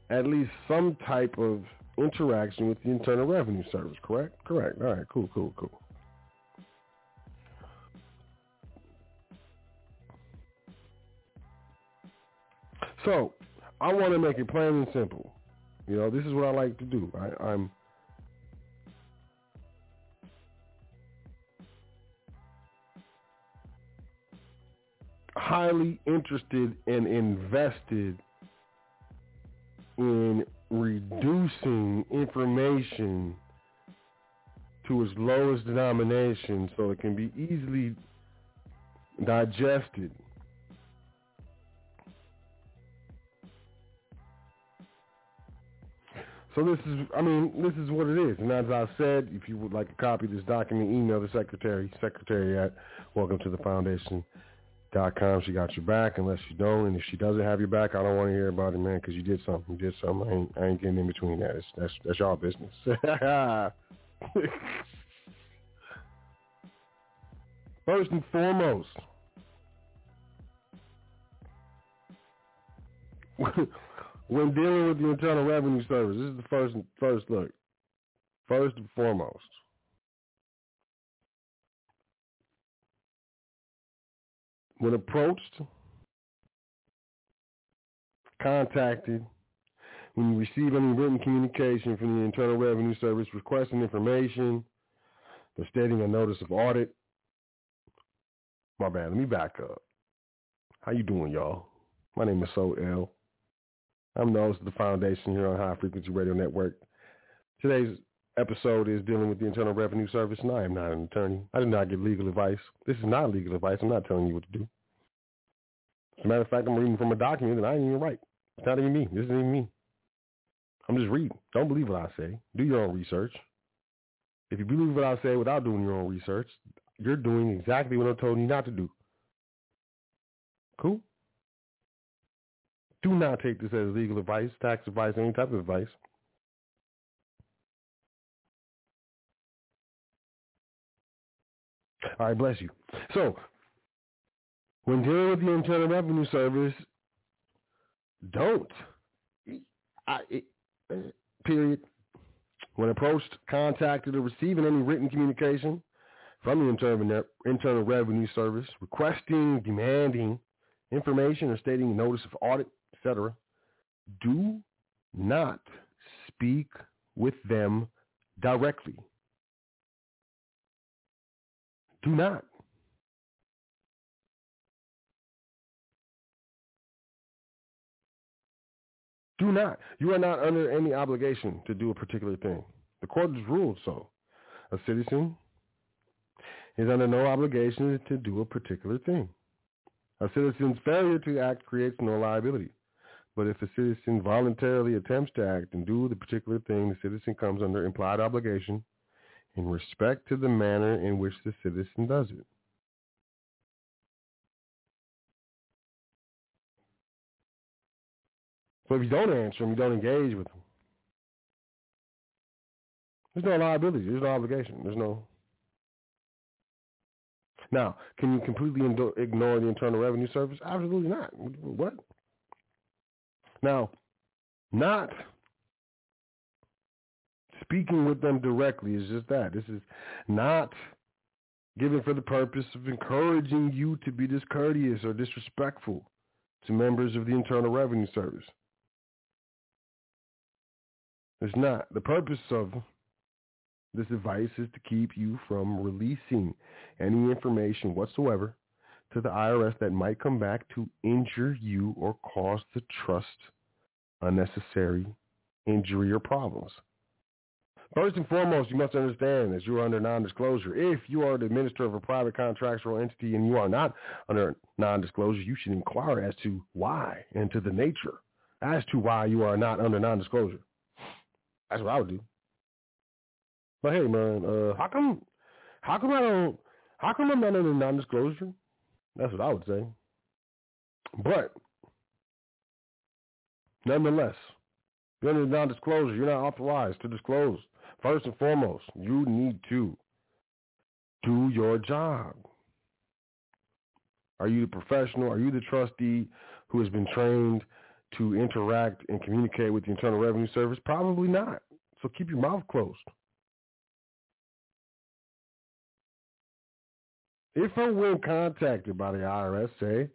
at 0.09 0.25
least 0.25 0.51
some 0.67 0.97
type 1.07 1.37
of 1.37 1.63
interaction 1.97 2.67
with 2.67 2.81
the 2.83 2.89
Internal 2.89 3.25
Revenue 3.25 3.63
Service, 3.71 3.97
correct? 4.01 4.43
Correct. 4.43 4.81
All 4.81 4.93
right, 4.93 5.05
cool, 5.09 5.29
cool, 5.33 5.53
cool. 5.55 5.81
So 13.05 13.33
I 13.79 13.91
want 13.93 14.11
to 14.13 14.19
make 14.19 14.37
it 14.37 14.47
plain 14.47 14.73
and 14.75 14.87
simple. 14.93 15.33
You 15.87 15.97
know, 15.97 16.09
this 16.09 16.25
is 16.25 16.33
what 16.33 16.45
I 16.45 16.51
like 16.51 16.77
to 16.77 16.85
do. 16.85 17.11
I, 17.19 17.43
I'm 17.43 17.71
highly 25.35 25.99
interested 26.05 26.75
and 26.87 27.07
invested 27.07 28.17
in 29.97 30.45
reducing 30.69 32.05
information 32.11 33.35
to 34.87 35.03
its 35.03 35.13
lowest 35.17 35.65
denomination 35.65 36.69
so 36.75 36.91
it 36.91 36.99
can 36.99 37.15
be 37.15 37.31
easily 37.37 37.95
digested 39.25 40.11
So 46.55 46.65
this 46.65 46.79
is, 46.85 47.07
I 47.15 47.21
mean, 47.21 47.61
this 47.61 47.71
is 47.81 47.89
what 47.89 48.07
it 48.07 48.17
is. 48.17 48.37
And 48.39 48.51
as 48.51 48.65
I 48.69 48.85
said, 48.97 49.29
if 49.31 49.47
you 49.47 49.55
would 49.57 49.71
like 49.71 49.89
a 49.89 50.01
copy 50.01 50.25
of 50.25 50.33
this 50.33 50.43
document, 50.43 50.91
email 50.91 51.21
the 51.21 51.29
secretary, 51.31 51.89
secretary 52.01 52.59
at 52.59 52.73
welcome 53.15 53.39
to 53.39 53.49
the 53.49 53.57
foundation 53.59 54.21
dot 54.93 55.15
com. 55.15 55.41
She 55.45 55.51
got 55.51 55.75
your 55.75 55.85
back 55.85 56.17
unless 56.17 56.39
you 56.49 56.55
don't. 56.55 56.87
And 56.87 56.95
if 56.95 57.03
she 57.09 57.17
doesn't 57.17 57.41
have 57.41 57.59
your 57.59 57.67
back, 57.67 57.95
I 57.95 58.03
don't 58.03 58.17
want 58.17 58.29
to 58.29 58.33
hear 58.33 58.49
about 58.49 58.73
it, 58.73 58.79
man, 58.79 58.97
because 58.97 59.15
you 59.15 59.23
did 59.23 59.41
something. 59.45 59.77
You 59.77 59.91
did 59.91 59.93
something. 60.03 60.29
I 60.29 60.33
ain't, 60.33 60.51
I 60.57 60.65
ain't 60.67 60.81
getting 60.81 60.97
in 60.97 61.07
between 61.07 61.39
that. 61.39 61.55
It's, 61.55 61.65
that's, 61.77 61.93
that's 62.05 62.19
y'all 62.19 62.35
business. 62.35 62.73
First 67.85 68.11
and 68.11 68.23
foremost, 68.31 68.87
when 74.27 74.53
dealing 74.53 74.87
with 74.87 74.99
the 74.99 75.09
Internal 75.09 75.45
Revenue 75.45 75.83
Service, 75.87 76.15
this 76.17 76.29
is 76.29 76.37
the 76.37 76.43
first 76.47 76.75
first 76.99 77.29
look. 77.29 77.49
First 78.47 78.77
and 78.77 78.87
foremost. 78.95 79.39
When 84.81 84.95
approached, 84.95 85.61
contacted, 88.41 89.23
when 90.15 90.33
you 90.33 90.39
receive 90.39 90.75
any 90.75 90.93
written 90.93 91.19
communication 91.19 91.95
from 91.97 92.17
the 92.17 92.25
Internal 92.25 92.57
Revenue 92.57 92.95
Service 92.99 93.27
requesting 93.31 93.83
information, 93.83 94.63
or 95.59 95.67
stating 95.69 96.01
a 96.01 96.07
notice 96.07 96.41
of 96.41 96.51
audit. 96.51 96.95
My 98.79 98.89
bad, 98.89 99.09
let 99.09 99.17
me 99.17 99.25
back 99.25 99.57
up. 99.61 99.83
How 100.79 100.93
you 100.93 101.03
doing, 101.03 101.31
y'all? 101.31 101.67
My 102.15 102.25
name 102.25 102.41
is 102.41 102.49
Sot 102.55 102.79
El. 102.83 103.11
I'm 104.15 104.33
the 104.33 104.39
host 104.39 104.61
of 104.61 104.65
the 104.65 104.71
foundation 104.71 105.33
here 105.33 105.47
on 105.47 105.57
High 105.57 105.75
Frequency 105.79 106.09
Radio 106.09 106.33
Network. 106.33 106.75
Today's 107.61 107.99
episode 108.39 108.87
is 108.87 109.03
dealing 109.05 109.29
with 109.29 109.39
the 109.39 109.45
Internal 109.45 109.73
Revenue 109.73 110.07
Service, 110.09 110.39
and 110.41 110.51
I 110.51 110.63
am 110.63 110.73
not 110.73 110.91
an 110.91 111.03
attorney. 111.03 111.41
I 111.53 111.59
do 111.59 111.65
not 111.65 111.89
give 111.89 111.99
legal 111.99 112.27
advice. 112.27 112.57
This 112.85 112.97
is 112.97 113.05
not 113.05 113.33
legal 113.33 113.55
advice. 113.55 113.77
I'm 113.81 113.89
not 113.89 114.05
telling 114.05 114.27
you 114.27 114.35
what 114.35 114.43
to 114.51 114.59
do. 114.59 114.67
As 116.19 116.25
a 116.25 116.27
matter 116.27 116.41
of 116.41 116.49
fact, 116.49 116.67
I'm 116.67 116.75
reading 116.75 116.97
from 116.97 117.11
a 117.11 117.15
document 117.15 117.59
that 117.61 117.67
I 117.67 117.73
didn't 117.73 117.87
even 117.87 117.99
write. 117.99 118.19
It's 118.57 118.65
not 118.67 118.79
even 118.79 118.93
me. 118.93 119.07
This 119.11 119.25
isn't 119.25 119.39
even 119.39 119.51
me. 119.51 119.67
I'm 120.87 120.97
just 120.97 121.09
reading. 121.09 121.37
Don't 121.53 121.67
believe 121.67 121.89
what 121.89 122.01
I 122.01 122.07
say. 122.17 122.37
Do 122.55 122.63
your 122.63 122.83
own 122.83 122.95
research. 122.95 123.33
If 124.49 124.59
you 124.59 124.65
believe 124.65 124.93
what 124.93 125.03
I 125.03 125.15
say 125.23 125.35
without 125.35 125.63
doing 125.63 125.81
your 125.81 125.93
own 125.93 126.07
research, 126.07 126.49
you're 126.99 127.15
doing 127.15 127.49
exactly 127.51 127.97
what 127.97 128.21
I'm 128.21 128.39
you 128.39 128.47
not 128.47 128.65
to 128.65 128.71
do. 128.71 128.89
Cool? 130.79 130.99
Do 133.03 133.13
not 133.13 133.39
take 133.39 133.59
this 133.61 133.73
as 133.73 133.95
legal 133.95 134.19
advice, 134.19 134.49
tax 134.61 134.85
advice, 134.87 135.13
any 135.17 135.31
type 135.31 135.51
of 135.51 135.59
advice. 135.59 135.87
All 142.19 142.27
right, 142.27 142.37
bless 142.37 142.59
you. 142.59 142.69
So, 143.13 143.35
when 144.85 145.03
dealing 145.03 145.29
with 145.29 145.41
the 145.41 145.51
Internal 145.51 145.87
Revenue 145.87 146.25
Service, 146.31 146.73
don't. 148.31 148.71
I, 150.07 150.19
it, 150.29 150.43
period. 151.45 151.81
When 152.75 152.89
approached, 152.89 153.37
contacted, 153.49 154.15
or 154.15 154.21
receiving 154.21 154.65
any 154.65 154.81
written 154.81 155.09
communication 155.09 155.81
from 156.43 156.59
the 156.59 156.69
Internal, 156.69 157.23
Internal 157.45 157.83
Revenue 157.83 158.27
Service 158.33 158.67
requesting, 158.79 159.59
demanding 159.61 160.39
information, 160.91 161.49
or 161.49 161.57
stating 161.57 161.95
notice 161.95 162.21
of 162.25 162.37
audit, 162.41 162.67
etc., 162.95 163.33
do 164.21 164.59
not 165.13 165.59
speak 166.27 166.67
with 167.15 167.35
them 167.47 167.87
directly. 168.41 168.95
Do 172.03 172.11
not. 172.11 172.45
Do 179.37 179.51
not. 179.51 179.79
You 179.99 180.13
are 180.13 180.19
not 180.19 180.39
under 180.39 180.71
any 180.71 180.93
obligation 180.93 181.61
to 181.65 181.73
do 181.73 181.89
a 181.89 181.95
particular 181.95 182.37
thing. 182.37 182.63
The 183.01 183.07
court 183.07 183.33
has 183.33 183.43
ruled 183.47 183.79
so. 183.83 184.09
A 184.71 184.77
citizen 184.85 185.35
is 186.77 186.89
under 186.89 187.07
no 187.07 187.25
obligation 187.25 187.99
to 188.07 188.17
do 188.17 188.41
a 188.41 188.45
particular 188.45 188.99
thing. 188.99 189.29
A 190.21 190.29
citizen's 190.35 190.77
failure 190.85 191.19
to 191.19 191.39
act 191.39 191.65
creates 191.65 191.95
no 191.99 192.19
liability. 192.19 192.69
But 193.35 193.47
if 193.47 193.61
a 193.61 193.69
citizen 193.75 194.21
voluntarily 194.21 194.95
attempts 194.95 195.31
to 195.35 195.47
act 195.47 195.73
and 195.73 195.85
do 195.85 196.07
the 196.07 196.15
particular 196.15 196.59
thing, 196.59 196.89
the 196.89 196.97
citizen 197.01 197.33
comes 197.33 197.61
under 197.63 197.85
implied 197.85 198.19
obligation 198.19 198.83
in 199.55 199.67
respect 199.67 200.27
to 200.29 200.37
the 200.37 200.49
manner 200.49 201.05
in 201.05 201.19
which 201.19 201.33
the 201.45 201.53
citizen 201.63 202.07
does 202.07 202.27
it. 202.31 202.45
So 208.87 208.95
if 208.95 209.03
you 209.03 209.09
don't 209.09 209.31
answer 209.31 209.59
them, 209.59 209.69
you 209.69 209.75
don't 209.75 209.93
engage 209.93 210.35
with 210.35 210.47
them. 210.47 210.61
There's 213.33 213.45
no 213.45 213.65
liability. 213.65 214.05
There's 214.05 214.21
no 214.21 214.27
obligation. 214.27 214.81
There's 214.83 214.97
no. 214.97 215.23
Now, 217.71 217.95
can 218.17 218.33
you 218.33 218.41
completely 218.41 218.85
ignore 218.85 219.59
the 219.61 219.67
Internal 219.67 220.01
Revenue 220.01 220.27
Service? 220.33 220.59
Absolutely 220.65 221.09
not. 221.09 221.29
What? 221.33 221.93
Now, 223.63 223.89
not 224.73 225.09
speaking 227.61 228.05
with 228.05 228.21
them 228.21 228.39
directly 228.39 228.95
is 228.95 229.09
just 229.09 229.27
that. 229.27 229.53
This 229.53 229.63
is 229.67 229.81
not 230.27 230.73
given 231.79 232.01
for 232.03 232.13
the 232.13 232.21
purpose 232.21 232.65
of 232.75 232.87
encouraging 232.87 233.71
you 233.73 233.97
to 234.03 234.11
be 234.11 234.27
discourteous 234.27 235.03
or 235.03 235.13
disrespectful 235.13 236.03
to 236.65 236.73
members 236.73 237.15
of 237.15 237.25
the 237.25 237.33
Internal 237.33 237.71
Revenue 237.71 238.07
Service. 238.13 238.45
It's 241.41 241.55
not. 241.55 241.91
The 241.93 242.01
purpose 242.01 242.39
of 242.51 242.73
this 243.93 244.05
advice 244.11 244.49
is 244.57 244.67
to 244.73 244.79
keep 244.87 245.11
you 245.17 245.39
from 245.47 245.79
releasing 245.79 246.53
any 246.99 247.31
information 247.31 247.95
whatsoever 247.95 248.55
to 249.13 249.21
the 249.21 249.29
IRS 249.29 249.77
that 249.79 249.91
might 249.91 250.19
come 250.19 250.39
back 250.39 250.65
to 250.75 250.89
injure 251.03 251.57
you 251.59 251.93
or 251.97 252.15
cause 252.23 252.61
the 252.73 252.81
trust 253.05 253.27
unnecessary 254.21 255.05
injury 255.65 256.11
or 256.11 256.19
problems. 256.19 256.71
First 257.93 258.15
and 258.15 258.27
foremost, 258.29 258.69
you 258.69 258.77
must 258.77 258.95
understand 258.95 259.53
that 259.53 259.65
you 259.65 259.77
are 259.77 259.85
under 259.85 259.99
non-disclosure. 259.99 260.75
If 260.75 261.01
you 261.07 261.23
are 261.23 261.37
the 261.37 261.45
administrator 261.45 261.85
of 261.85 261.93
a 261.93 261.99
private 261.99 262.35
contractual 262.35 262.97
entity 262.99 263.35
and 263.35 263.45
you 263.45 263.57
are 263.57 263.67
not 263.67 263.93
under 264.29 264.55
non-disclosure, 264.77 265.41
you 265.41 265.57
should 265.61 265.73
inquire 265.73 266.21
as 266.21 266.33
to 266.43 266.63
why 266.73 267.25
and 267.35 267.51
to 267.51 267.59
the 267.59 267.71
nature 267.71 268.19
as 268.61 268.85
to 268.91 268.99
why 268.99 269.25
you 269.25 269.43
are 269.43 269.57
not 269.57 269.79
under 269.79 269.99
non-disclosure. 269.99 270.59
That's 271.69 271.81
what 271.81 271.91
I 271.91 271.99
would 271.99 272.09
do. 272.09 272.19
But 273.81 273.93
hey, 273.93 274.01
man, 274.01 274.45
uh, 274.45 274.75
how 274.75 274.87
come, 274.87 275.25
how 275.81 275.97
come 275.97 276.11
I 276.11 276.21
don't, 276.21 276.59
how 276.99 277.13
come 277.13 277.31
I'm 277.31 277.41
not 277.41 277.55
under 277.55 277.73
non-disclosure? 277.73 278.53
That's 279.15 279.31
what 279.31 279.41
I 279.41 279.53
would 279.53 279.65
say. 279.65 279.85
But 281.23 281.53
nonetheless, 283.85 284.35
you're 285.21 285.31
under 285.31 285.45
non-disclosure. 285.45 286.15
You're 286.15 286.27
not 286.27 286.45
authorized 286.45 287.01
to 287.01 287.07
disclose. 287.07 287.59
First 288.01 288.25
and 288.25 288.37
foremost, 288.37 288.83
you 288.95 289.25
need 289.25 289.59
to 289.69 289.95
do 291.23 291.49
your 291.49 291.77
job. 291.77 292.35
Are 294.39 294.47
you 294.47 294.61
the 294.61 294.67
professional? 294.67 295.31
Are 295.31 295.39
you 295.39 295.51
the 295.51 295.61
trustee 295.61 296.27
who 296.67 296.79
has 296.79 296.89
been 296.89 297.05
trained 297.13 297.63
to 298.17 298.35
interact 298.35 299.03
and 299.07 299.21
communicate 299.21 299.71
with 299.71 299.85
the 299.85 299.91
Internal 299.91 300.19
Revenue 300.19 300.47
Service? 300.53 300.79
Probably 300.83 301.27
not. 301.27 301.61
So 302.01 302.09
keep 302.09 302.29
your 302.29 302.39
mouth 302.39 302.63
closed. 302.71 302.97
If 307.53 307.71
or 307.77 307.93
when 307.93 308.19
contacted 308.19 308.97
by 308.97 309.11
the 309.11 309.19
IRS, 309.19 309.69
say, 309.79 310.09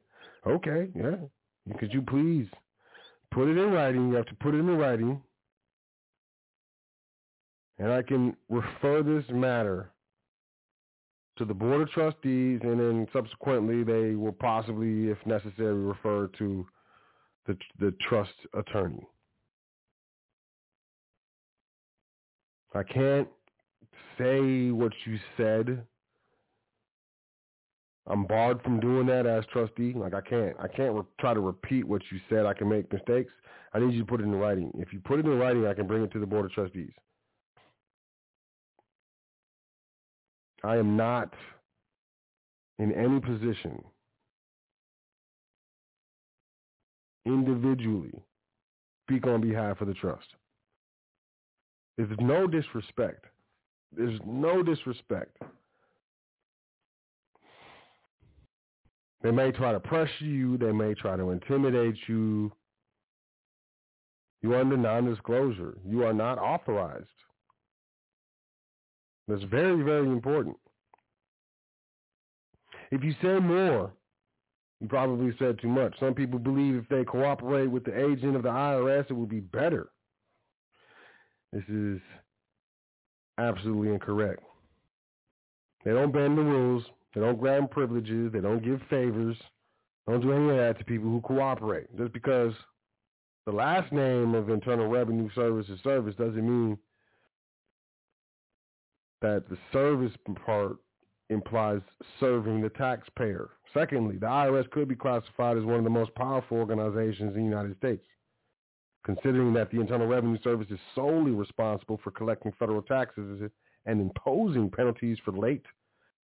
okay, 0.46 0.88
yeah, 0.94 1.16
could 1.78 1.92
you 1.92 2.02
please 2.02 2.48
put 3.30 3.48
it 3.48 3.58
in 3.58 3.70
writing? 3.70 4.08
You 4.08 4.14
have 4.14 4.26
to 4.26 4.34
put 4.36 4.54
it 4.54 4.58
in 4.58 4.76
writing. 4.76 5.22
And 7.78 7.92
I 7.92 8.02
can 8.02 8.36
refer 8.48 9.02
this 9.02 9.24
matter 9.30 9.90
to 11.36 11.44
the 11.44 11.52
Board 11.52 11.82
of 11.82 11.90
Trustees, 11.90 12.60
and 12.62 12.80
then 12.80 13.06
subsequently 13.12 13.84
they 13.84 14.14
will 14.14 14.32
possibly, 14.32 15.10
if 15.10 15.18
necessary, 15.26 15.74
refer 15.74 16.28
to 16.38 16.66
the, 17.46 17.56
the 17.78 17.94
trust 18.08 18.32
attorney. 18.54 19.06
I 22.74 22.82
can't 22.82 23.28
say 24.18 24.70
what 24.70 24.92
you 25.04 25.18
said 25.36 25.84
I'm 28.08 28.24
barred 28.24 28.62
from 28.62 28.78
doing 28.78 29.06
that 29.06 29.26
as 29.26 29.44
trustee. 29.46 29.92
Like 29.94 30.14
I 30.14 30.20
can't, 30.20 30.56
I 30.60 30.68
can't 30.68 30.94
re- 30.94 31.02
try 31.18 31.34
to 31.34 31.40
repeat 31.40 31.86
what 31.86 32.02
you 32.12 32.20
said. 32.30 32.46
I 32.46 32.54
can 32.54 32.68
make 32.68 32.92
mistakes. 32.92 33.32
I 33.72 33.80
need 33.80 33.94
you 33.94 34.00
to 34.00 34.06
put 34.06 34.20
it 34.20 34.24
in 34.24 34.34
writing. 34.34 34.70
If 34.78 34.92
you 34.92 35.00
put 35.00 35.18
it 35.18 35.26
in 35.26 35.38
writing, 35.38 35.66
I 35.66 35.74
can 35.74 35.86
bring 35.86 36.04
it 36.04 36.12
to 36.12 36.20
the 36.20 36.26
board 36.26 36.44
of 36.44 36.52
trustees. 36.52 36.92
I 40.64 40.76
am 40.76 40.96
not 40.96 41.32
in 42.78 42.92
any 42.92 43.20
position 43.20 43.82
individually 47.24 48.12
speak 49.04 49.26
on 49.26 49.40
behalf 49.40 49.80
of 49.80 49.88
the 49.88 49.94
trust. 49.94 50.26
There's 51.96 52.10
no 52.20 52.46
disrespect. 52.46 53.24
There's 53.96 54.20
no 54.26 54.62
disrespect. 54.62 55.36
They 59.22 59.30
may 59.30 59.50
try 59.50 59.72
to 59.72 59.80
pressure 59.80 60.24
you. 60.24 60.58
They 60.58 60.72
may 60.72 60.94
try 60.94 61.16
to 61.16 61.30
intimidate 61.30 61.96
you. 62.06 62.52
You 64.42 64.54
are 64.54 64.60
under 64.60 64.76
non-disclosure. 64.76 65.78
You 65.84 66.04
are 66.04 66.12
not 66.12 66.38
authorized. 66.38 67.06
That's 69.28 69.42
very, 69.44 69.82
very 69.82 70.06
important. 70.06 70.56
If 72.90 73.02
you 73.02 73.12
say 73.20 73.40
more, 73.40 73.92
you 74.80 74.88
probably 74.88 75.34
said 75.38 75.58
too 75.60 75.68
much. 75.68 75.98
Some 75.98 76.14
people 76.14 76.38
believe 76.38 76.76
if 76.76 76.88
they 76.88 77.04
cooperate 77.04 77.66
with 77.66 77.84
the 77.84 77.98
agent 77.98 78.36
of 78.36 78.42
the 78.42 78.50
IRS, 78.50 79.10
it 79.10 79.14
will 79.14 79.26
be 79.26 79.40
better. 79.40 79.88
This 81.52 81.64
is 81.68 82.00
absolutely 83.38 83.92
incorrect. 83.92 84.42
They 85.84 85.92
don't 85.92 86.12
bend 86.12 86.36
the 86.36 86.42
rules. 86.42 86.84
They 87.14 87.20
don't 87.20 87.38
grant 87.38 87.70
privileges. 87.70 88.32
They 88.32 88.40
don't 88.40 88.62
give 88.62 88.80
favors. 88.90 89.36
Don't 90.06 90.20
do 90.20 90.32
any 90.32 90.50
of 90.50 90.56
that 90.56 90.78
to 90.78 90.84
people 90.84 91.10
who 91.10 91.20
cooperate. 91.20 91.96
Just 91.96 92.12
because 92.12 92.52
the 93.46 93.52
last 93.52 93.92
name 93.92 94.34
of 94.34 94.50
Internal 94.50 94.88
Revenue 94.88 95.30
Service 95.34 95.68
is 95.68 95.80
service 95.82 96.14
doesn't 96.16 96.36
mean 96.36 96.78
that 99.22 99.48
the 99.48 99.58
service 99.72 100.12
part 100.44 100.76
implies 101.30 101.80
serving 102.20 102.60
the 102.60 102.68
taxpayer. 102.70 103.50
Secondly, 103.74 104.16
the 104.16 104.26
IRS 104.26 104.70
could 104.70 104.88
be 104.88 104.94
classified 104.94 105.58
as 105.58 105.64
one 105.64 105.78
of 105.78 105.84
the 105.84 105.90
most 105.90 106.14
powerful 106.14 106.58
organizations 106.58 107.34
in 107.34 107.42
the 107.42 107.48
United 107.48 107.76
States, 107.76 108.04
considering 109.04 109.52
that 109.54 109.70
the 109.70 109.80
Internal 109.80 110.06
Revenue 110.06 110.38
Service 110.42 110.68
is 110.70 110.78
solely 110.94 111.32
responsible 111.32 112.00
for 112.02 112.10
collecting 112.10 112.52
federal 112.58 112.82
taxes 112.82 113.50
and 113.86 114.00
imposing 114.00 114.70
penalties 114.70 115.18
for 115.24 115.32
late 115.32 115.64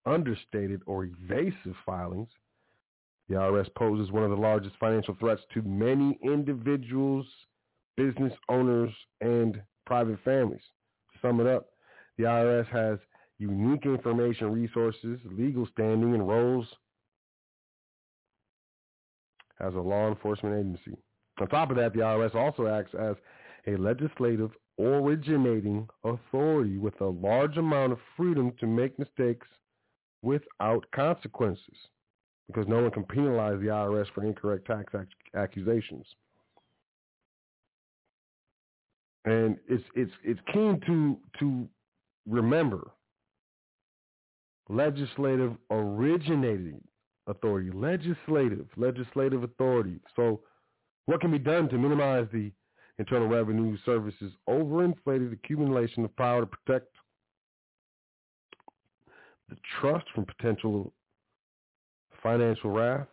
understated 0.06 0.82
or 0.86 1.06
evasive 1.06 1.76
filings, 1.86 2.30
the 3.30 3.36
IRS 3.36 3.74
poses 3.76 4.12
one 4.12 4.24
of 4.24 4.30
the 4.30 4.38
largest 4.38 4.76
financial 4.80 5.16
threats 5.20 5.42
to 5.54 5.62
many 5.64 6.18
individuals, 6.24 7.26
business 7.98 8.34
owners, 8.48 8.92
and 9.20 9.62
private 9.86 10.18
families. 10.24 10.62
To 11.14 11.20
sum 11.22 11.42
it 11.42 11.48
up, 11.48 11.68
the 12.18 12.24
IRS 12.24 12.68
has 12.68 13.00
unique 13.40 13.86
information 13.86 14.52
resources, 14.52 15.20
legal 15.26 15.68
standing, 15.72 16.14
and 16.14 16.28
roles 16.28 16.68
as 19.60 19.74
a 19.74 19.80
law 19.80 20.08
enforcement 20.08 20.56
agency. 20.56 20.98
On 21.40 21.48
top 21.48 21.70
of 21.70 21.78
that, 21.78 21.94
the 21.94 22.00
IRS 22.00 22.36
also 22.36 22.68
acts 22.68 22.94
as 23.00 23.16
a 23.68 23.78
legislative 23.78 24.52
originating 24.80 25.88
authority 26.04 26.78
with 26.78 27.00
a 27.02 27.06
large 27.06 27.58
amount 27.58 27.92
of 27.92 28.00
freedom 28.16 28.52
to 28.60 28.68
make 28.68 28.98
mistakes 29.00 29.48
without 30.22 30.86
consequences 30.94 31.76
because 32.48 32.68
no 32.68 32.82
one 32.82 32.92
can 32.92 33.04
penalize 33.04 33.60
the 33.60 33.68
IRS 33.68 34.08
for 34.14 34.24
incorrect 34.24 34.66
tax 34.66 34.94
ac- 34.96 35.08
accusations. 35.36 36.06
And 39.26 39.58
it's 39.68 39.84
it's 39.96 40.12
it's 40.24 40.40
keen 40.54 40.80
to 40.88 41.18
to 41.40 41.68
remember 42.28 42.92
legislative 44.70 45.54
originating 45.72 46.82
authority, 47.28 47.72
legislative, 47.74 48.68
legislative 48.76 49.44
authority. 49.44 50.00
So 50.16 50.42
what 51.06 51.22
can 51.22 51.32
be 51.32 51.40
done 51.40 51.70
to 51.70 51.78
minimize 51.78 52.28
the 52.32 52.52
Internal 53.00 53.28
Revenue 53.28 53.78
Service's 53.86 54.32
overinflated 54.50 55.32
accumulation 55.32 56.04
of 56.04 56.16
power 56.18 56.42
to 56.42 56.48
protect 56.48 56.88
the 59.50 59.56
trust 59.80 60.06
from 60.14 60.26
potential 60.26 60.94
financial 62.24 62.72
wrath. 62.72 63.08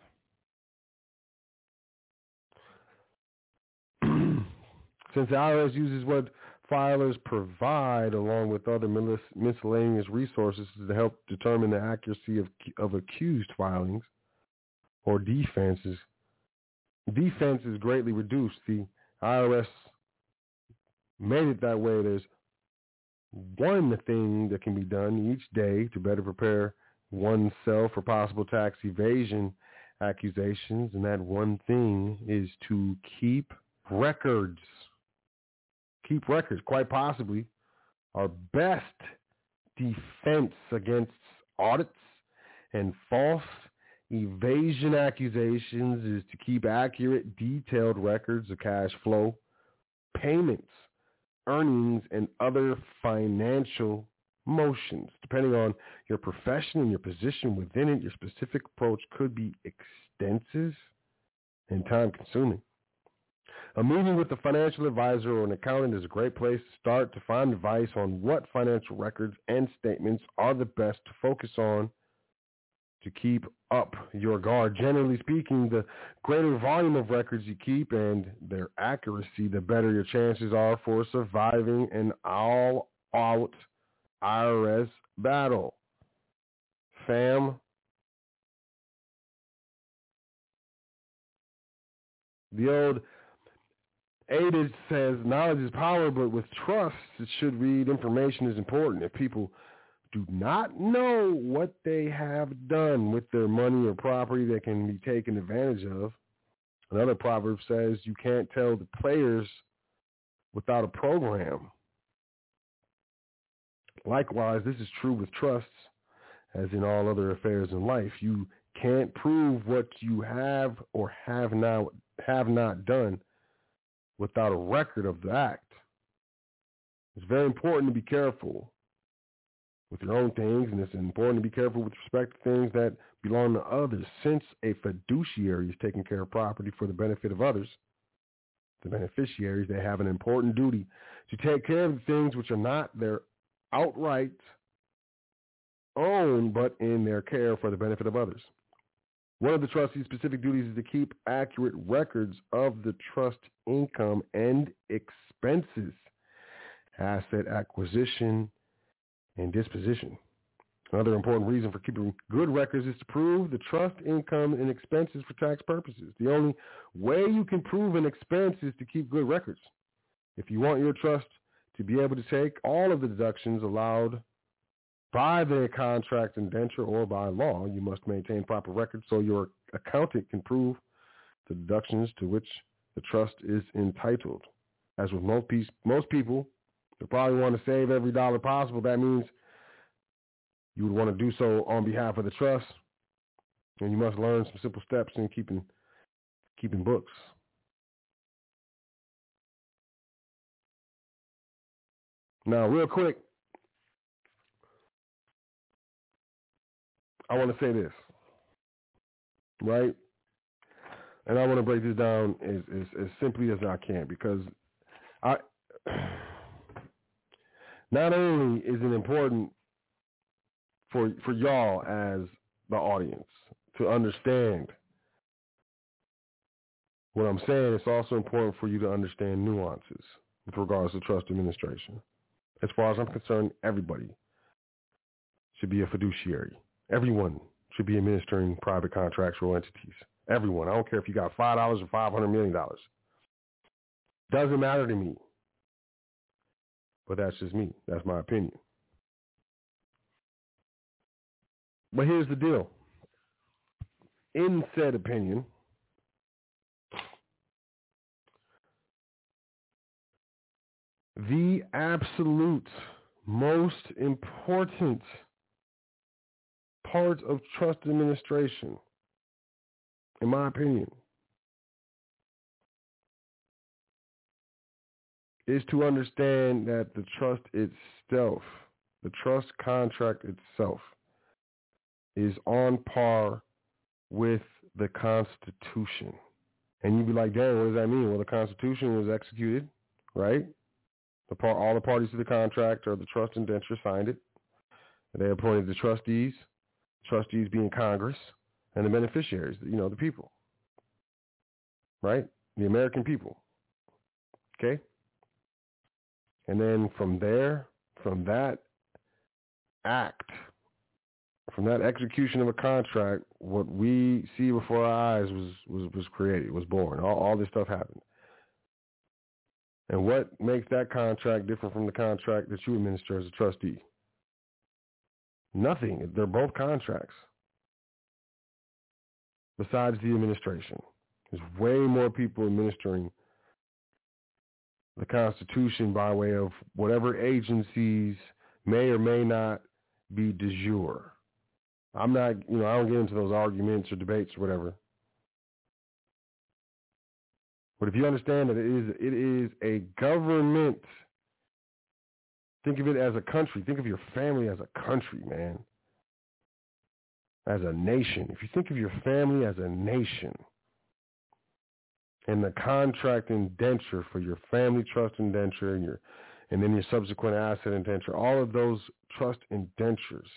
Since 4.03 5.28
the 5.31 5.36
IRS 5.36 5.74
uses 5.74 6.05
what 6.05 6.31
filers 6.70 7.23
provide 7.24 8.15
along 8.15 8.49
with 8.49 8.69
other 8.69 8.89
miscellaneous 9.35 10.09
resources 10.09 10.66
to 10.89 10.95
help 10.95 11.19
determine 11.28 11.70
the 11.70 11.81
accuracy 11.81 12.39
of, 12.39 12.49
of 12.78 12.95
accused 12.95 13.51
filings 13.57 14.03
or 15.05 15.19
defenses. 15.19 15.99
Defense 17.12 17.61
is 17.66 17.77
greatly 17.78 18.12
reduced. 18.12 18.57
The 18.66 18.86
IRS 19.23 19.66
made 21.20 21.49
it 21.49 21.61
that 21.61 21.78
way. 21.78 22.03
There's 22.03 22.23
one 23.57 23.97
thing 24.07 24.49
that 24.49 24.62
can 24.62 24.74
be 24.74 24.85
done 24.85 25.32
each 25.32 25.43
day 25.55 25.89
to 25.93 26.01
better 26.01 26.23
prepare 26.23 26.74
oneself 27.11 27.93
for 27.93 28.03
possible 28.03 28.45
tax 28.45 28.78
evasion 28.85 29.53
accusations, 30.01 30.91
and 30.95 31.05
that 31.05 31.20
one 31.20 31.61
thing 31.66 32.19
is 32.27 32.49
to 32.69 32.97
keep 33.20 33.53
records. 33.91 34.59
Keep 36.09 36.29
records, 36.29 36.61
quite 36.65 36.89
possibly. 36.89 37.47
Our 38.15 38.29
best 38.53 38.85
defense 39.77 40.53
against 40.71 41.13
audits 41.59 41.91
and 42.73 42.95
false 43.09 43.43
evasion 44.11 44.95
accusations 44.95 46.05
is 46.05 46.31
to 46.31 46.37
keep 46.45 46.65
accurate, 46.65 47.37
detailed 47.37 47.99
records 47.99 48.51
of 48.51 48.59
cash 48.59 48.91
flow, 49.03 49.37
payments, 50.17 50.69
earnings, 51.47 52.03
and 52.11 52.29
other 52.41 52.77
financial 53.03 54.07
motions. 54.47 55.11
Depending 55.23 55.55
on 55.55 55.75
your 56.09 56.19
profession 56.19 56.81
and 56.81 56.91
your 56.91 56.99
position 56.99 57.57
within 57.57 57.89
it, 57.89 58.03
your 58.03 58.13
specific 58.13 58.63
approach 58.67 59.03
could 59.11 59.35
be 59.35 59.55
extensive 59.65 60.75
and 61.71 61.85
time 61.87 62.11
consuming. 62.13 62.61
A 63.77 63.83
meeting 63.85 64.17
with 64.17 64.31
a 64.33 64.37
financial 64.37 64.87
advisor 64.87 65.39
or 65.39 65.45
an 65.45 65.53
accountant 65.53 65.95
is 65.95 66.05
a 66.05 66.09
great 66.09 66.35
place 66.35 66.61
to 66.61 66.79
start 66.81 67.13
to 67.15 67.21
find 67.27 67.53
advice 67.53 67.89
on 67.97 68.23
what 68.23 68.45
financial 68.53 68.97
records 68.97 69.37
and 69.49 69.69
statements 69.79 70.23
are 70.39 70.55
the 70.55 70.65
best 70.65 70.99
to 71.07 71.11
focus 71.21 71.51
on 71.59 71.91
to 73.03 73.11
keep 73.11 73.45
up 73.71 73.95
your 74.13 74.39
guard. 74.39 74.77
Generally 74.77 75.19
speaking, 75.19 75.69
the 75.69 75.85
greater 76.23 76.57
volume 76.59 76.97
of 76.97 77.11
records 77.11 77.45
you 77.45 77.55
keep 77.55 77.93
and 77.93 78.31
their 78.41 78.71
accuracy, 78.79 79.47
the 79.47 79.61
better 79.61 79.93
your 79.93 80.05
chances 80.05 80.53
are 80.53 80.81
for 80.85 81.07
surviving 81.13 81.89
an 81.93 82.13
all-out 82.25 83.53
IRS 84.23 84.91
battle. 85.19 85.75
Fam. 87.07 87.57
The 92.53 92.73
old 92.73 93.01
adage 94.31 94.73
says 94.89 95.17
knowledge 95.25 95.59
is 95.59 95.71
power, 95.71 96.11
but 96.11 96.31
with 96.31 96.45
trust, 96.65 96.97
it 97.19 97.29
should 97.39 97.61
read 97.61 97.89
information 97.89 98.51
is 98.51 98.59
important. 98.59 99.05
If 99.05 99.13
people 99.13 99.51
do 100.13 100.25
not 100.31 100.79
know 100.79 101.33
what 101.33 101.75
they 101.85 102.07
have 102.07 102.69
done 102.69 103.11
with 103.11 103.29
their 103.31 103.49
money 103.49 103.87
or 103.87 103.95
property 103.95 104.45
that 104.47 104.63
can 104.63 104.87
be 104.87 104.99
taken 104.99 105.37
advantage 105.37 105.85
of, 105.85 106.13
another 106.91 107.15
proverb 107.15 107.59
says 107.67 107.99
you 108.05 108.15
can't 108.23 108.49
tell 108.51 108.77
the 108.77 108.87
players 109.01 109.49
without 110.55 110.85
a 110.85 110.89
program. 110.89 111.71
Likewise, 114.07 114.63
this 114.65 114.77
is 114.77 114.89
true 115.01 115.13
with 115.13 115.33
trusts, 115.33 115.69
as 116.55 116.69
in 116.73 116.85
all 116.85 117.09
other 117.09 117.33
affairs 117.33 117.69
in 117.73 117.85
life. 117.87 118.13
You 118.21 118.47
can't 118.81 119.13
prove 119.15 119.67
what 119.67 119.89
you 120.01 120.21
have 120.21 120.77
or 120.93 121.13
have 121.25 121.53
not 121.53 121.87
have 122.25 122.49
not 122.49 122.85
done 122.85 123.19
without 124.19 124.53
a 124.53 124.57
record 124.57 125.07
of 125.07 125.20
the 125.20 125.31
act. 125.31 125.73
It's 127.16 127.27
very 127.27 127.47
important 127.47 127.89
to 127.89 127.95
be 127.95 128.03
careful 128.03 128.73
with 129.91 130.03
your 130.03 130.16
own 130.16 130.32
things, 130.32 130.69
and 130.73 130.81
it's 130.81 130.95
important 130.95 131.36
to 131.43 131.49
be 131.49 131.55
careful 131.55 131.82
with 131.82 131.93
respect 132.03 132.35
to 132.36 132.51
things 132.51 132.73
that 132.73 132.97
belong 133.23 133.55
to 133.55 133.61
others. 133.61 134.05
Since 134.23 134.43
a 134.65 134.74
fiduciary 134.74 135.70
is 135.70 135.77
taking 135.81 136.05
care 136.05 136.23
of 136.23 136.31
property 136.31 136.73
for 136.78 136.86
the 136.86 136.93
benefit 136.93 137.31
of 137.31 137.41
others, 137.41 137.69
the 138.82 138.91
beneficiaries, 138.91 139.69
they 139.69 139.81
have 139.81 140.01
an 140.01 140.07
important 140.07 140.55
duty 140.55 140.86
to 141.31 141.36
take 141.36 141.65
care 141.66 141.85
of 141.85 141.95
the 141.95 142.01
things 142.07 142.36
which 142.36 142.51
are 142.51 142.57
not 142.57 142.99
their 142.99 143.23
outright 143.73 144.32
own, 145.97 146.51
but 146.51 146.77
in 146.81 147.05
their 147.05 147.23
care 147.23 147.57
for 147.57 147.70
the 147.70 147.77
benefit 147.77 148.07
of 148.07 148.16
others. 148.16 148.43
One 149.45 149.53
of 149.53 149.61
the 149.61 149.66
trustee's 149.66 150.07
specific 150.07 150.41
duties 150.41 150.71
is 150.71 150.75
to 150.75 150.83
keep 150.83 151.12
accurate 151.29 151.75
records 151.87 152.35
of 152.55 152.83
the 152.83 152.95
trust 153.12 153.37
income 153.66 154.23
and 154.33 154.73
expenses, 154.89 155.93
asset 156.99 157.47
acquisition, 157.47 158.51
and 159.37 159.53
disposition. 159.53 160.16
Another 160.93 161.12
important 161.12 161.47
reason 161.47 161.71
for 161.71 161.79
keeping 161.81 162.15
good 162.31 162.49
records 162.49 162.87
is 162.87 162.95
to 162.99 163.05
prove 163.05 163.51
the 163.51 163.59
trust 163.59 163.97
income 164.07 164.55
and 164.55 164.71
expenses 164.71 165.23
for 165.29 165.35
tax 165.35 165.61
purposes. 165.66 166.15
The 166.19 166.33
only 166.33 166.55
way 166.95 167.27
you 167.31 167.45
can 167.45 167.61
prove 167.61 167.97
an 167.97 168.07
expense 168.07 168.57
is 168.62 168.73
to 168.79 168.87
keep 168.87 169.11
good 169.11 169.29
records. 169.29 169.61
If 170.39 170.51
you 170.51 170.61
want 170.61 170.81
your 170.81 170.95
trust 170.95 171.27
to 171.77 171.85
be 171.85 172.01
able 172.01 172.16
to 172.16 172.25
take 172.31 172.57
all 172.65 172.93
of 172.93 173.03
the 173.03 173.09
deductions 173.09 173.62
allowed 173.62 174.23
by 175.15 175.45
the 175.45 175.69
contract 175.74 176.36
indenture 176.36 176.85
or 176.85 177.07
by 177.07 177.28
law, 177.28 177.66
you 177.66 177.81
must 177.81 178.05
maintain 178.05 178.43
proper 178.43 178.73
records 178.73 179.05
so 179.09 179.20
your 179.20 179.51
accountant 179.73 180.28
can 180.28 180.43
prove 180.43 180.77
the 181.49 181.55
deductions 181.55 182.11
to 182.19 182.27
which 182.27 182.49
the 182.97 183.01
trust 183.03 183.35
is 183.45 183.62
entitled. 183.77 184.43
As 184.99 185.12
with 185.12 185.23
most, 185.23 185.47
piece, 185.47 185.69
most 185.85 186.11
people, 186.11 186.49
they 186.99 187.07
probably 187.07 187.39
want 187.39 187.57
to 187.57 187.62
save 187.65 187.93
every 187.93 188.11
dollar 188.11 188.41
possible. 188.41 188.81
That 188.81 188.99
means 188.99 189.24
you 190.74 190.85
would 190.85 190.93
want 190.93 191.16
to 191.16 191.24
do 191.24 191.32
so 191.39 191.65
on 191.69 191.85
behalf 191.85 192.19
of 192.19 192.24
the 192.24 192.32
trust, 192.32 192.66
and 193.81 193.93
you 193.93 193.97
must 193.97 194.19
learn 194.19 194.45
some 194.45 194.59
simple 194.62 194.82
steps 194.85 195.12
in 195.16 195.28
keeping 195.28 195.62
keeping 196.61 196.82
books. 196.82 197.12
Now, 202.47 202.66
real 202.66 202.86
quick, 202.86 203.24
I 207.35 207.36
want 207.36 207.59
to 207.59 207.65
say 207.65 207.73
this, 207.73 207.90
right? 209.61 209.93
And 211.27 211.36
I 211.36 211.44
want 211.47 211.59
to 211.59 211.65
break 211.65 211.82
this 211.82 211.97
down 211.97 212.36
as, 212.40 212.62
as, 212.73 212.86
as 213.02 213.09
simply 213.20 213.51
as 213.51 213.59
I 213.66 213.77
can 213.77 214.06
because 214.06 214.40
I 215.24 215.36
not 217.90 218.12
only 218.12 218.61
is 218.61 218.81
it 218.81 218.94
important 218.94 219.51
for 220.93 221.12
for 221.24 221.32
y'all 221.32 221.82
as 221.82 222.28
the 222.70 222.77
audience 222.77 223.27
to 223.78 223.89
understand 223.89 224.69
what 227.15 227.24
I'm 227.24 227.40
saying, 227.48 227.74
it's 227.74 227.86
also 227.89 228.15
important 228.15 228.55
for 228.61 228.69
you 228.69 228.78
to 228.78 228.93
understand 228.93 229.44
nuances 229.44 230.05
with 230.47 230.56
regards 230.56 230.93
to 230.93 231.01
trust 231.01 231.27
administration. 231.31 232.01
As 232.62 232.70
far 232.77 232.93
as 232.93 232.98
I'm 233.01 233.06
concerned, 233.06 233.51
everybody 233.65 234.09
should 235.59 235.70
be 235.70 235.81
a 235.81 235.86
fiduciary. 235.89 236.56
Everyone 236.93 237.40
should 237.77 237.86
be 237.86 237.97
administering 237.97 238.56
private 238.62 238.93
contractual 238.93 239.56
entities. 239.56 239.94
Everyone. 240.31 240.69
I 240.69 240.74
don't 240.74 240.89
care 240.89 240.98
if 240.98 241.09
you 241.09 241.15
got 241.15 241.36
five 241.36 241.56
dollars 241.56 241.81
or 241.81 241.89
five 241.89 242.12
hundred 242.12 242.28
million 242.28 242.52
dollars. 242.52 242.78
Doesn't 244.31 244.61
matter 244.61 244.86
to 244.86 244.94
me. 244.94 245.16
But 247.06 247.19
that's 247.19 247.39
just 247.39 247.55
me. 247.55 247.73
That's 247.86 248.05
my 248.06 248.20
opinion. 248.20 248.52
But 251.93 252.06
here's 252.06 252.28
the 252.28 252.36
deal. 252.36 252.70
In 254.35 254.65
said 254.74 254.94
opinion, 254.94 255.44
the 261.16 261.62
absolute 261.73 262.66
most 263.27 263.77
important 263.97 265.01
part 266.95 267.21
of 267.25 267.41
trust 267.59 267.81
administration, 267.89 268.79
in 270.21 270.29
my 270.29 270.47
opinion, 270.47 270.89
is 275.49 275.61
to 275.73 275.83
understand 275.83 276.69
that 276.69 276.87
the 276.95 277.05
trust 277.19 277.43
itself, 277.53 278.43
the 279.03 279.11
trust 279.25 279.49
contract 279.61 280.25
itself, 280.25 280.79
is 282.15 282.33
on 282.47 282.79
par 282.85 283.43
with 284.11 284.43
the 284.77 284.87
Constitution. 284.87 286.15
And 286.85 286.97
you'd 286.97 287.09
be 287.09 287.12
like, 287.12 287.33
"Dang, 287.33 287.59
what 287.59 287.65
does 287.65 287.75
that 287.75 287.89
mean? 287.89 288.09
Well, 288.09 288.19
the 288.19 288.25
Constitution 288.25 288.97
was 288.97 289.09
executed, 289.09 289.69
right? 290.15 290.47
The 291.29 291.35
par- 291.35 291.59
all 291.59 291.75
the 291.75 291.81
parties 291.81 292.11
to 292.11 292.16
the 292.19 292.25
contract 292.25 292.87
or 292.87 292.95
the 292.95 293.07
trust 293.07 293.37
indenture 293.37 293.77
signed 293.83 294.09
it. 294.09 294.19
They 295.15 295.31
appointed 295.31 295.66
the 295.66 295.75
trustees, 295.75 296.35
trustees 297.07 297.49
being 297.49 297.71
Congress, 297.71 298.17
and 298.77 298.85
the 298.85 298.91
beneficiaries, 298.91 299.57
you 299.63 299.77
know, 299.77 299.89
the 299.89 299.97
people. 299.97 300.33
Right? 302.03 302.27
The 302.57 302.67
American 302.67 303.05
people. 303.05 303.39
Okay? 304.59 304.81
And 306.49 306.61
then 306.61 306.91
from 306.97 307.19
there, 307.19 307.69
from 308.03 308.25
that 308.25 308.59
act, 309.85 310.31
from 311.55 311.65
that 311.67 311.81
execution 311.81 312.41
of 312.41 312.49
a 312.49 312.53
contract, 312.53 313.25
what 313.39 313.67
we 313.67 314.29
see 314.37 314.51
before 314.51 314.85
our 314.85 315.21
eyes 315.21 315.31
was 315.31 315.53
was, 315.67 315.91
was 315.95 316.07
created, 316.13 316.51
was 316.51 316.65
born. 316.65 317.01
All, 317.01 317.17
all 317.17 317.37
this 317.37 317.49
stuff 317.49 317.69
happened. 317.69 318.01
And 319.91 320.05
what 320.05 320.29
makes 320.41 320.67
that 320.71 320.91
contract 320.91 321.47
different 321.47 321.75
from 321.75 321.87
the 321.87 321.93
contract 321.93 322.49
that 322.51 322.67
you 322.67 322.75
administer 322.75 323.19
as 323.19 323.27
a 323.27 323.31
trustee? 323.31 323.79
Nothing. 325.55 326.11
They're 326.15 326.27
both 326.27 326.53
contracts. 326.55 327.15
Besides 329.59 329.97
the 330.03 330.09
administration. 330.09 330.81
There's 331.31 331.43
way 331.59 331.79
more 331.79 332.11
people 332.11 332.47
administering 332.47 333.11
the 334.97 335.07
Constitution 335.07 335.93
by 335.93 336.13
way 336.13 336.35
of 336.35 336.51
whatever 336.77 337.21
agencies 337.21 338.17
may 338.67 338.89
or 338.89 338.99
may 338.99 339.25
not 339.25 339.63
be 340.15 340.33
de 340.33 340.49
jure. 340.65 341.13
I'm 341.95 342.13
not, 342.13 342.37
you 342.49 342.59
know, 342.59 342.67
I 342.67 342.77
don't 342.77 342.91
get 342.91 342.99
into 342.99 343.15
those 343.15 343.33
arguments 343.33 343.91
or 343.93 343.97
debates 343.97 344.33
or 344.37 344.41
whatever. 344.41 344.75
But 347.79 347.89
if 347.89 347.95
you 347.95 348.07
understand 348.07 348.49
that 348.49 348.57
it 348.57 348.67
is, 348.67 348.95
it 349.01 349.15
is 349.15 349.51
a 349.63 349.81
government. 350.01 350.79
Think 352.65 352.78
of 352.78 352.89
it 352.89 352.97
as 352.97 353.15
a 353.15 353.20
country. 353.20 353.62
Think 353.62 353.78
of 353.78 353.86
your 353.86 354.01
family 354.15 354.49
as 354.49 354.59
a 354.59 354.81
country, 354.81 355.20
man. 355.27 355.59
As 357.47 357.61
a 357.62 357.73
nation. 357.73 358.28
If 358.31 358.43
you 358.43 358.49
think 358.55 358.70
of 358.70 358.77
your 358.77 358.93
family 359.05 359.45
as 359.45 359.57
a 359.59 359.69
nation, 359.69 360.35
and 362.27 362.43
the 362.43 362.53
contract 362.53 363.31
indenture 363.31 364.07
for 364.11 364.19
your 364.19 364.39
family 364.51 364.85
trust 364.93 365.15
indenture 365.19 365.74
and 365.74 365.85
your 365.85 366.01
and 366.51 366.62
then 366.62 366.74
your 366.74 366.85
subsequent 366.91 367.35
asset 367.35 367.73
indenture, 367.73 368.15
all 368.15 368.41
of 368.41 368.53
those 368.53 368.78
trust 369.19 369.39
indentures 369.51 370.28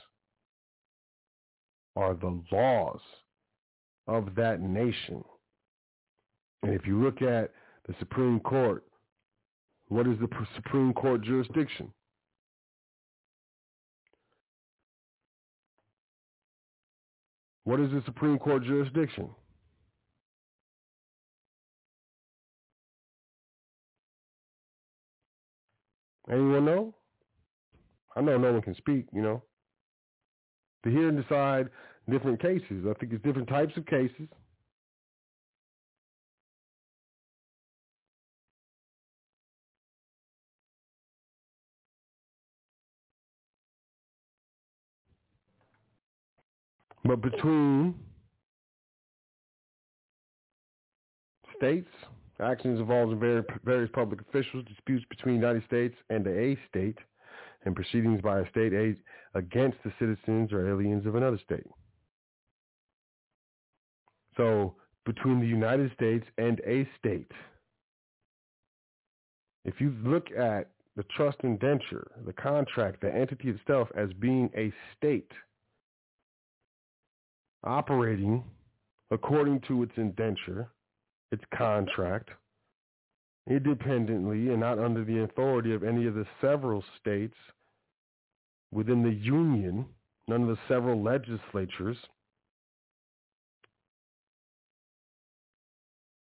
are 1.96 2.14
the 2.14 2.42
laws 2.52 3.02
of 4.08 4.34
that 4.36 4.62
nation. 4.62 5.24
And 6.64 6.74
if 6.74 6.88
you 6.88 7.04
look 7.04 7.22
at 7.22 7.52
the 7.88 7.94
Supreme 8.00 8.40
Court, 8.40 8.84
what 9.90 10.08
is 10.08 10.18
the 10.20 10.30
Supreme 10.56 10.94
Court 10.94 11.22
jurisdiction? 11.22 11.92
What 17.68 17.82
is 17.82 17.92
the 17.92 18.02
Supreme 18.06 18.40
Court 18.40 18.64
jurisdiction? 18.64 19.28
Anyone 26.32 26.64
know? 26.64 26.96
I 28.16 28.22
know 28.22 28.38
no 28.38 28.54
one 28.54 28.62
can 28.62 28.74
speak, 28.76 29.08
you 29.12 29.22
know. 29.22 29.44
To 30.86 30.90
hear 30.90 31.10
and 31.10 31.22
decide 31.22 31.68
different 32.10 32.42
cases. 32.42 32.86
I 32.90 32.94
think 32.98 33.12
it's 33.12 33.22
different 33.26 33.50
types 33.50 33.76
of 33.76 33.86
cases. 33.86 34.30
But 47.08 47.22
between 47.22 47.96
states, 51.56 51.88
actions 52.42 52.82
involving 52.82 53.18
various 53.64 53.90
public 53.94 54.20
officials, 54.20 54.66
disputes 54.66 55.06
between 55.10 55.36
the 55.36 55.48
United 55.48 55.64
States 55.66 55.96
and 56.10 56.28
a 56.28 56.58
state, 56.68 56.98
and 57.64 57.74
proceedings 57.76 58.22
by 58.22 58.42
a 58.42 58.50
state 58.50 58.74
against 59.36 59.78
the 59.86 59.94
citizens 59.98 60.52
or 60.52 60.68
aliens 60.70 61.06
of 61.06 61.16
another 61.16 61.40
state. 61.46 61.66
So 64.36 64.76
between 65.06 65.40
the 65.40 65.48
United 65.48 65.94
States 65.94 66.26
and 66.38 66.60
a 66.68 66.86
state, 67.00 67.32
if 69.64 69.80
you 69.80 69.96
look 70.04 70.30
at 70.32 70.72
the 70.98 71.04
trust 71.16 71.38
indenture, 71.44 72.12
the 72.26 72.34
contract, 72.34 73.00
the 73.00 73.14
entity 73.14 73.50
itself 73.50 73.88
as 73.96 74.12
being 74.20 74.50
a 74.58 74.74
state– 74.98 75.32
operating 77.68 78.44
according 79.12 79.62
to 79.68 79.84
its 79.84 79.92
indenture, 79.98 80.70
its 81.32 81.44
contract, 81.56 82.30
independently 83.50 84.50
and 84.50 84.60
not 84.60 84.80
under 84.80 85.04
the 85.04 85.24
authority 85.24 85.74
of 85.74 85.84
any 85.84 86.06
of 86.06 86.16
the 86.16 86.26
several 86.42 86.84
states 87.00 87.36
within 88.72 89.04
the 89.04 89.14
Union, 89.14 89.86
none 90.28 90.42
of 90.42 90.50
the 90.50 90.58
several 90.68 91.02
legislatures, 91.02 91.98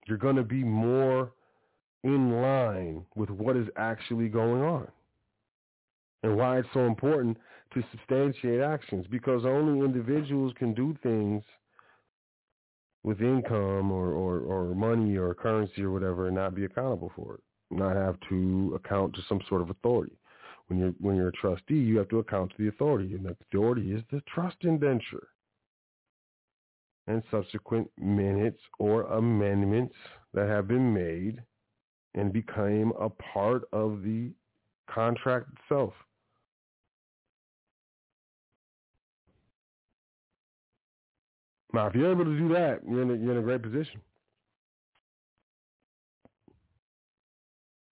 you're 0.07 0.17
going 0.17 0.37
to 0.37 0.43
be 0.43 0.63
more 0.63 1.31
in 2.03 2.41
line 2.41 3.05
with 3.15 3.29
what 3.29 3.57
is 3.57 3.67
actually 3.75 4.29
going 4.29 4.61
on. 4.61 4.87
And 6.23 6.37
why 6.37 6.59
it's 6.59 6.67
so 6.73 6.85
important 6.85 7.37
to 7.77 7.87
substantiate 7.91 8.61
actions 8.61 9.05
because 9.09 9.45
only 9.45 9.85
individuals 9.85 10.53
can 10.57 10.73
do 10.73 10.97
things 11.03 11.43
with 13.03 13.21
income 13.21 13.91
or, 13.91 14.11
or, 14.13 14.39
or 14.39 14.75
money 14.75 15.15
or 15.15 15.33
currency 15.33 15.83
or 15.83 15.91
whatever 15.91 16.27
and 16.27 16.35
not 16.35 16.55
be 16.55 16.65
accountable 16.65 17.11
for 17.15 17.35
it, 17.35 17.41
not 17.69 17.95
have 17.95 18.17
to 18.29 18.79
account 18.83 19.13
to 19.13 19.21
some 19.29 19.39
sort 19.47 19.61
of 19.61 19.69
authority. 19.69 20.17
When 20.67 20.79
you're 20.79 20.93
when 20.99 21.15
you're 21.15 21.29
a 21.29 21.33
trustee, 21.33 21.75
you 21.75 21.97
have 21.97 22.09
to 22.09 22.19
account 22.19 22.51
to 22.51 22.55
the 22.59 22.67
authority, 22.67 23.13
and 23.13 23.23
the 23.23 23.37
authority 23.49 23.93
is 23.93 24.03
the 24.11 24.21
trust 24.33 24.57
indenture 24.63 25.27
and 27.07 27.23
subsequent 27.31 27.89
minutes 27.97 28.59
or 28.77 29.03
amendments 29.03 29.95
that 30.33 30.49
have 30.49 30.67
been 30.67 30.93
made 30.93 31.41
and 32.15 32.33
became 32.33 32.91
a 32.99 33.09
part 33.09 33.63
of 33.71 34.03
the 34.03 34.31
contract 34.89 35.47
itself. 35.53 35.93
Now, 41.73 41.87
if 41.87 41.95
you're 41.95 42.11
able 42.11 42.25
to 42.25 42.37
do 42.37 42.47
that, 42.49 42.81
you're 42.87 43.01
in 43.01 43.11
a, 43.11 43.15
you're 43.15 43.31
in 43.33 43.37
a 43.37 43.41
great 43.41 43.61
position. 43.61 44.01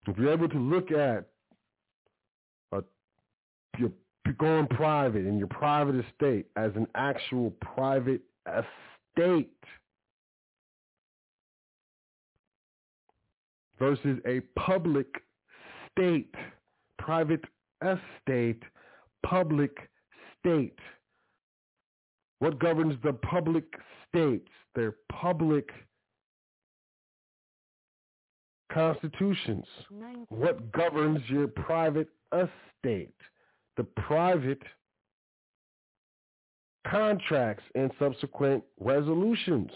If 0.08 0.16
you're 0.18 0.32
able 0.32 0.48
to 0.48 0.58
look 0.58 0.92
at 0.92 1.26
a, 2.72 2.82
your 3.78 3.90
going 4.38 4.66
private 4.68 5.26
in 5.26 5.36
your 5.38 5.48
private 5.48 6.04
estate 6.04 6.46
as 6.56 6.72
an 6.76 6.86
actual 6.94 7.50
private 7.60 8.22
estate 8.46 9.50
versus 13.78 14.18
a 14.26 14.40
public 14.58 15.06
state, 15.92 16.34
private 16.98 17.44
estate, 17.82 18.62
public 19.24 19.76
state. 20.40 20.78
What 22.38 22.58
governs 22.58 22.96
the 23.02 23.14
public 23.14 23.64
states, 24.08 24.48
their 24.74 24.94
public 25.10 25.70
constitutions? 28.72 29.64
What 30.28 30.70
governs 30.72 31.20
your 31.28 31.48
private 31.48 32.08
estate? 32.32 33.14
The 33.76 33.84
private 33.84 34.62
contracts 36.86 37.64
and 37.74 37.90
subsequent 37.98 38.62
resolutions. 38.78 39.70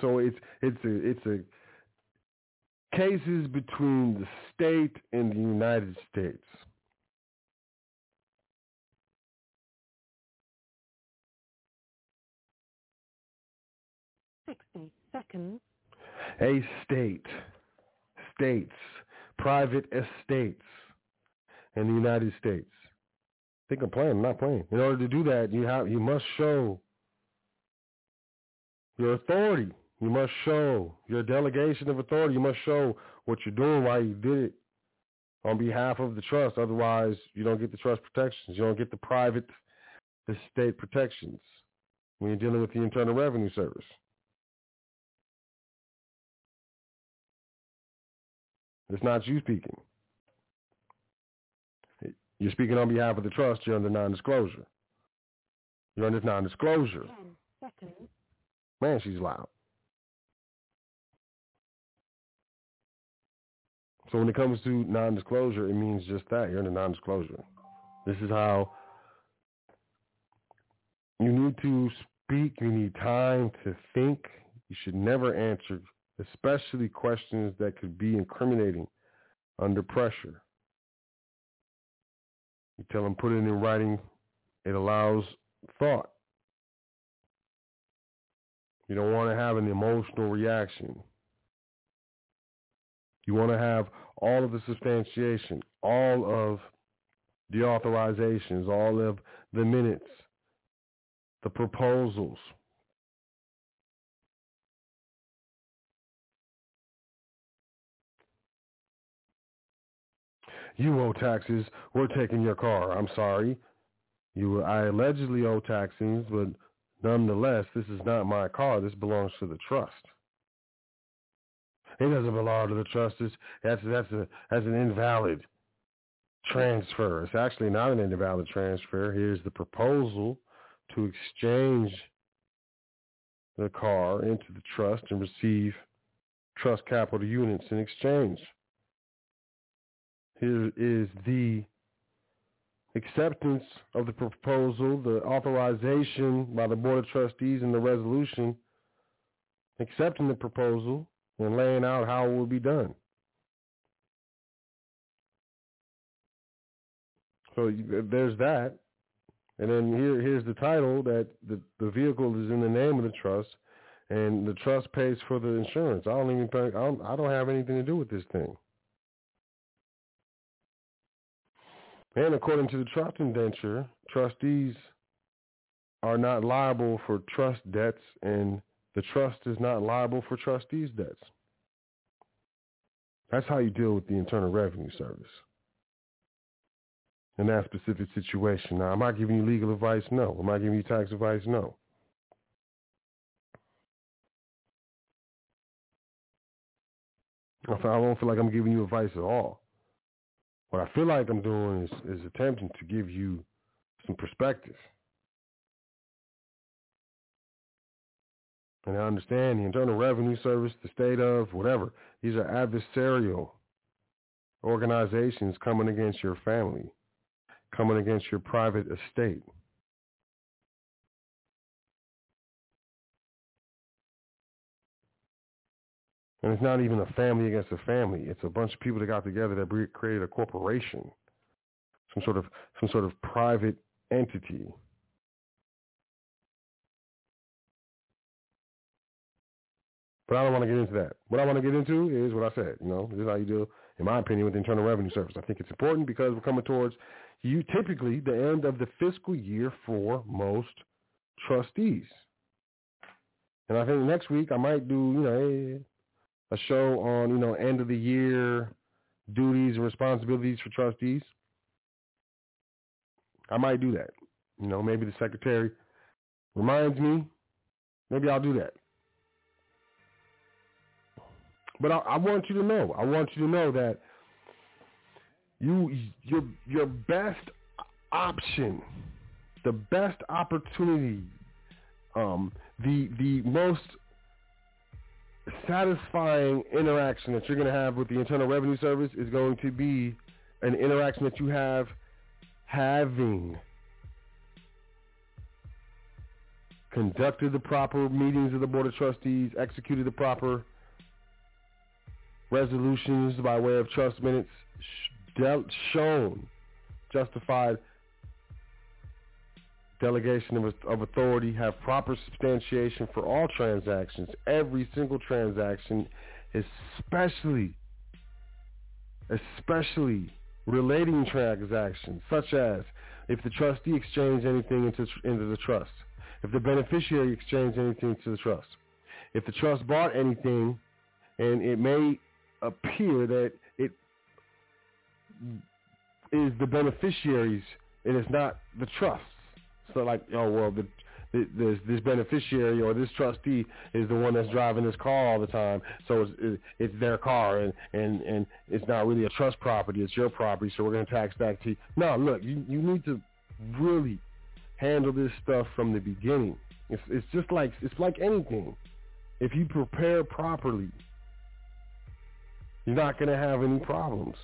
So 0.00 0.18
it's 0.18 0.36
it's 0.60 0.84
a 0.84 1.10
it's 1.10 1.26
a 1.26 1.38
cases 2.96 3.46
between 3.48 4.14
the 4.20 4.26
state 4.54 4.96
and 5.12 5.32
the 5.32 5.36
United 5.36 5.96
States. 6.10 6.44
Sixty 14.48 14.90
seconds. 15.12 15.60
A 16.40 16.64
state, 16.84 17.26
states, 18.34 18.72
private 19.38 19.86
estates 19.92 20.62
in 21.76 21.86
the 21.86 21.92
United 21.92 22.32
States. 22.38 22.70
I 22.72 23.64
think 23.68 23.82
I'm 23.82 23.90
playing, 23.90 24.10
I'm 24.12 24.22
not 24.22 24.38
playing. 24.38 24.64
In 24.70 24.80
order 24.80 24.98
to 24.98 25.08
do 25.08 25.24
that, 25.24 25.52
you 25.52 25.62
have 25.62 25.88
you 25.88 26.00
must 26.00 26.24
show 26.36 26.80
your 28.98 29.14
authority 29.14 29.72
you 30.04 30.10
must 30.10 30.32
show 30.44 30.94
your 31.08 31.22
delegation 31.22 31.88
of 31.88 31.98
authority. 31.98 32.34
You 32.34 32.40
must 32.40 32.58
show 32.66 32.94
what 33.24 33.38
you're 33.46 33.54
doing, 33.54 33.84
why 33.84 34.00
you 34.00 34.12
did 34.12 34.44
it 34.44 34.52
on 35.46 35.56
behalf 35.56 35.98
of 35.98 36.14
the 36.14 36.20
trust. 36.20 36.58
Otherwise, 36.58 37.16
you 37.32 37.42
don't 37.42 37.58
get 37.58 37.70
the 37.70 37.78
trust 37.78 38.02
protections. 38.02 38.58
You 38.58 38.64
don't 38.64 38.76
get 38.76 38.90
the 38.90 38.98
private 38.98 39.48
estate 40.28 40.76
protections 40.76 41.40
when 42.18 42.30
you're 42.30 42.38
dealing 42.38 42.60
with 42.60 42.74
the 42.74 42.82
Internal 42.82 43.14
Revenue 43.14 43.48
Service. 43.54 43.84
It's 48.90 49.02
not 49.02 49.26
you 49.26 49.40
speaking. 49.40 49.76
You're 52.38 52.52
speaking 52.52 52.76
on 52.76 52.88
behalf 52.88 53.16
of 53.16 53.24
the 53.24 53.30
trust. 53.30 53.62
You're 53.66 53.76
under 53.76 53.88
non-disclosure. 53.88 54.66
You're 55.96 56.06
under 56.06 56.20
non-disclosure. 56.20 57.06
Man, 58.82 59.00
she's 59.02 59.18
loud. 59.18 59.48
So 64.14 64.18
when 64.20 64.28
it 64.28 64.36
comes 64.36 64.60
to 64.62 64.84
non-disclosure, 64.84 65.68
it 65.68 65.74
means 65.74 66.04
just 66.06 66.22
that. 66.30 66.48
You're 66.48 66.60
in 66.60 66.68
a 66.68 66.70
non-disclosure. 66.70 67.42
This 68.06 68.14
is 68.22 68.30
how 68.30 68.70
you 71.18 71.32
need 71.32 71.56
to 71.62 71.90
speak. 72.22 72.52
You 72.60 72.70
need 72.70 72.94
time 72.94 73.50
to 73.64 73.74
think. 73.92 74.20
You 74.68 74.76
should 74.84 74.94
never 74.94 75.34
answer, 75.34 75.80
especially 76.20 76.88
questions 76.88 77.54
that 77.58 77.76
could 77.76 77.98
be 77.98 78.16
incriminating 78.16 78.86
under 79.58 79.82
pressure. 79.82 80.42
You 82.78 82.84
tell 82.92 83.02
them 83.02 83.16
put 83.16 83.32
it 83.32 83.38
in 83.38 83.50
writing. 83.50 83.98
It 84.64 84.76
allows 84.76 85.24
thought. 85.80 86.10
You 88.86 88.94
don't 88.94 89.12
want 89.12 89.28
to 89.28 89.34
have 89.34 89.56
an 89.56 89.68
emotional 89.68 90.28
reaction. 90.28 91.00
You 93.26 93.34
want 93.34 93.50
to 93.50 93.58
have 93.58 93.86
all 94.24 94.42
of 94.42 94.52
the 94.52 94.62
substantiation, 94.66 95.62
all 95.82 96.24
of 96.24 96.58
the 97.50 97.58
authorizations, 97.58 98.68
all 98.68 98.98
of 98.98 99.18
the 99.52 99.62
minutes, 99.62 100.06
the 101.42 101.50
proposals. 101.50 102.38
You 110.76 110.98
owe 111.00 111.12
taxes. 111.12 111.66
We're 111.92 112.08
taking 112.08 112.40
your 112.40 112.56
car. 112.56 112.96
I'm 112.96 113.08
sorry. 113.14 113.58
You, 114.34 114.62
I 114.62 114.86
allegedly 114.86 115.44
owe 115.44 115.60
taxes, 115.60 116.24
but 116.30 116.48
nonetheless, 117.02 117.66
this 117.76 117.84
is 117.90 118.00
not 118.06 118.24
my 118.24 118.48
car. 118.48 118.80
This 118.80 118.94
belongs 118.94 119.32
to 119.38 119.46
the 119.46 119.58
trust. 119.68 119.92
It 122.00 122.08
doesn't 122.08 122.34
belong 122.34 122.68
to 122.68 122.74
the 122.74 122.84
trustees. 122.84 123.30
That's 123.62 123.82
that's 123.84 124.10
a 124.12 124.26
that's 124.50 124.66
an 124.66 124.74
invalid 124.74 125.44
transfer. 126.46 127.24
It's 127.24 127.34
actually 127.34 127.70
not 127.70 127.92
an 127.92 128.00
invalid 128.00 128.46
transfer. 128.48 129.12
Here's 129.12 129.42
the 129.44 129.50
proposal 129.50 130.38
to 130.94 131.04
exchange 131.04 131.92
the 133.56 133.68
car 133.68 134.22
into 134.24 134.44
the 134.52 134.62
trust 134.74 135.04
and 135.10 135.20
receive 135.20 135.74
trust 136.58 136.84
capital 136.86 137.26
units 137.26 137.64
in 137.70 137.78
exchange. 137.78 138.38
Here 140.40 140.72
is 140.76 141.08
the 141.24 141.64
acceptance 142.96 143.64
of 143.94 144.06
the 144.06 144.12
proposal, 144.12 145.00
the 145.00 145.22
authorization 145.22 146.44
by 146.54 146.66
the 146.66 146.76
Board 146.76 146.98
of 146.98 147.06
Trustees 147.06 147.62
and 147.62 147.72
the 147.72 147.78
resolution 147.78 148.56
accepting 149.80 150.28
the 150.28 150.34
proposal 150.34 151.06
and 151.38 151.56
laying 151.56 151.84
out 151.84 152.06
how 152.06 152.26
it 152.26 152.34
will 152.34 152.46
be 152.46 152.60
done. 152.60 152.94
So 157.54 157.72
there's 158.10 158.36
that. 158.38 158.74
And 159.58 159.70
then 159.70 159.96
here, 159.96 160.20
here's 160.20 160.44
the 160.44 160.54
title 160.54 161.02
that 161.04 161.28
the, 161.48 161.60
the 161.78 161.90
vehicle 161.90 162.30
is 162.44 162.50
in 162.50 162.60
the 162.60 162.68
name 162.68 162.98
of 162.98 163.04
the 163.04 163.12
trust, 163.12 163.48
and 164.10 164.46
the 164.46 164.54
trust 164.54 164.90
pays 164.92 165.16
for 165.28 165.38
the 165.38 165.48
insurance. 165.48 166.04
I 166.06 166.10
don't 166.10 166.32
even 166.32 166.48
pay, 166.48 166.66
I 166.66 166.70
don't, 166.70 167.00
I 167.02 167.14
don't 167.14 167.30
have 167.30 167.48
anything 167.48 167.76
to 167.76 167.82
do 167.82 167.96
with 167.96 168.10
this 168.10 168.24
thing. 168.32 168.56
And 172.16 172.34
according 172.34 172.68
to 172.68 172.78
the 172.78 172.84
trust 172.86 173.18
indenture, 173.18 173.86
trustees 174.08 174.74
are 176.02 176.18
not 176.18 176.44
liable 176.44 177.00
for 177.06 177.22
trust 177.34 177.60
debts, 177.70 178.02
and 178.22 178.60
the 178.94 179.02
trust 179.12 179.38
is 179.46 179.58
not 179.60 179.82
liable 179.82 180.22
for 180.28 180.36
trustees' 180.36 180.90
debts. 180.96 181.22
That's 183.30 183.46
how 183.48 183.58
you 183.58 183.70
deal 183.70 183.94
with 183.94 184.06
the 184.06 184.14
Internal 184.14 184.50
Revenue 184.50 184.90
Service 184.96 185.26
in 187.38 187.46
that 187.48 187.64
specific 187.64 188.06
situation. 188.14 188.78
Now, 188.78 188.92
am 188.92 189.02
I 189.02 189.12
giving 189.12 189.36
you 189.36 189.44
legal 189.44 189.72
advice? 189.72 190.04
No. 190.10 190.36
Am 190.38 190.48
I 190.48 190.58
giving 190.58 190.74
you 190.74 190.82
tax 190.82 191.10
advice? 191.10 191.42
No. 191.46 191.74
I 197.66 197.76
don't 197.78 198.18
feel 198.20 198.28
like 198.28 198.38
I'm 198.38 198.52
giving 198.52 198.72
you 198.72 198.84
advice 198.84 199.10
at 199.16 199.22
all. 199.22 199.60
What 200.70 200.82
I 200.82 200.94
feel 200.94 201.06
like 201.06 201.28
I'm 201.30 201.40
doing 201.40 201.84
is, 201.84 202.18
is 202.18 202.26
attempting 202.26 202.68
to 202.78 202.84
give 202.84 203.08
you 203.08 203.42
some 204.06 204.16
perspective. 204.16 204.76
And 208.86 208.98
I 208.98 209.06
understand 209.06 209.58
the 209.58 209.64
Internal 209.64 209.96
Revenue 209.96 210.36
Service, 210.42 210.72
the 210.82 210.90
state 210.90 211.18
of, 211.18 211.52
whatever. 211.54 211.92
These 212.22 212.36
are 212.36 212.44
adversarial 212.44 213.50
organizations 214.62 215.56
coming 215.62 215.88
against 215.88 216.22
your 216.22 216.36
family, 216.44 216.84
coming 217.74 217.98
against 217.98 218.26
your 218.30 218.40
private 218.40 218.86
estate. 218.86 219.42
And 226.42 226.52
it's 226.52 226.62
not 226.62 226.82
even 226.82 227.00
a 227.00 227.06
family 227.14 227.46
against 227.46 227.72
a 227.72 227.78
family. 227.86 228.24
It's 228.26 228.44
a 228.44 228.50
bunch 228.50 228.74
of 228.74 228.80
people 228.80 229.00
that 229.00 229.06
got 229.06 229.24
together 229.24 229.54
that 229.54 229.92
created 229.94 230.22
a 230.22 230.26
corporation, 230.26 231.10
some 232.12 232.22
sort 232.22 232.36
of 232.36 232.44
some 232.78 232.90
sort 232.90 233.04
of 233.04 233.18
private 233.22 233.76
entity. 234.12 234.66
But 240.26 240.38
I 240.38 240.42
don't 240.42 240.52
want 240.52 240.62
to 240.64 240.68
get 240.68 240.78
into 240.78 240.94
that. 240.94 241.16
What 241.28 241.40
I 241.40 241.44
want 241.44 241.56
to 241.56 241.62
get 241.62 241.74
into 241.74 242.26
is 242.26 242.32
what 242.32 242.50
I 242.50 242.54
said. 242.54 242.76
You 242.80 242.88
know, 242.88 243.08
this 243.10 243.20
is 243.20 243.26
how 243.26 243.34
you 243.34 243.44
deal, 243.44 243.66
in 243.98 244.06
my 244.06 244.18
opinion, 244.18 244.46
with 244.46 244.54
the 244.54 244.58
Internal 244.58 244.84
Revenue 244.84 245.10
Service. 245.10 245.34
I 245.36 245.42
think 245.42 245.60
it's 245.60 245.70
important 245.70 246.06
because 246.06 246.32
we're 246.32 246.40
coming 246.40 246.64
towards 246.64 246.94
you 247.42 247.62
typically 247.74 248.20
the 248.20 248.32
end 248.32 248.64
of 248.64 248.78
the 248.78 248.88
fiscal 248.98 249.34
year 249.34 249.72
for 249.84 250.24
most 250.26 250.68
trustees. 251.46 252.04
And 253.68 253.76
I 253.76 253.84
think 253.84 254.00
next 254.02 254.30
week 254.30 254.50
I 254.50 254.56
might 254.56 254.88
do, 254.88 254.94
you 254.94 255.20
know, 255.20 255.80
a 256.50 256.56
show 256.68 257.00
on, 257.00 257.30
you 257.30 257.38
know, 257.38 257.54
end 257.54 257.80
of 257.80 257.88
the 257.88 257.96
year 257.96 258.70
duties 259.32 259.76
and 259.76 259.84
responsibilities 259.84 260.58
for 260.62 260.70
trustees. 260.70 261.22
I 263.50 263.56
might 263.56 263.80
do 263.80 263.92
that. 263.92 264.10
You 264.60 264.68
know, 264.68 264.82
maybe 264.82 265.06
the 265.06 265.14
secretary 265.18 265.70
reminds 266.54 266.98
me. 266.98 267.24
Maybe 268.10 268.28
I'll 268.28 268.40
do 268.40 268.54
that. 268.54 268.74
But 271.80 271.92
I, 271.92 271.98
I 271.98 272.16
want 272.16 272.48
you 272.48 272.54
to 272.56 272.62
know. 272.62 272.94
I 272.96 273.04
want 273.04 273.30
you 273.34 273.46
to 273.46 273.48
know 273.48 273.72
that 273.72 273.98
you 275.60 275.96
your 276.22 276.44
your 276.66 276.86
best 276.86 277.50
option, 278.12 278.82
the 279.64 279.72
best 279.72 280.20
opportunity, 280.28 281.22
um, 282.14 282.52
the 282.78 283.08
the 283.18 283.42
most 283.42 283.80
satisfying 285.66 286.62
interaction 286.72 287.32
that 287.34 287.48
you're 287.48 287.56
going 287.56 287.66
to 287.66 287.72
have 287.72 287.96
with 287.96 288.08
the 288.08 288.18
Internal 288.18 288.46
Revenue 288.46 288.76
Service 288.78 289.10
is 289.16 289.28
going 289.30 289.56
to 289.58 289.70
be 289.70 290.14
an 290.62 290.74
interaction 290.74 291.24
that 291.24 291.38
you 291.38 291.48
have 291.48 291.86
having 292.66 293.58
conducted 296.90 297.52
the 297.52 297.58
proper 297.58 298.08
meetings 298.08 298.54
of 298.54 298.60
the 298.60 298.66
Board 298.66 298.86
of 298.86 298.94
Trustees, 298.94 299.50
executed 299.58 300.06
the 300.06 300.12
proper 300.12 300.64
resolutions 302.50 303.34
by 303.40 303.58
way 303.58 303.76
of 303.76 303.88
trust 303.90 304.22
minutes 304.22 304.48
shown 305.92 306.46
justified 307.12 307.78
delegation 310.00 310.56
of, 310.56 310.74
of 310.86 311.02
authority, 311.02 311.52
have 311.52 311.80
proper 311.80 312.16
substantiation 312.26 313.08
for 313.14 313.24
all 313.24 313.48
transactions, 313.56 314.28
every 314.46 314.88
single 314.94 315.18
transaction, 315.20 316.06
especially, 316.54 317.74
especially 319.30 320.30
relating 320.66 321.24
transactions, 321.26 322.20
such 322.28 322.52
as 322.52 322.82
if 323.28 323.42
the 323.42 323.50
trustee 323.50 323.94
exchanged 323.94 324.46
anything 324.46 324.84
into, 324.84 325.06
into 325.24 325.46
the 325.46 325.56
trust, 325.58 325.90
if 326.42 326.52
the 326.52 326.60
beneficiary 326.60 327.32
exchanged 327.32 327.78
anything 327.78 328.16
to 328.24 328.32
the 328.32 328.36
trust, 328.38 328.68
if 329.32 329.44
the 329.46 329.52
trust 329.52 329.86
bought 329.86 330.14
anything 330.14 330.78
and 331.38 331.62
it 331.62 331.78
may 331.78 332.18
appear 332.64 333.26
that 333.26 333.52
it 333.78 333.92
is 336.32 336.52
the 336.58 336.66
beneficiaries 336.66 337.62
and 338.04 338.16
it's 338.16 338.30
not 338.30 338.58
the 338.78 338.86
trust. 338.98 339.22
So 339.92 340.00
like, 340.00 340.22
oh 340.34 340.50
well, 340.50 340.70
the 340.70 340.86
this 341.32 341.78
this 341.86 342.00
beneficiary 342.00 342.80
or 342.80 342.94
this 342.94 343.08
trustee 343.16 343.64
is 343.92 344.08
the 344.08 344.14
one 344.14 344.34
that's 344.34 344.48
driving 344.50 344.84
this 344.84 344.94
car 344.96 345.32
all 345.32 345.40
the 345.40 345.46
time, 345.48 345.82
so 346.06 346.26
it's 346.38 346.60
it's 346.78 346.94
their 347.00 347.18
car 347.18 347.60
and 347.60 347.72
and 347.92 348.20
and 348.22 348.46
it's 348.70 348.86
not 348.86 349.06
really 349.06 349.24
a 349.24 349.28
trust 349.30 349.58
property, 349.60 350.02
it's 350.02 350.16
your 350.16 350.30
property, 350.30 350.72
so 350.76 350.84
we're 350.84 350.92
going 350.92 351.06
to 351.06 351.12
tax 351.12 351.34
that 351.38 351.60
to 351.62 351.70
you. 351.70 351.76
No, 351.96 352.16
look, 352.16 352.42
you 352.42 352.64
you 352.68 352.80
need 352.80 353.04
to 353.04 353.20
really 353.78 354.18
handle 354.76 355.12
this 355.12 355.32
stuff 355.42 355.66
from 355.74 355.92
the 355.92 355.98
beginning. 355.98 356.56
It's 356.88 357.02
it's 357.08 357.26
just 357.32 357.50
like 357.50 357.72
it's 357.82 357.98
like 357.98 358.18
anything. 358.20 358.76
If 359.40 359.54
you 359.54 359.66
prepare 359.66 360.22
properly, 360.22 360.88
you're 362.84 362.96
not 362.96 363.18
going 363.18 363.30
to 363.30 363.36
have 363.36 363.62
any 363.62 363.78
problems. 363.78 364.36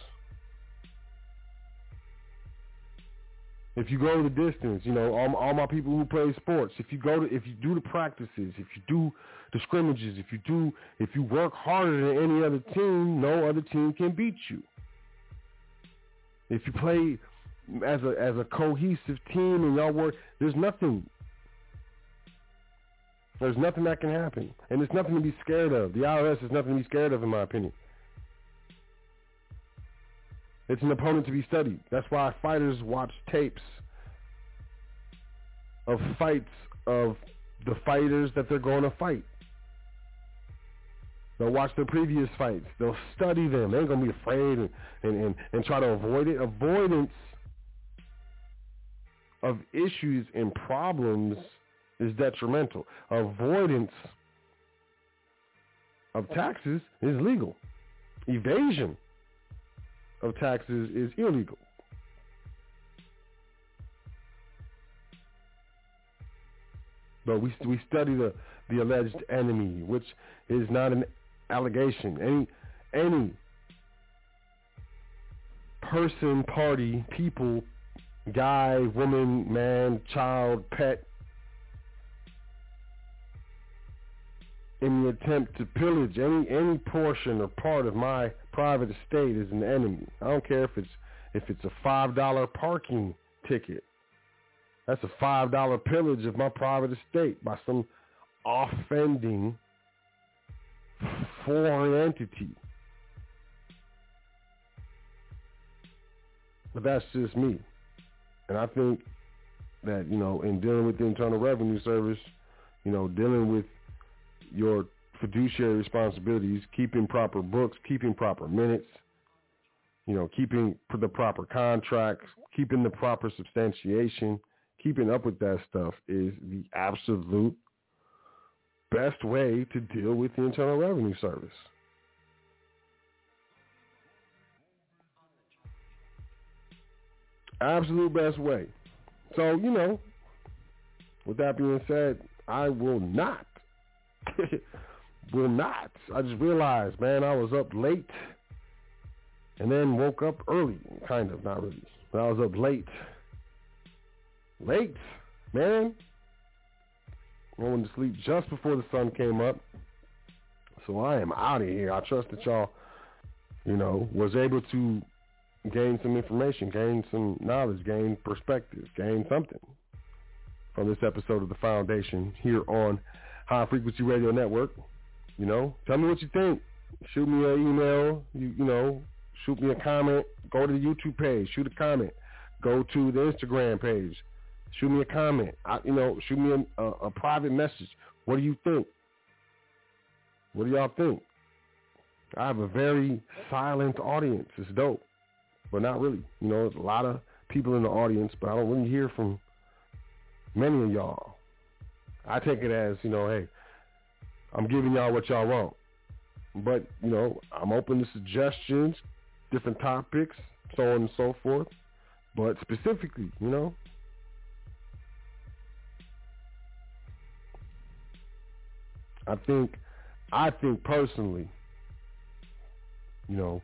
If 3.77 3.91
you 3.91 3.99
go 3.99 4.23
the 4.23 4.29
distance, 4.29 4.83
you 4.85 4.93
know, 4.93 5.15
all, 5.15 5.35
all 5.37 5.55
my 5.55 5.67
people 5.67 5.97
who 5.97 6.05
play 6.05 6.35
sports, 6.37 6.75
if 6.79 6.87
you 6.91 6.99
go 6.99 7.21
to, 7.21 7.35
if 7.35 7.47
you 7.47 7.55
do 7.63 7.75
the 7.75 7.81
practices, 7.81 8.29
if 8.37 8.67
you 8.75 8.83
do 8.89 9.13
the 9.53 9.61
scrimmages, 9.61 10.19
if 10.19 10.27
you 10.33 10.39
do, 10.47 10.73
if 10.99 11.11
you 11.15 11.23
work 11.23 11.53
harder 11.55 12.09
than 12.09 12.23
any 12.23 12.45
other 12.45 12.59
team, 12.75 13.21
no 13.21 13.49
other 13.49 13.63
team 13.63 13.93
can 13.93 14.11
beat 14.11 14.35
you. 14.49 14.63
If 16.51 16.63
you 16.67 16.73
play 16.73 17.19
as 17.87 18.03
a 18.03 18.15
as 18.21 18.37
a 18.37 18.45
cohesive 18.45 19.19
team 19.33 19.65
and 19.65 19.77
y'all 19.77 19.93
work, 19.93 20.15
there's 20.41 20.57
nothing. 20.57 21.09
There's 23.39 23.57
nothing 23.57 23.85
that 23.85 24.01
can 24.01 24.13
happen, 24.13 24.53
and 24.69 24.81
there's 24.81 24.93
nothing 24.93 25.15
to 25.15 25.21
be 25.21 25.35
scared 25.41 25.73
of. 25.73 25.95
The 25.95 26.01
IRS 26.01 26.45
is 26.45 26.51
nothing 26.51 26.77
to 26.77 26.83
be 26.83 26.85
scared 26.85 27.13
of, 27.15 27.23
in 27.23 27.31
my 27.31 27.43
opinion. 27.43 27.73
It's 30.71 30.83
an 30.83 30.93
opponent 30.93 31.27
to 31.27 31.33
be 31.33 31.43
studied. 31.49 31.81
That's 31.91 32.07
why 32.11 32.33
fighters 32.41 32.81
watch 32.81 33.11
tapes 33.29 33.61
of 35.89 35.99
fights 36.17 36.49
of 36.87 37.17
the 37.67 37.75
fighters 37.85 38.31
that 38.37 38.49
they're 38.49 38.61
going 38.61 38.85
to 38.85 38.93
fight. 38.93 39.25
They'll 41.41 41.51
watch 41.51 41.73
their 41.75 41.87
previous 41.87 42.29
fights. 42.39 42.67
They'll 42.79 42.97
study 43.17 43.49
them. 43.49 43.73
They 43.73 43.79
ain't 43.79 43.89
going 43.89 43.99
to 43.99 44.13
be 44.13 44.17
afraid 44.23 44.59
and, 44.59 44.71
and, 45.03 45.25
and, 45.25 45.35
and 45.53 45.65
try 45.65 45.81
to 45.81 45.87
avoid 45.87 46.29
it. 46.29 46.41
Avoidance 46.41 47.11
of 49.43 49.59
issues 49.73 50.25
and 50.35 50.55
problems 50.55 51.37
is 51.99 52.15
detrimental. 52.15 52.87
Avoidance 53.11 53.91
of 56.15 56.31
taxes 56.31 56.81
is 57.03 57.21
legal. 57.21 57.57
Evasion 58.29 58.97
of 60.23 60.39
taxes 60.39 60.91
is 60.95 61.11
illegal. 61.17 61.59
But 67.27 67.41
we 67.41 67.55
we 67.65 67.81
study 67.89 68.15
the, 68.17 68.33
the 68.69 68.83
alleged 68.83 69.23
enemy, 69.29 69.83
which 69.83 70.07
is 70.49 70.69
not 70.71 70.93
an 70.93 71.05
allegation. 71.51 72.19
Any 72.21 72.49
any 72.93 73.33
person, 75.83 76.45
party, 76.45 77.05
people, 77.11 77.63
guy, 78.33 78.79
woman, 78.79 79.53
man, 79.53 80.01
child, 80.13 80.69
pet, 80.71 81.03
in 84.81 85.03
the 85.03 85.11
attempt 85.11 85.57
to 85.59 85.67
pillage 85.67 86.19
any 86.19 86.49
any 86.49 86.79
portion 86.79 87.41
or 87.41 87.49
part 87.49 87.87
of 87.87 87.95
my 87.95 88.31
private 88.53 88.91
estate 88.91 89.37
is 89.37 89.51
an 89.53 89.63
enemy. 89.63 90.07
I 90.21 90.27
don't 90.27 90.47
care 90.47 90.65
if 90.65 90.71
it's 90.77 90.89
if 91.35 91.45
it's 91.49 91.65
a 91.65 91.71
five 91.83 92.15
dollar 92.15 92.47
parking 92.47 93.15
ticket. 93.49 93.85
That's 94.87 95.03
a 95.05 95.11
five 95.21 95.51
dollar 95.51 95.79
pillage 95.79 96.27
of 96.27 96.37
my 96.37 96.49
private 96.49 96.91
estate 96.93 97.43
by 97.45 97.59
some 97.65 97.87
offending 98.45 99.57
foreign 101.45 102.09
entity. 102.09 102.51
But 106.75 106.83
that's 106.83 107.05
just 107.13 107.37
me. 107.37 107.59
And 108.49 108.59
I 108.59 108.67
think 108.67 109.01
that, 109.85 110.07
you 110.11 110.17
know, 110.17 110.43
in 110.43 110.61
dealing 110.61 110.87
with 110.87 110.99
the 110.99 111.05
Internal 111.05 111.39
Revenue 111.39 111.81
Service, 111.83 112.19
you 112.85 112.93
know, 112.93 113.09
dealing 113.09 113.53
with 113.53 113.65
your 114.55 114.87
fiduciary 115.21 115.75
responsibilities, 115.75 116.63
keeping 116.75 117.07
proper 117.07 117.43
books, 117.43 117.77
keeping 117.87 118.15
proper 118.15 118.49
minutes, 118.49 118.87
you 120.07 120.15
know, 120.15 120.29
keeping 120.35 120.77
the 120.99 121.09
proper 121.09 121.45
contracts, 121.45 122.27
keeping 122.55 122.83
the 122.83 122.91
proper 122.91 123.31
substantiation, 123.37 124.41
keeping 124.83 125.11
up 125.11 125.25
with 125.25 125.39
that 125.39 125.59
stuff 125.69 125.95
is 126.09 126.33
the 126.51 126.65
absolute 126.75 127.57
best 128.91 129.23
way 129.25 129.65
to 129.73 129.81
deal 129.81 130.15
with 130.15 130.35
the 130.37 130.43
Internal 130.43 130.79
Revenue 130.79 131.15
Service. 131.21 131.51
Absolute 137.61 138.13
best 138.13 138.39
way. 138.39 138.67
So, 139.37 139.51
you 139.53 139.71
know, 139.71 140.01
with 141.27 141.37
that 141.37 141.59
being 141.59 141.81
said, 141.87 142.19
I 142.49 142.69
will 142.69 142.99
not 142.99 143.47
will 145.33 145.49
not. 145.49 145.91
I 146.15 146.23
just 146.23 146.41
realized, 146.41 147.01
man, 147.01 147.25
I 147.25 147.35
was 147.35 147.53
up 147.53 147.73
late 147.75 148.09
and 149.61 149.71
then 149.71 149.97
woke 149.97 150.23
up 150.23 150.43
early. 150.49 150.79
Kind 151.07 151.31
of, 151.31 151.45
not 151.45 151.63
really. 151.63 151.83
But 152.13 152.21
I 152.21 152.33
was 152.33 152.41
up 152.45 152.57
late. 152.57 152.89
Late, 154.59 154.97
man. 155.53 155.95
Went 157.57 157.87
to 157.87 157.95
sleep 157.95 158.15
just 158.25 158.49
before 158.49 158.77
the 158.77 158.85
sun 158.91 159.11
came 159.11 159.41
up. 159.41 159.59
So 160.87 161.01
I 161.01 161.21
am 161.21 161.31
out 161.33 161.61
of 161.61 161.69
here. 161.69 161.93
I 161.93 162.01
trust 162.01 162.31
that 162.31 162.45
y'all, 162.47 162.71
you 163.67 163.77
know, 163.77 164.09
was 164.13 164.35
able 164.35 164.63
to 164.63 165.03
gain 165.71 166.01
some 166.03 166.17
information, 166.17 166.71
gain 166.71 167.05
some 167.11 167.37
knowledge, 167.41 167.85
gain 167.85 168.17
perspective, 168.25 168.87
gain 168.97 169.27
something 169.29 169.61
from 170.75 170.89
this 170.89 170.99
episode 171.03 171.43
of 171.43 171.51
The 171.51 171.55
Foundation 171.57 172.33
here 172.43 172.63
on 172.67 172.99
High 173.47 173.67
Frequency 173.67 174.03
Radio 174.03 174.31
Network. 174.31 174.71
You 175.41 175.47
know, 175.47 175.75
tell 175.87 175.97
me 175.97 176.07
what 176.07 176.21
you 176.21 176.29
think. 176.35 176.61
Shoot 177.15 177.27
me 177.27 177.47
an 177.47 177.67
email. 177.67 178.23
You, 178.35 178.53
you 178.59 178.65
know, 178.65 179.03
shoot 179.47 179.59
me 179.59 179.71
a 179.71 179.75
comment. 179.75 180.27
Go 180.51 180.67
to 180.67 180.73
the 180.73 180.79
YouTube 180.79 181.17
page. 181.17 181.49
Shoot 181.55 181.67
a 181.67 181.71
comment. 181.71 182.13
Go 182.63 182.83
to 182.93 183.11
the 183.11 183.21
Instagram 183.21 183.81
page. 183.81 184.15
Shoot 184.79 184.91
me 184.91 185.01
a 185.01 185.05
comment. 185.07 185.55
I, 185.65 185.79
you 185.83 185.95
know, 185.95 186.19
shoot 186.29 186.39
me 186.39 186.67
a, 186.77 186.83
a, 186.83 186.91
a 186.91 187.11
private 187.11 187.53
message. 187.53 187.89
What 188.27 188.37
do 188.37 188.43
you 188.43 188.55
think? 188.65 188.87
What 190.53 190.67
do 190.67 190.73
y'all 190.73 190.93
think? 190.95 191.23
I 192.37 192.47
have 192.47 192.59
a 192.59 192.69
very 192.69 193.23
silent 193.51 193.99
audience. 193.99 194.49
It's 194.59 194.71
dope, 194.73 195.03
but 195.73 195.81
not 195.81 196.03
really. 196.03 196.23
You 196.41 196.49
know, 196.49 196.69
there's 196.69 196.75
a 196.79 196.87
lot 196.87 197.07
of 197.07 197.19
people 197.49 197.77
in 197.79 197.85
the 197.85 197.89
audience, 197.89 198.33
but 198.43 198.51
I 198.51 198.57
don't 198.57 198.69
really 198.69 198.91
hear 198.91 199.11
from 199.17 199.41
many 200.55 200.83
of 200.85 200.93
y'all. 200.93 201.37
I 202.29 202.41
take 202.41 202.61
it 202.61 202.71
as, 202.71 202.99
you 203.03 203.09
know, 203.09 203.27
hey, 203.27 203.49
I'm 204.53 204.67
giving 204.67 204.93
y'all 204.93 205.13
what 205.13 205.29
y'all 205.29 205.47
want. 205.47 205.75
But, 206.55 206.85
you 207.03 207.11
know, 207.11 207.41
I'm 207.53 207.73
open 207.73 208.01
to 208.01 208.09
suggestions, 208.13 208.97
different 209.53 209.79
topics, 209.79 210.37
so 210.77 210.83
on 210.83 211.03
and 211.03 211.11
so 211.17 211.37
forth. 211.43 211.69
But 212.37 212.57
specifically, 212.61 213.31
you 213.41 213.49
know, 213.49 213.75
I 219.27 219.37
think, 219.47 219.77
I 220.33 220.51
think 220.51 220.83
personally, 220.83 221.49
you 223.29 223.37
know, 223.37 223.63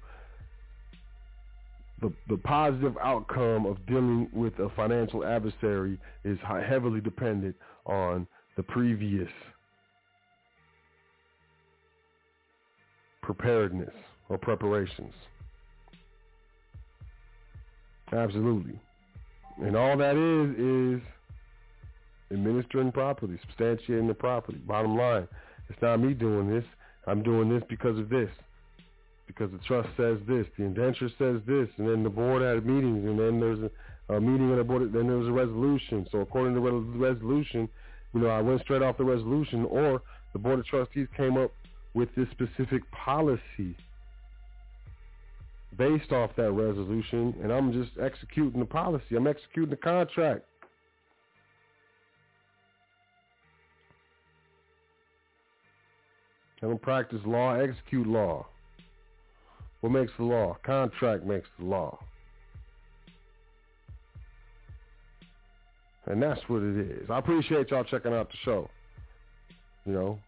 the 2.00 2.12
the 2.28 2.36
positive 2.36 2.96
outcome 3.02 3.66
of 3.66 3.84
dealing 3.86 4.28
with 4.32 4.58
a 4.58 4.68
financial 4.76 5.24
adversary 5.24 5.98
is 6.24 6.38
heavily 6.40 7.00
dependent 7.00 7.56
on 7.86 8.26
the 8.56 8.62
previous 8.62 9.30
preparedness 13.26 13.92
or 14.28 14.38
preparations. 14.38 15.12
Absolutely. 18.12 18.78
And 19.60 19.76
all 19.76 19.96
that 19.96 20.16
is 20.16 21.00
is 21.00 21.02
administering 22.32 22.92
properly, 22.92 23.38
substantiating 23.48 24.06
the 24.06 24.14
property. 24.14 24.58
Bottom 24.58 24.96
line, 24.96 25.26
it's 25.68 25.82
not 25.82 25.98
me 25.98 26.14
doing 26.14 26.48
this. 26.48 26.64
I'm 27.08 27.22
doing 27.22 27.48
this 27.48 27.62
because 27.68 27.98
of 27.98 28.08
this. 28.08 28.30
Because 29.26 29.50
the 29.50 29.58
trust 29.66 29.88
says 29.96 30.18
this, 30.28 30.46
the 30.56 30.64
indenture 30.64 31.08
says 31.18 31.40
this, 31.46 31.68
and 31.78 31.88
then 31.88 32.04
the 32.04 32.10
board 32.10 32.42
had 32.42 32.64
meetings, 32.64 33.04
and 33.04 33.18
then 33.18 33.40
there's 33.40 33.58
a, 33.58 34.14
a 34.14 34.20
meeting 34.20 34.52
of 34.52 34.58
the 34.58 34.64
board, 34.64 34.92
then 34.92 35.08
there 35.08 35.16
was 35.16 35.26
a 35.26 35.32
resolution. 35.32 36.06
So 36.12 36.20
according 36.20 36.54
to 36.54 36.60
the 36.60 36.70
resolution, 36.96 37.68
you 38.14 38.20
know, 38.20 38.28
I 38.28 38.40
went 38.40 38.60
straight 38.60 38.82
off 38.82 38.98
the 38.98 39.04
resolution, 39.04 39.64
or 39.64 40.00
the 40.32 40.38
board 40.38 40.60
of 40.60 40.66
trustees 40.66 41.08
came 41.16 41.36
up 41.36 41.50
with 41.96 42.14
this 42.14 42.28
specific 42.30 42.82
policy 42.92 43.74
based 45.78 46.12
off 46.12 46.30
that 46.36 46.52
resolution, 46.52 47.34
and 47.42 47.50
I'm 47.50 47.72
just 47.72 47.98
executing 47.98 48.60
the 48.60 48.66
policy. 48.66 49.16
I'm 49.16 49.26
executing 49.26 49.70
the 49.70 49.76
contract. 49.76 50.44
I'm 56.62 56.68
going 56.68 56.78
to 56.78 56.84
practice 56.84 57.20
law, 57.24 57.54
execute 57.54 58.06
law. 58.06 58.46
What 59.80 59.90
makes 59.90 60.12
the 60.18 60.24
law? 60.24 60.56
Contract 60.64 61.24
makes 61.24 61.48
the 61.58 61.64
law. 61.64 61.98
And 66.06 66.22
that's 66.22 66.40
what 66.46 66.62
it 66.62 66.78
is. 66.78 67.10
I 67.10 67.18
appreciate 67.18 67.70
y'all 67.70 67.84
checking 67.84 68.12
out 68.12 68.30
the 68.30 68.36
show. 68.44 68.68
You 69.86 69.92
know, 69.92 70.18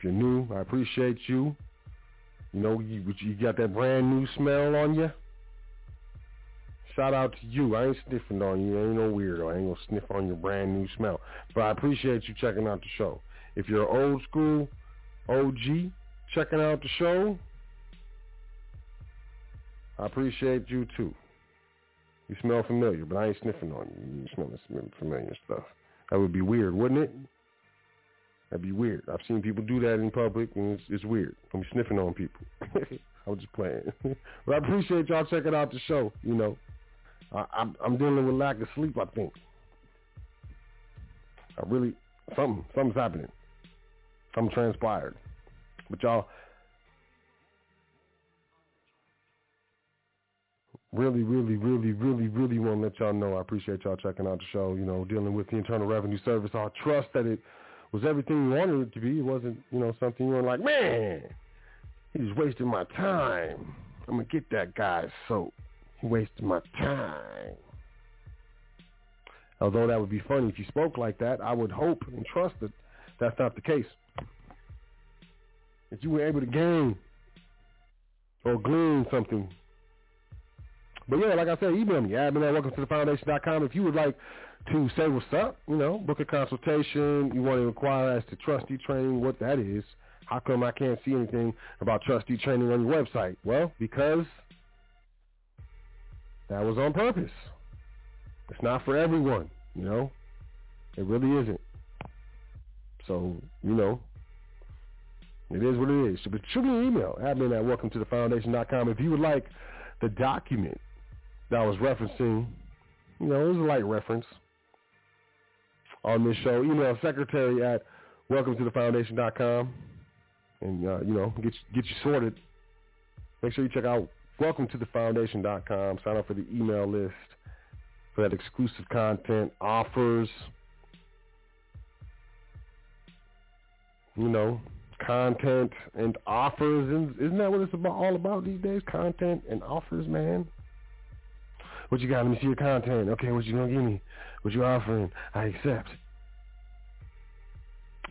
if 0.00 0.04
you're 0.04 0.12
new, 0.14 0.48
I 0.54 0.60
appreciate 0.60 1.18
you. 1.26 1.54
You 2.54 2.60
know, 2.60 2.80
you, 2.80 3.04
you 3.18 3.34
got 3.34 3.58
that 3.58 3.74
brand 3.74 4.10
new 4.10 4.26
smell 4.34 4.74
on 4.74 4.94
you. 4.94 5.10
Shout 6.96 7.12
out 7.12 7.32
to 7.32 7.46
you. 7.46 7.76
I 7.76 7.88
ain't 7.88 7.96
sniffing 8.08 8.40
on 8.40 8.66
you. 8.66 8.78
I 8.78 8.82
ain't 8.84 8.94
no 8.94 9.12
weirdo. 9.12 9.52
I 9.52 9.58
ain't 9.58 9.66
gonna 9.66 9.80
sniff 9.90 10.04
on 10.10 10.26
your 10.26 10.36
brand 10.36 10.74
new 10.74 10.88
smell. 10.96 11.20
But 11.54 11.60
I 11.60 11.70
appreciate 11.72 12.26
you 12.26 12.34
checking 12.40 12.66
out 12.66 12.80
the 12.80 12.86
show. 12.96 13.20
If 13.56 13.68
you're 13.68 13.86
old 13.86 14.22
school 14.22 14.68
OG 15.28 15.92
checking 16.34 16.60
out 16.60 16.80
the 16.80 16.88
show, 16.98 17.38
I 19.98 20.06
appreciate 20.06 20.64
you 20.68 20.86
too. 20.96 21.14
You 22.28 22.36
smell 22.40 22.62
familiar, 22.62 23.04
but 23.04 23.16
I 23.16 23.26
ain't 23.26 23.36
sniffing 23.42 23.72
on 23.72 23.90
you. 23.98 24.22
You 24.22 24.28
smell 24.34 24.50
familiar 24.98 25.36
stuff. 25.44 25.64
That 26.10 26.18
would 26.18 26.32
be 26.32 26.40
weird, 26.40 26.74
wouldn't 26.74 27.00
it? 27.00 27.14
That'd 28.50 28.62
be 28.62 28.72
weird. 28.72 29.04
I've 29.12 29.20
seen 29.28 29.42
people 29.42 29.62
do 29.62 29.78
that 29.80 29.94
in 29.94 30.10
public, 30.10 30.50
and 30.56 30.72
it's, 30.72 30.82
it's 30.88 31.04
weird. 31.04 31.36
I'm 31.54 31.64
sniffing 31.72 31.98
on 31.98 32.14
people. 32.14 32.40
I 32.62 33.30
was 33.30 33.38
just 33.38 33.52
playing. 33.52 33.92
but 34.46 34.54
I 34.54 34.58
appreciate 34.58 35.08
y'all 35.08 35.24
checking 35.24 35.54
out 35.54 35.70
the 35.70 35.78
show. 35.86 36.12
You 36.22 36.34
know, 36.34 36.58
I, 37.32 37.44
I'm, 37.52 37.76
I'm 37.84 37.96
dealing 37.96 38.26
with 38.26 38.34
lack 38.34 38.60
of 38.60 38.68
sleep. 38.74 38.98
I 38.98 39.04
think. 39.14 39.32
I 41.58 41.68
really 41.68 41.92
something 42.34 42.64
something's 42.74 42.96
happening. 42.96 43.28
Something 44.34 44.52
transpired. 44.52 45.16
But 45.88 46.02
y'all 46.02 46.26
really, 50.92 51.22
really, 51.22 51.56
really, 51.56 51.92
really, 51.92 52.28
really 52.28 52.58
want 52.58 52.80
to 52.80 52.82
let 52.82 52.98
y'all 52.98 53.12
know 53.12 53.36
I 53.36 53.40
appreciate 53.40 53.84
y'all 53.84 53.96
checking 53.96 54.26
out 54.26 54.38
the 54.38 54.44
show, 54.52 54.74
you 54.74 54.84
know, 54.84 55.04
dealing 55.04 55.34
with 55.34 55.48
the 55.50 55.56
Internal 55.56 55.86
Revenue 55.86 56.18
Service. 56.24 56.50
I 56.54 56.68
trust 56.82 57.08
that 57.14 57.26
it 57.26 57.40
was 57.92 58.02
everything 58.06 58.44
you 58.44 58.50
wanted 58.50 58.80
it 58.82 58.92
to 58.94 59.00
be. 59.00 59.18
It 59.18 59.24
wasn't, 59.24 59.58
you 59.70 59.78
know, 59.78 59.94
something 59.98 60.28
you 60.28 60.34
were 60.34 60.42
like, 60.42 60.62
man, 60.62 61.22
he's 62.12 62.34
wasting 62.36 62.66
my 62.66 62.84
time. 62.96 63.74
I'm 64.08 64.18
to 64.18 64.24
get 64.24 64.48
that 64.50 64.74
guy's 64.74 65.10
soap. 65.28 65.54
He 66.00 66.06
wasted 66.06 66.42
my 66.42 66.60
time. 66.78 67.56
Although 69.60 69.86
that 69.86 70.00
would 70.00 70.10
be 70.10 70.22
funny 70.26 70.48
if 70.48 70.58
you 70.58 70.64
spoke 70.68 70.96
like 70.96 71.18
that, 71.18 71.40
I 71.40 71.52
would 71.52 71.70
hope 71.70 72.02
and 72.08 72.24
trust 72.26 72.54
that 72.60 72.72
that's 73.18 73.38
not 73.38 73.54
the 73.54 73.60
case. 73.60 73.84
That 75.90 76.02
you 76.02 76.10
were 76.10 76.26
able 76.26 76.40
to 76.40 76.46
gain 76.46 76.96
or 78.44 78.58
glean 78.58 79.06
something. 79.10 79.48
But 81.08 81.18
yeah, 81.18 81.34
like 81.34 81.48
I 81.48 81.56
said, 81.58 81.74
email 81.74 82.00
me, 82.00 82.10
admin 82.10 82.46
at 82.46 82.52
welcome 82.52 82.70
to 82.70 82.80
the 82.80 82.86
foundation.com. 82.86 83.64
If 83.64 83.74
you 83.74 83.82
would 83.82 83.94
like 83.94 84.16
to 84.68 84.88
say 84.96 85.08
what's 85.08 85.26
up, 85.32 85.56
you 85.68 85.76
know, 85.76 85.98
book 85.98 86.20
a 86.20 86.24
consultation, 86.24 87.30
you 87.34 87.42
want 87.42 87.60
to 87.60 87.68
inquire 87.68 88.10
as 88.10 88.24
to 88.30 88.36
trustee 88.36 88.78
training, 88.78 89.20
what 89.20 89.38
that 89.40 89.58
is. 89.58 89.84
How 90.26 90.38
come 90.38 90.62
I 90.62 90.70
can't 90.70 90.98
see 91.04 91.12
anything 91.12 91.52
about 91.80 92.02
trustee 92.02 92.36
training 92.36 92.70
on 92.70 92.86
your 92.86 93.04
website? 93.04 93.36
Well, 93.44 93.72
because 93.80 94.24
that 96.48 96.62
was 96.62 96.78
on 96.78 96.92
purpose. 96.92 97.30
It's 98.50 98.62
not 98.62 98.84
for 98.84 98.96
everyone, 98.96 99.50
you 99.74 99.84
know. 99.84 100.10
It 100.96 101.04
really 101.04 101.42
isn't. 101.42 101.60
So, 103.06 103.36
you 103.62 103.74
know, 103.74 104.00
it 105.50 105.64
is 105.64 105.76
what 105.76 105.90
it 105.90 106.14
is. 106.14 106.20
But 106.30 106.42
shoot 106.52 106.62
me 106.62 106.70
an 106.70 106.86
email, 106.86 107.18
admin 107.20 107.56
at 107.56 107.64
welcome 107.64 107.90
to 107.90 107.98
the 107.98 108.04
foundation.com 108.04 108.88
if 108.88 109.00
you 109.00 109.10
would 109.10 109.20
like 109.20 109.46
the 110.00 110.08
document 110.08 110.80
that 111.50 111.60
I 111.60 111.66
was 111.66 111.76
referencing. 111.78 112.46
You 113.18 113.26
know, 113.26 113.46
it 113.46 113.48
was 113.48 113.56
a 113.56 113.60
light 113.60 113.84
reference 113.84 114.24
on 116.04 116.24
this 116.24 116.36
show. 116.38 116.62
Email 116.62 116.96
secretary 117.02 117.64
at 117.64 117.82
welcome 118.28 118.56
to 118.56 118.64
the 118.64 118.70
foundation.com 118.70 119.72
and, 120.60 120.86
uh, 120.86 121.00
you 121.00 121.14
know, 121.14 121.32
get, 121.42 121.54
get 121.74 121.84
you 121.86 121.96
sorted. 122.02 122.34
Make 123.42 123.52
sure 123.54 123.64
you 123.64 123.70
check 123.70 123.84
out 123.84 124.08
welcome 124.38 124.66
to 124.68 124.78
the 124.78 124.86
foundation.com. 124.86 125.98
Sign 126.04 126.16
up 126.16 126.26
for 126.26 126.34
the 126.34 126.46
email 126.52 126.86
list 126.86 127.14
for 128.14 128.22
that 128.22 128.32
exclusive 128.32 128.88
content, 128.90 129.52
offers, 129.60 130.28
you 134.16 134.28
know, 134.28 134.60
content 135.04 135.72
and 135.94 136.16
offers. 136.26 137.14
Isn't 137.18 137.38
that 137.38 137.50
what 137.50 137.60
it's 137.60 137.74
about, 137.74 137.92
all 137.92 138.16
about 138.16 138.44
these 138.44 138.60
days? 138.60 138.82
Content 138.90 139.42
and 139.48 139.62
offers, 139.62 140.06
man. 140.06 140.46
What 141.88 142.00
you 142.00 142.08
got? 142.08 142.24
Let 142.24 142.32
me 142.32 142.38
see 142.40 142.46
your 142.46 142.56
content. 142.56 143.08
Okay, 143.08 143.32
what 143.32 143.44
you 143.44 143.54
gonna 143.54 143.72
give 143.72 143.82
me? 143.82 144.00
What 144.42 144.54
you 144.54 144.64
offering? 144.64 145.10
I 145.34 145.44
accept. 145.46 145.88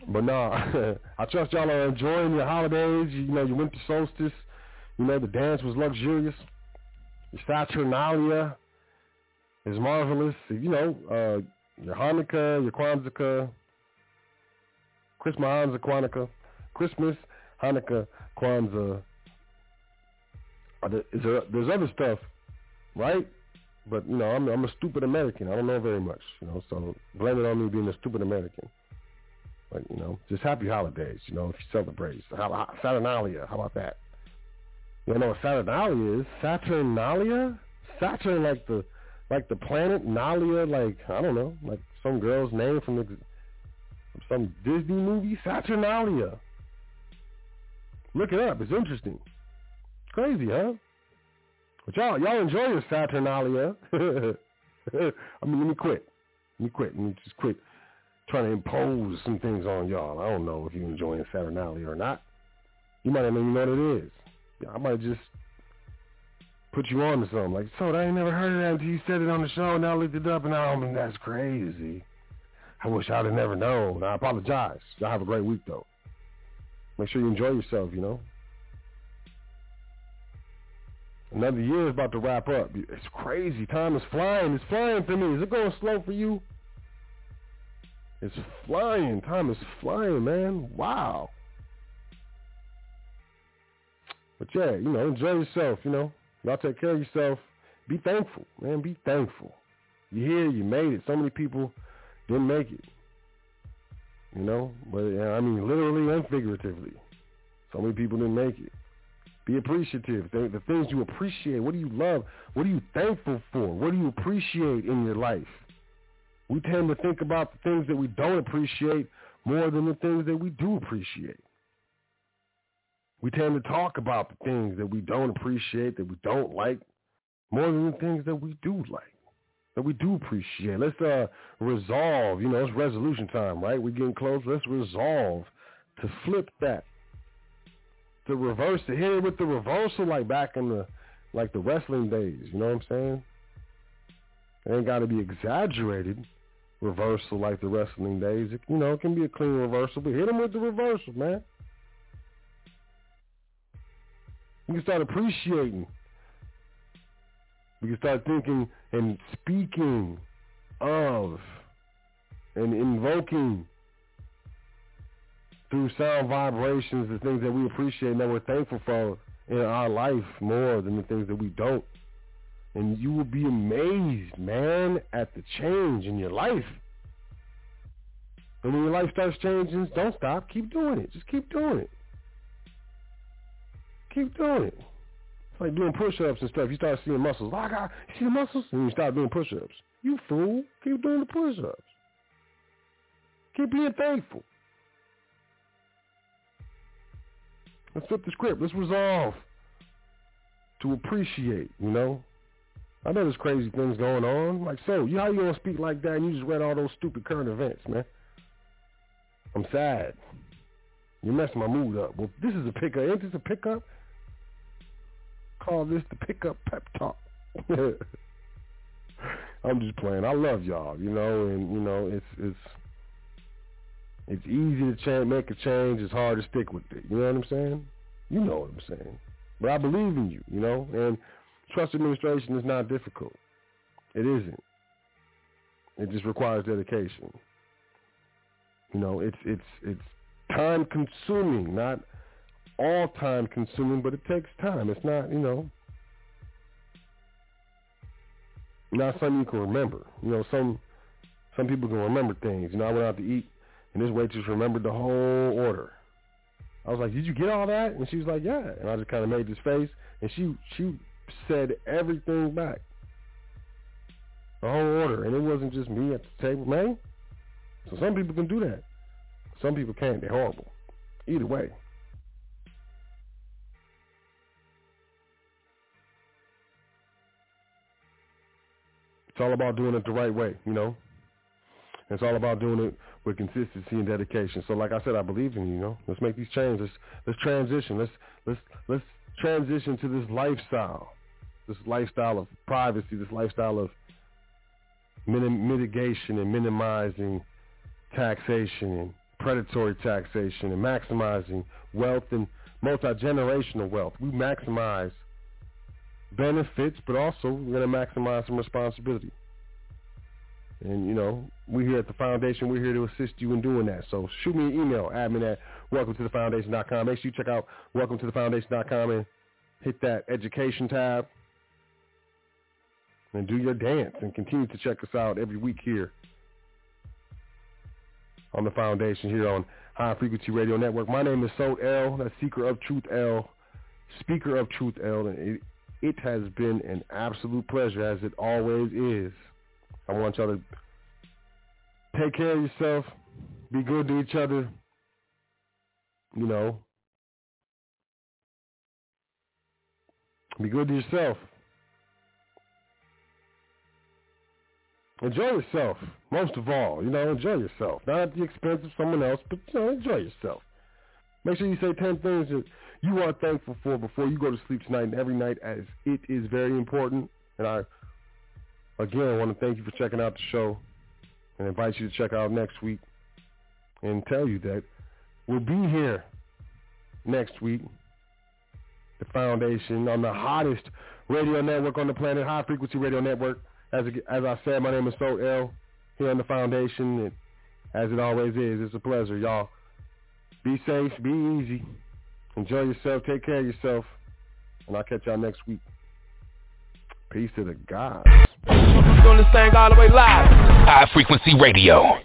But 0.08 0.24
nah, 0.24 0.94
I 1.18 1.24
trust 1.26 1.52
y'all 1.52 1.70
are 1.70 1.88
enjoying 1.88 2.34
your 2.34 2.46
holidays. 2.46 3.12
You, 3.12 3.22
know, 3.22 3.26
you 3.26 3.34
know, 3.34 3.44
your 3.44 3.56
winter 3.56 3.78
solstice. 3.86 4.32
You 4.98 5.04
know, 5.04 5.18
the 5.18 5.26
dance 5.26 5.62
was 5.62 5.76
luxurious. 5.76 6.34
Your 7.32 7.42
Saturnalia 7.46 8.56
is 9.66 9.78
marvelous. 9.78 10.34
You 10.48 10.68
know, 10.68 10.96
uh, 11.10 11.84
your 11.84 11.94
Hanukkah, 11.94 12.62
your 12.62 12.72
Kwanzaa, 12.72 13.50
Christmas, 15.18 15.80
Hanukkah, 15.80 16.28
Christmas, 16.74 17.16
Hanukkah, 17.62 18.06
Kwanzaa. 18.38 19.02
There, 20.90 21.02
there, 21.12 21.42
there's 21.52 21.68
other 21.72 21.90
stuff, 21.94 22.18
right? 22.94 23.26
But 23.90 24.08
you 24.08 24.16
know, 24.16 24.30
I'm 24.30 24.48
I'm 24.48 24.64
a 24.64 24.72
stupid 24.78 25.02
American. 25.02 25.48
I 25.48 25.56
don't 25.56 25.66
know 25.66 25.80
very 25.80 26.00
much, 26.00 26.20
you 26.40 26.46
know. 26.46 26.62
So 26.70 26.94
blame 27.16 27.44
it 27.44 27.48
on 27.48 27.62
me 27.62 27.68
being 27.68 27.88
a 27.88 27.94
stupid 27.98 28.22
American. 28.22 28.68
But 29.72 29.82
you 29.90 29.96
know, 29.96 30.18
just 30.28 30.42
happy 30.42 30.68
holidays. 30.68 31.18
You 31.26 31.34
know, 31.34 31.50
if 31.50 31.56
you 31.58 31.66
celebrate 31.72 32.22
Saturnalia, 32.82 33.46
how 33.48 33.56
about 33.56 33.74
that? 33.74 33.96
You 35.06 35.14
know 35.14 35.28
what 35.28 35.38
Saturnalia 35.42 36.20
is? 36.20 36.26
Saturnalia? 36.40 37.58
Saturn 37.98 38.44
like 38.44 38.66
the 38.66 38.84
like 39.28 39.48
the 39.48 39.56
planet 39.56 40.06
Nalia, 40.06 40.68
like 40.68 40.98
I 41.08 41.20
don't 41.20 41.34
know, 41.34 41.54
like 41.62 41.80
some 42.02 42.20
girl's 42.20 42.52
name 42.52 42.80
from 42.80 42.96
the 42.96 43.04
from 43.04 44.22
some 44.28 44.54
Disney 44.64 44.94
movie. 44.94 45.38
Saturnalia. 45.44 46.38
Look 48.14 48.32
it 48.32 48.40
up. 48.40 48.60
It's 48.60 48.72
interesting. 48.72 49.18
Crazy, 50.12 50.46
huh? 50.46 50.72
But 51.90 51.96
y'all, 51.96 52.20
y'all 52.20 52.40
enjoy 52.40 52.68
your 52.68 52.84
Saturnalia. 52.88 53.74
I 53.92 53.96
mean, 55.44 55.58
let 55.58 55.66
me 55.66 55.74
quit. 55.74 56.06
Let 56.60 56.64
me 56.64 56.70
quit. 56.70 56.94
Let 56.94 57.04
me 57.04 57.14
just 57.24 57.36
quit 57.36 57.56
trying 58.28 58.44
to 58.44 58.50
impose 58.50 59.18
some 59.24 59.40
things 59.40 59.66
on 59.66 59.88
y'all. 59.88 60.20
I 60.20 60.30
don't 60.30 60.46
know 60.46 60.68
if 60.68 60.72
you're 60.72 60.88
enjoying 60.88 61.24
Saturnalia 61.32 61.88
or 61.88 61.96
not. 61.96 62.22
You 63.02 63.10
might 63.10 63.22
not 63.22 63.32
even 63.32 63.52
know 63.52 63.66
what 63.66 63.68
it 63.70 64.04
is. 64.04 64.10
I 64.72 64.78
might 64.78 65.00
just 65.00 65.20
put 66.72 66.88
you 66.90 67.02
on 67.02 67.22
to 67.22 67.26
something. 67.26 67.54
Like, 67.54 67.66
so 67.76 67.92
I 67.92 68.04
ain't 68.04 68.14
never 68.14 68.30
heard 68.30 68.52
of 68.52 68.60
that 68.60 68.72
until 68.74 68.86
you 68.86 69.00
said 69.08 69.20
it 69.20 69.28
on 69.28 69.42
the 69.42 69.48
show, 69.48 69.74
and 69.74 69.84
I 69.84 69.92
looked 69.94 70.14
it 70.14 70.28
up, 70.28 70.44
and 70.44 70.54
I 70.54 70.76
mean, 70.76 70.94
that's 70.94 71.16
crazy. 71.16 72.04
I 72.84 72.86
wish 72.86 73.10
I'd 73.10 73.24
have 73.24 73.34
never 73.34 73.56
known. 73.56 74.04
I 74.04 74.14
apologize. 74.14 74.78
Y'all 74.98 75.10
have 75.10 75.22
a 75.22 75.24
great 75.24 75.44
week, 75.44 75.62
though. 75.66 75.86
Make 76.98 77.08
sure 77.08 77.20
you 77.20 77.26
enjoy 77.26 77.50
yourself, 77.50 77.90
you 77.92 78.00
know. 78.00 78.20
Another 81.32 81.60
year 81.60 81.86
is 81.88 81.90
about 81.90 82.12
to 82.12 82.18
wrap 82.18 82.48
up. 82.48 82.70
It's 82.74 83.06
crazy. 83.12 83.64
Time 83.66 83.96
is 83.96 84.02
flying. 84.10 84.54
It's 84.54 84.64
flying 84.68 85.04
for 85.04 85.16
me. 85.16 85.36
Is 85.36 85.42
it 85.42 85.50
going 85.50 85.72
slow 85.80 86.02
for 86.04 86.12
you? 86.12 86.40
It's 88.20 88.34
flying. 88.66 89.20
Time 89.22 89.50
is 89.50 89.56
flying, 89.80 90.24
man. 90.24 90.68
Wow. 90.76 91.30
But 94.38 94.48
yeah, 94.54 94.72
you 94.72 94.88
know, 94.88 95.08
enjoy 95.08 95.32
yourself, 95.32 95.78
you 95.84 95.90
know. 95.90 96.12
Y'all 96.42 96.56
take 96.56 96.80
care 96.80 96.90
of 96.90 96.98
yourself. 96.98 97.38
Be 97.88 97.98
thankful, 97.98 98.46
man. 98.60 98.80
Be 98.80 98.96
thankful. 99.04 99.54
You're 100.10 100.26
here. 100.26 100.50
You 100.50 100.64
made 100.64 100.92
it. 100.92 101.02
So 101.06 101.14
many 101.14 101.30
people 101.30 101.72
didn't 102.26 102.46
make 102.46 102.70
it. 102.72 102.84
You 104.34 104.42
know, 104.42 104.72
but 104.92 105.02
yeah, 105.02 105.32
I 105.32 105.40
mean, 105.40 105.66
literally 105.66 106.12
and 106.12 106.26
figuratively. 106.28 106.92
So 107.72 107.80
many 107.80 107.92
people 107.92 108.18
didn't 108.18 108.34
make 108.34 108.58
it. 108.58 108.72
Be 109.50 109.56
appreciative. 109.56 110.30
The, 110.30 110.48
the 110.48 110.62
things 110.68 110.86
you 110.90 111.02
appreciate. 111.02 111.58
What 111.58 111.72
do 111.72 111.80
you 111.80 111.88
love? 111.88 112.22
What 112.54 112.66
are 112.66 112.68
you 112.68 112.80
thankful 112.94 113.42
for? 113.52 113.66
What 113.66 113.90
do 113.90 113.98
you 113.98 114.06
appreciate 114.06 114.84
in 114.84 115.04
your 115.04 115.16
life? 115.16 115.42
We 116.48 116.60
tend 116.60 116.88
to 116.88 116.94
think 116.94 117.20
about 117.20 117.52
the 117.52 117.58
things 117.68 117.88
that 117.88 117.96
we 117.96 118.06
don't 118.06 118.38
appreciate 118.38 119.08
more 119.44 119.68
than 119.72 119.86
the 119.86 119.94
things 119.94 120.24
that 120.26 120.36
we 120.36 120.50
do 120.50 120.76
appreciate. 120.76 121.40
We 123.22 123.32
tend 123.32 123.60
to 123.60 123.68
talk 123.68 123.98
about 123.98 124.28
the 124.28 124.36
things 124.44 124.78
that 124.78 124.86
we 124.86 125.00
don't 125.00 125.30
appreciate, 125.30 125.96
that 125.96 126.08
we 126.08 126.16
don't 126.22 126.54
like, 126.54 126.78
more 127.50 127.66
than 127.66 127.90
the 127.90 127.96
things 127.98 128.24
that 128.26 128.36
we 128.36 128.56
do 128.62 128.84
like, 128.88 129.02
that 129.74 129.82
we 129.82 129.94
do 129.94 130.14
appreciate. 130.14 130.78
Let's 130.78 131.00
uh, 131.00 131.26
resolve. 131.58 132.40
You 132.40 132.50
know, 132.50 132.64
it's 132.64 132.76
resolution 132.76 133.26
time, 133.26 133.60
right? 133.60 133.82
We're 133.82 133.90
getting 133.90 134.14
close. 134.14 134.42
Let's 134.46 134.66
resolve 134.68 135.44
to 136.02 136.10
flip 136.24 136.50
that 136.60 136.84
to 138.30 138.36
reverse 138.36 138.80
it. 138.88 138.98
Hit 138.98 139.12
it 139.12 139.22
with 139.22 139.36
the 139.36 139.44
reversal 139.44 140.06
like 140.06 140.26
back 140.26 140.56
in 140.56 140.68
the 140.68 140.86
like 141.32 141.52
the 141.52 141.58
wrestling 141.58 142.10
days. 142.10 142.40
You 142.52 142.58
know 142.58 142.66
what 142.66 142.74
I'm 142.74 142.82
saying? 142.88 143.22
It 144.66 144.72
ain't 144.72 144.86
got 144.86 144.98
to 144.98 145.06
be 145.06 145.20
exaggerated 145.20 146.24
reversal 146.80 147.38
like 147.38 147.60
the 147.60 147.68
wrestling 147.68 148.20
days. 148.20 148.50
It, 148.52 148.60
you 148.68 148.76
know, 148.76 148.94
it 148.94 149.00
can 149.00 149.14
be 149.14 149.24
a 149.24 149.28
clean 149.28 149.50
reversal, 149.50 150.02
but 150.02 150.12
hit 150.12 150.28
him 150.28 150.38
with 150.38 150.52
the 150.52 150.58
reversal, 150.58 151.12
man. 151.14 151.42
You 154.66 154.74
can 154.74 154.82
start 154.82 155.02
appreciating. 155.02 155.86
You 157.82 157.88
can 157.88 157.98
start 157.98 158.24
thinking 158.24 158.68
and 158.92 159.18
speaking 159.32 160.18
of 160.80 161.40
and 162.54 162.74
invoking 162.74 163.66
through 165.70 165.90
sound 165.96 166.28
vibrations 166.28 167.08
the 167.08 167.18
things 167.20 167.42
that 167.42 167.52
we 167.52 167.66
appreciate 167.66 168.12
and 168.12 168.20
that 168.20 168.28
we're 168.28 168.40
thankful 168.40 168.80
for 168.84 169.18
in 169.48 169.60
our 169.60 169.88
life 169.88 170.24
more 170.40 170.80
than 170.80 170.96
the 170.96 171.02
things 171.04 171.28
that 171.28 171.36
we 171.36 171.48
don't. 171.48 171.84
And 172.74 172.98
you 172.98 173.12
will 173.12 173.24
be 173.24 173.44
amazed, 173.44 174.38
man, 174.38 175.00
at 175.12 175.34
the 175.34 175.42
change 175.58 176.04
in 176.04 176.18
your 176.18 176.30
life. 176.30 176.64
And 178.62 178.72
when 178.72 178.84
your 178.84 178.92
life 178.92 179.10
starts 179.12 179.36
changing, 179.38 179.88
don't 179.94 180.14
stop. 180.16 180.48
Keep 180.50 180.72
doing 180.72 181.00
it. 181.00 181.12
Just 181.12 181.26
keep 181.26 181.50
doing 181.50 181.78
it. 181.78 181.90
Keep 184.14 184.36
doing 184.36 184.64
it. 184.64 184.78
It's 184.78 185.60
like 185.60 185.74
doing 185.74 185.92
push-ups 185.92 186.40
and 186.40 186.50
stuff. 186.50 186.70
You 186.70 186.76
start 186.76 187.00
seeing 187.04 187.20
muscles. 187.20 187.52
Like, 187.52 187.72
I 187.72 187.88
you 188.08 188.14
see 188.18 188.24
the 188.26 188.30
muscles? 188.30 188.64
And 188.72 188.84
you 188.84 188.90
start 188.90 189.14
doing 189.14 189.28
push-ups. 189.28 189.74
You 190.02 190.18
fool. 190.28 190.62
Keep 190.84 191.02
doing 191.02 191.20
the 191.20 191.26
push-ups. 191.26 191.82
Keep 193.56 193.72
being 193.72 193.92
thankful. 193.94 194.44
Let's 197.94 198.06
flip 198.06 198.24
the 198.24 198.30
script. 198.30 198.60
Let's 198.60 198.74
resolve 198.74 199.34
to 200.82 200.92
appreciate, 200.92 201.70
you 201.78 201.90
know? 201.90 202.22
I 203.04 203.12
know 203.12 203.24
there's 203.24 203.36
crazy 203.36 203.70
things 203.70 203.96
going 203.96 204.24
on. 204.24 204.64
Like, 204.64 204.78
so, 204.86 205.06
you 205.06 205.18
how 205.18 205.30
you 205.30 205.38
gonna 205.38 205.54
speak 205.56 205.78
like 205.78 206.02
that 206.02 206.16
and 206.16 206.26
you 206.26 206.32
just 206.32 206.46
read 206.46 206.60
all 206.62 206.74
those 206.74 206.90
stupid 206.98 207.24
current 207.24 207.48
events, 207.48 207.80
man? 207.88 208.04
I'm 209.54 209.66
sad. 209.72 210.14
You're 211.22 211.34
messing 211.34 211.58
my 211.58 211.66
mood 211.66 211.98
up. 211.98 212.16
Well, 212.16 212.30
this 212.42 212.54
is 212.54 212.66
a 212.66 212.72
pickup. 212.72 213.02
Ain't 213.02 213.22
this 213.22 213.30
a 213.34 213.38
pickup? 213.38 213.82
Call 215.60 215.84
this 215.84 216.02
the 216.10 216.16
pickup 216.16 216.56
pep 216.66 216.82
talk. 216.98 217.16
I'm 219.64 219.80
just 219.80 219.96
playing. 219.96 220.24
I 220.24 220.32
love 220.32 220.64
y'all, 220.64 220.98
you 220.98 221.10
know, 221.10 221.46
and 221.46 221.70
you 221.72 221.80
know, 221.80 222.06
it's 222.10 222.24
it's 222.38 222.56
it's 224.30 224.46
easy 224.46 224.78
to 224.78 224.96
change, 225.04 225.26
make 225.26 225.50
a 225.50 225.56
change. 225.56 226.00
It's 226.00 226.12
hard 226.12 226.40
to 226.40 226.48
stick 226.48 226.72
with 226.72 226.84
it. 226.92 227.02
You 227.10 227.18
know 227.18 227.32
what 227.32 227.34
I'm 227.34 227.44
saying? 227.50 227.86
You 228.30 228.40
know 228.40 228.58
what 228.58 228.70
I'm 228.70 228.96
saying. 228.96 229.18
But 229.60 229.70
I 229.70 229.78
believe 229.78 230.16
in 230.16 230.30
you, 230.30 230.42
you 230.50 230.60
know, 230.60 230.86
and 230.92 231.18
trust 231.74 231.96
administration 231.96 232.56
is 232.56 232.64
not 232.64 232.88
difficult. 232.88 233.34
It 234.14 234.20
isn't. 234.20 234.62
It 235.98 236.10
just 236.10 236.24
requires 236.24 236.64
dedication. 236.64 237.32
You 238.94 239.00
know, 239.00 239.18
it's 239.18 239.36
it's 239.44 239.60
it's 239.82 240.00
time 240.52 240.84
consuming, 240.86 241.74
not 241.74 242.00
all 242.78 243.08
time 243.08 243.48
consuming, 243.48 244.00
but 244.00 244.14
it 244.14 244.24
takes 244.26 244.48
time. 244.60 244.90
It's 244.90 245.04
not, 245.04 245.30
you 245.30 245.40
know, 245.40 245.68
not 248.92 249.18
something 249.18 249.40
you 249.40 249.44
can 249.44 249.60
remember. 249.60 250.06
You 250.22 250.30
know, 250.30 250.44
some 250.52 250.78
some 251.56 251.66
people 251.66 251.88
can 251.88 251.98
remember 251.98 252.34
things. 252.34 252.70
You 252.72 252.78
know, 252.78 252.84
I 252.84 252.92
went 252.92 253.04
out 253.04 253.16
to 253.16 253.24
eat 253.24 253.46
and 253.94 254.02
this 254.02 254.10
waitress 254.10 254.46
remembered 254.48 254.82
the 254.82 254.92
whole 254.92 255.58
order. 255.58 255.92
I 256.86 256.90
was 256.90 257.00
like, 257.00 257.12
"Did 257.12 257.26
you 257.26 257.34
get 257.34 257.48
all 257.48 257.66
that?" 257.66 257.92
And 257.92 258.08
she 258.08 258.16
was 258.16 258.26
like, 258.26 258.42
"Yeah." 258.42 258.72
And 258.80 258.88
I 258.88 258.96
just 258.96 259.08
kind 259.08 259.24
of 259.24 259.30
made 259.30 259.46
this 259.46 259.58
face, 259.58 259.90
and 260.22 260.30
she 260.32 260.56
she 260.76 260.98
said 261.48 261.76
everything 261.86 262.52
back, 262.52 262.80
the 264.60 264.68
whole 264.68 265.00
order, 265.00 265.24
and 265.24 265.34
it 265.34 265.40
wasn't 265.40 265.72
just 265.72 265.90
me 265.90 266.14
at 266.14 266.22
the 266.22 266.48
table, 266.48 266.66
man. 266.66 266.96
So 267.88 267.96
some 267.98 268.14
people 268.14 268.34
can 268.34 268.46
do 268.46 268.60
that. 268.60 268.82
Some 269.60 269.74
people 269.74 269.94
can't. 269.94 270.20
They're 270.20 270.30
horrible. 270.30 270.72
Either 271.26 271.46
way. 271.46 271.70
It's 279.28 279.40
all 279.40 279.52
about 279.52 279.76
doing 279.76 279.94
it 279.94 280.04
the 280.04 280.12
right 280.12 280.34
way, 280.34 280.54
you 280.66 280.72
know. 280.72 280.94
It's 282.10 282.22
all 282.22 282.36
about 282.36 282.58
doing 282.58 282.80
it 282.80 282.94
with 283.24 283.36
consistency 283.36 283.92
and 283.92 284.06
dedication. 284.06 284.64
So, 284.66 284.74
like 284.74 284.92
I 284.92 285.02
said, 285.04 285.14
I 285.14 285.22
believe 285.22 285.56
in 285.56 285.66
you. 285.66 285.74
You 285.74 285.80
know, 285.80 285.98
let's 286.06 286.20
make 286.20 286.36
these 286.36 286.48
changes. 286.54 286.90
Let's 287.26 287.38
transition. 287.40 287.98
Let's 287.98 288.12
let's 288.46 288.60
let's 288.88 289.02
transition 289.40 289.96
to 289.98 290.08
this 290.08 290.30
lifestyle, 290.30 291.12
this 291.68 291.76
lifestyle 291.86 292.38
of 292.38 292.48
privacy, 292.66 293.16
this 293.16 293.30
lifestyle 293.30 293.78
of 293.78 293.90
minim- 295.26 295.68
mitigation 295.68 296.38
and 296.38 296.50
minimizing 296.52 297.42
taxation 298.14 298.98
and 298.98 299.14
predatory 299.38 299.94
taxation 299.96 300.72
and 300.72 300.82
maximizing 300.82 301.64
wealth 301.94 302.24
and 302.30 302.46
multi-generational 302.82 303.88
wealth. 303.88 304.14
We 304.20 304.30
maximize 304.30 305.12
benefits, 306.32 306.96
but 307.06 307.16
also 307.16 307.50
we're 307.50 307.80
going 307.80 307.90
to 307.90 308.20
maximize 308.20 308.46
some 308.46 308.56
responsibility. 308.56 309.30
And, 310.82 311.06
you 311.06 311.14
know, 311.14 311.44
we're 311.68 311.86
here 311.86 311.98
at 311.98 312.06
the 312.06 312.14
foundation, 312.14 312.68
we're 312.68 312.82
here 312.82 312.94
to 312.94 313.04
assist 313.04 313.34
you 313.38 313.52
in 313.52 313.60
doing 313.60 313.86
that. 313.86 314.04
So 314.10 314.28
shoot 314.42 314.56
me 314.56 314.64
an 314.64 314.72
email, 314.72 315.10
admin 315.14 315.52
at 315.52 315.58
welcome 315.90 316.14
to 316.14 316.22
the 316.22 316.30
foundation.com. 316.30 317.06
Make 317.06 317.18
sure 317.18 317.30
you 317.30 317.36
check 317.36 317.48
out 317.48 317.66
welcome 317.92 318.18
to 318.18 318.26
the 318.26 318.32
foundation.com 318.32 319.10
and 319.10 319.26
hit 319.82 320.00
that 320.00 320.24
education 320.30 320.88
tab 320.88 321.26
and 323.34 323.46
do 323.46 323.58
your 323.58 323.74
dance 323.74 324.14
and 324.22 324.34
continue 324.34 324.66
to 324.66 324.78
check 324.78 325.02
us 325.02 325.14
out 325.14 325.38
every 325.38 325.56
week 325.56 325.76
here 325.84 326.12
on 328.54 328.64
the 328.64 328.70
foundation 328.70 329.30
here 329.30 329.48
on 329.48 329.64
High 329.94 330.14
Frequency 330.14 330.50
Radio 330.50 330.76
Network. 330.76 331.08
My 331.08 331.22
name 331.22 331.44
is 331.44 331.50
Sot 331.56 331.82
El, 331.84 332.16
that's 332.16 332.30
Seeker 332.40 332.66
of 332.66 332.80
Truth 332.80 333.04
El, 333.12 333.48
Speaker 334.20 334.56
of 334.56 334.68
Truth 334.70 334.94
El, 335.04 335.26
and 335.26 335.38
it, 335.38 335.60
it 336.02 336.18
has 336.20 336.42
been 336.56 336.80
an 336.88 337.04
absolute 337.10 337.66
pleasure 337.68 338.04
as 338.04 338.18
it 338.22 338.32
always 338.38 338.90
is. 338.92 339.32
I 340.10 340.12
want 340.12 340.38
y'all 340.38 340.48
to 340.48 340.60
take 342.20 342.34
care 342.34 342.56
of 342.56 342.62
yourself, 342.62 343.04
be 343.70 343.82
good 343.84 344.08
to 344.08 344.18
each 344.18 344.34
other, 344.34 344.68
you 346.36 346.46
know, 346.46 346.80
be 350.60 350.68
good 350.68 350.88
to 350.88 350.94
yourself. 350.94 351.36
Enjoy 355.22 355.60
yourself, 355.60 355.96
most 356.32 356.56
of 356.56 356.68
all. 356.68 357.04
You 357.04 357.10
know, 357.10 357.30
enjoy 357.30 357.58
yourself. 357.58 358.02
Not 358.06 358.20
at 358.20 358.36
the 358.36 358.42
expense 358.42 358.80
of 358.82 358.90
someone 358.96 359.22
else, 359.22 359.40
but 359.48 359.60
you 359.72 359.78
know, 359.78 359.90
enjoy 359.90 360.16
yourself. 360.16 360.62
Make 361.44 361.58
sure 361.58 361.68
you 361.68 361.76
say 361.80 361.92
10 361.92 362.18
things 362.18 362.48
that 362.48 362.64
you 363.02 363.22
are 363.22 363.32
thankful 363.34 363.76
for 363.84 363.96
before 363.96 364.26
you 364.26 364.38
go 364.38 364.50
to 364.50 364.58
sleep 364.66 364.84
tonight 364.86 365.04
and 365.04 365.14
every 365.14 365.34
night 365.34 365.58
as 365.62 365.80
it 366.04 366.20
is 366.28 366.46
very 366.50 366.72
important. 366.72 367.30
And 367.58 367.66
I, 367.68 367.82
again, 369.02 369.22
I 369.22 369.36
want 369.36 369.58
to 369.58 369.64
thank 369.64 369.78
you 369.78 369.84
for 369.84 369.90
checking 369.92 370.20
out 370.20 370.34
the 370.34 370.40
show 370.50 370.78
and 371.58 371.68
invite 371.68 371.98
you 371.98 372.08
to 372.08 372.16
check 372.16 372.32
out 372.32 372.50
next 372.50 372.82
week 372.82 372.98
and 374.02 374.24
tell 374.26 374.48
you 374.48 374.58
that 374.60 374.82
we'll 375.46 375.60
be 375.60 375.88
here 375.90 376.24
next 377.24 377.60
week. 377.60 377.82
The 379.18 379.26
Foundation 379.26 380.08
on 380.08 380.22
the 380.22 380.32
hottest 380.32 380.82
radio 381.28 381.60
network 381.60 381.98
on 381.98 382.06
the 382.06 382.14
planet, 382.14 382.46
High 382.46 382.62
Frequency 382.62 382.98
Radio 382.98 383.20
Network. 383.20 383.60
As, 383.92 384.06
as 384.30 384.44
I 384.44 384.58
said, 384.64 384.82
my 384.82 384.90
name 384.90 385.06
is 385.08 385.14
Sot 385.18 385.40
El 385.40 385.72
here 386.16 386.30
on 386.30 386.38
the 386.38 386.44
Foundation. 386.44 387.20
And 387.20 387.32
as 387.92 388.10
it 388.10 388.18
always 388.18 388.54
is, 388.54 388.80
it's 388.80 388.94
a 388.94 388.98
pleasure, 388.98 389.36
y'all. 389.36 389.68
Be 390.64 390.80
safe, 390.86 391.12
be 391.22 391.30
easy. 391.30 391.84
Enjoy 392.56 392.82
yourself. 392.82 393.22
Take 393.26 393.44
care 393.44 393.60
of 393.60 393.66
yourself. 393.66 394.04
And 394.86 394.96
I'll 394.96 395.04
catch 395.04 395.26
y'all 395.26 395.38
next 395.38 395.60
week. 395.66 395.80
Peace 397.30 397.50
to 397.54 397.62
the 397.62 397.74
gods. 397.88 398.26
Doing 398.66 399.36
this 399.36 399.46
thing 399.52 399.70
all 399.76 399.88
the 399.88 399.94
way 399.96 400.08
live. 400.10 400.48
High 400.50 401.08
Frequency 401.14 401.54
Radio. 401.60 402.18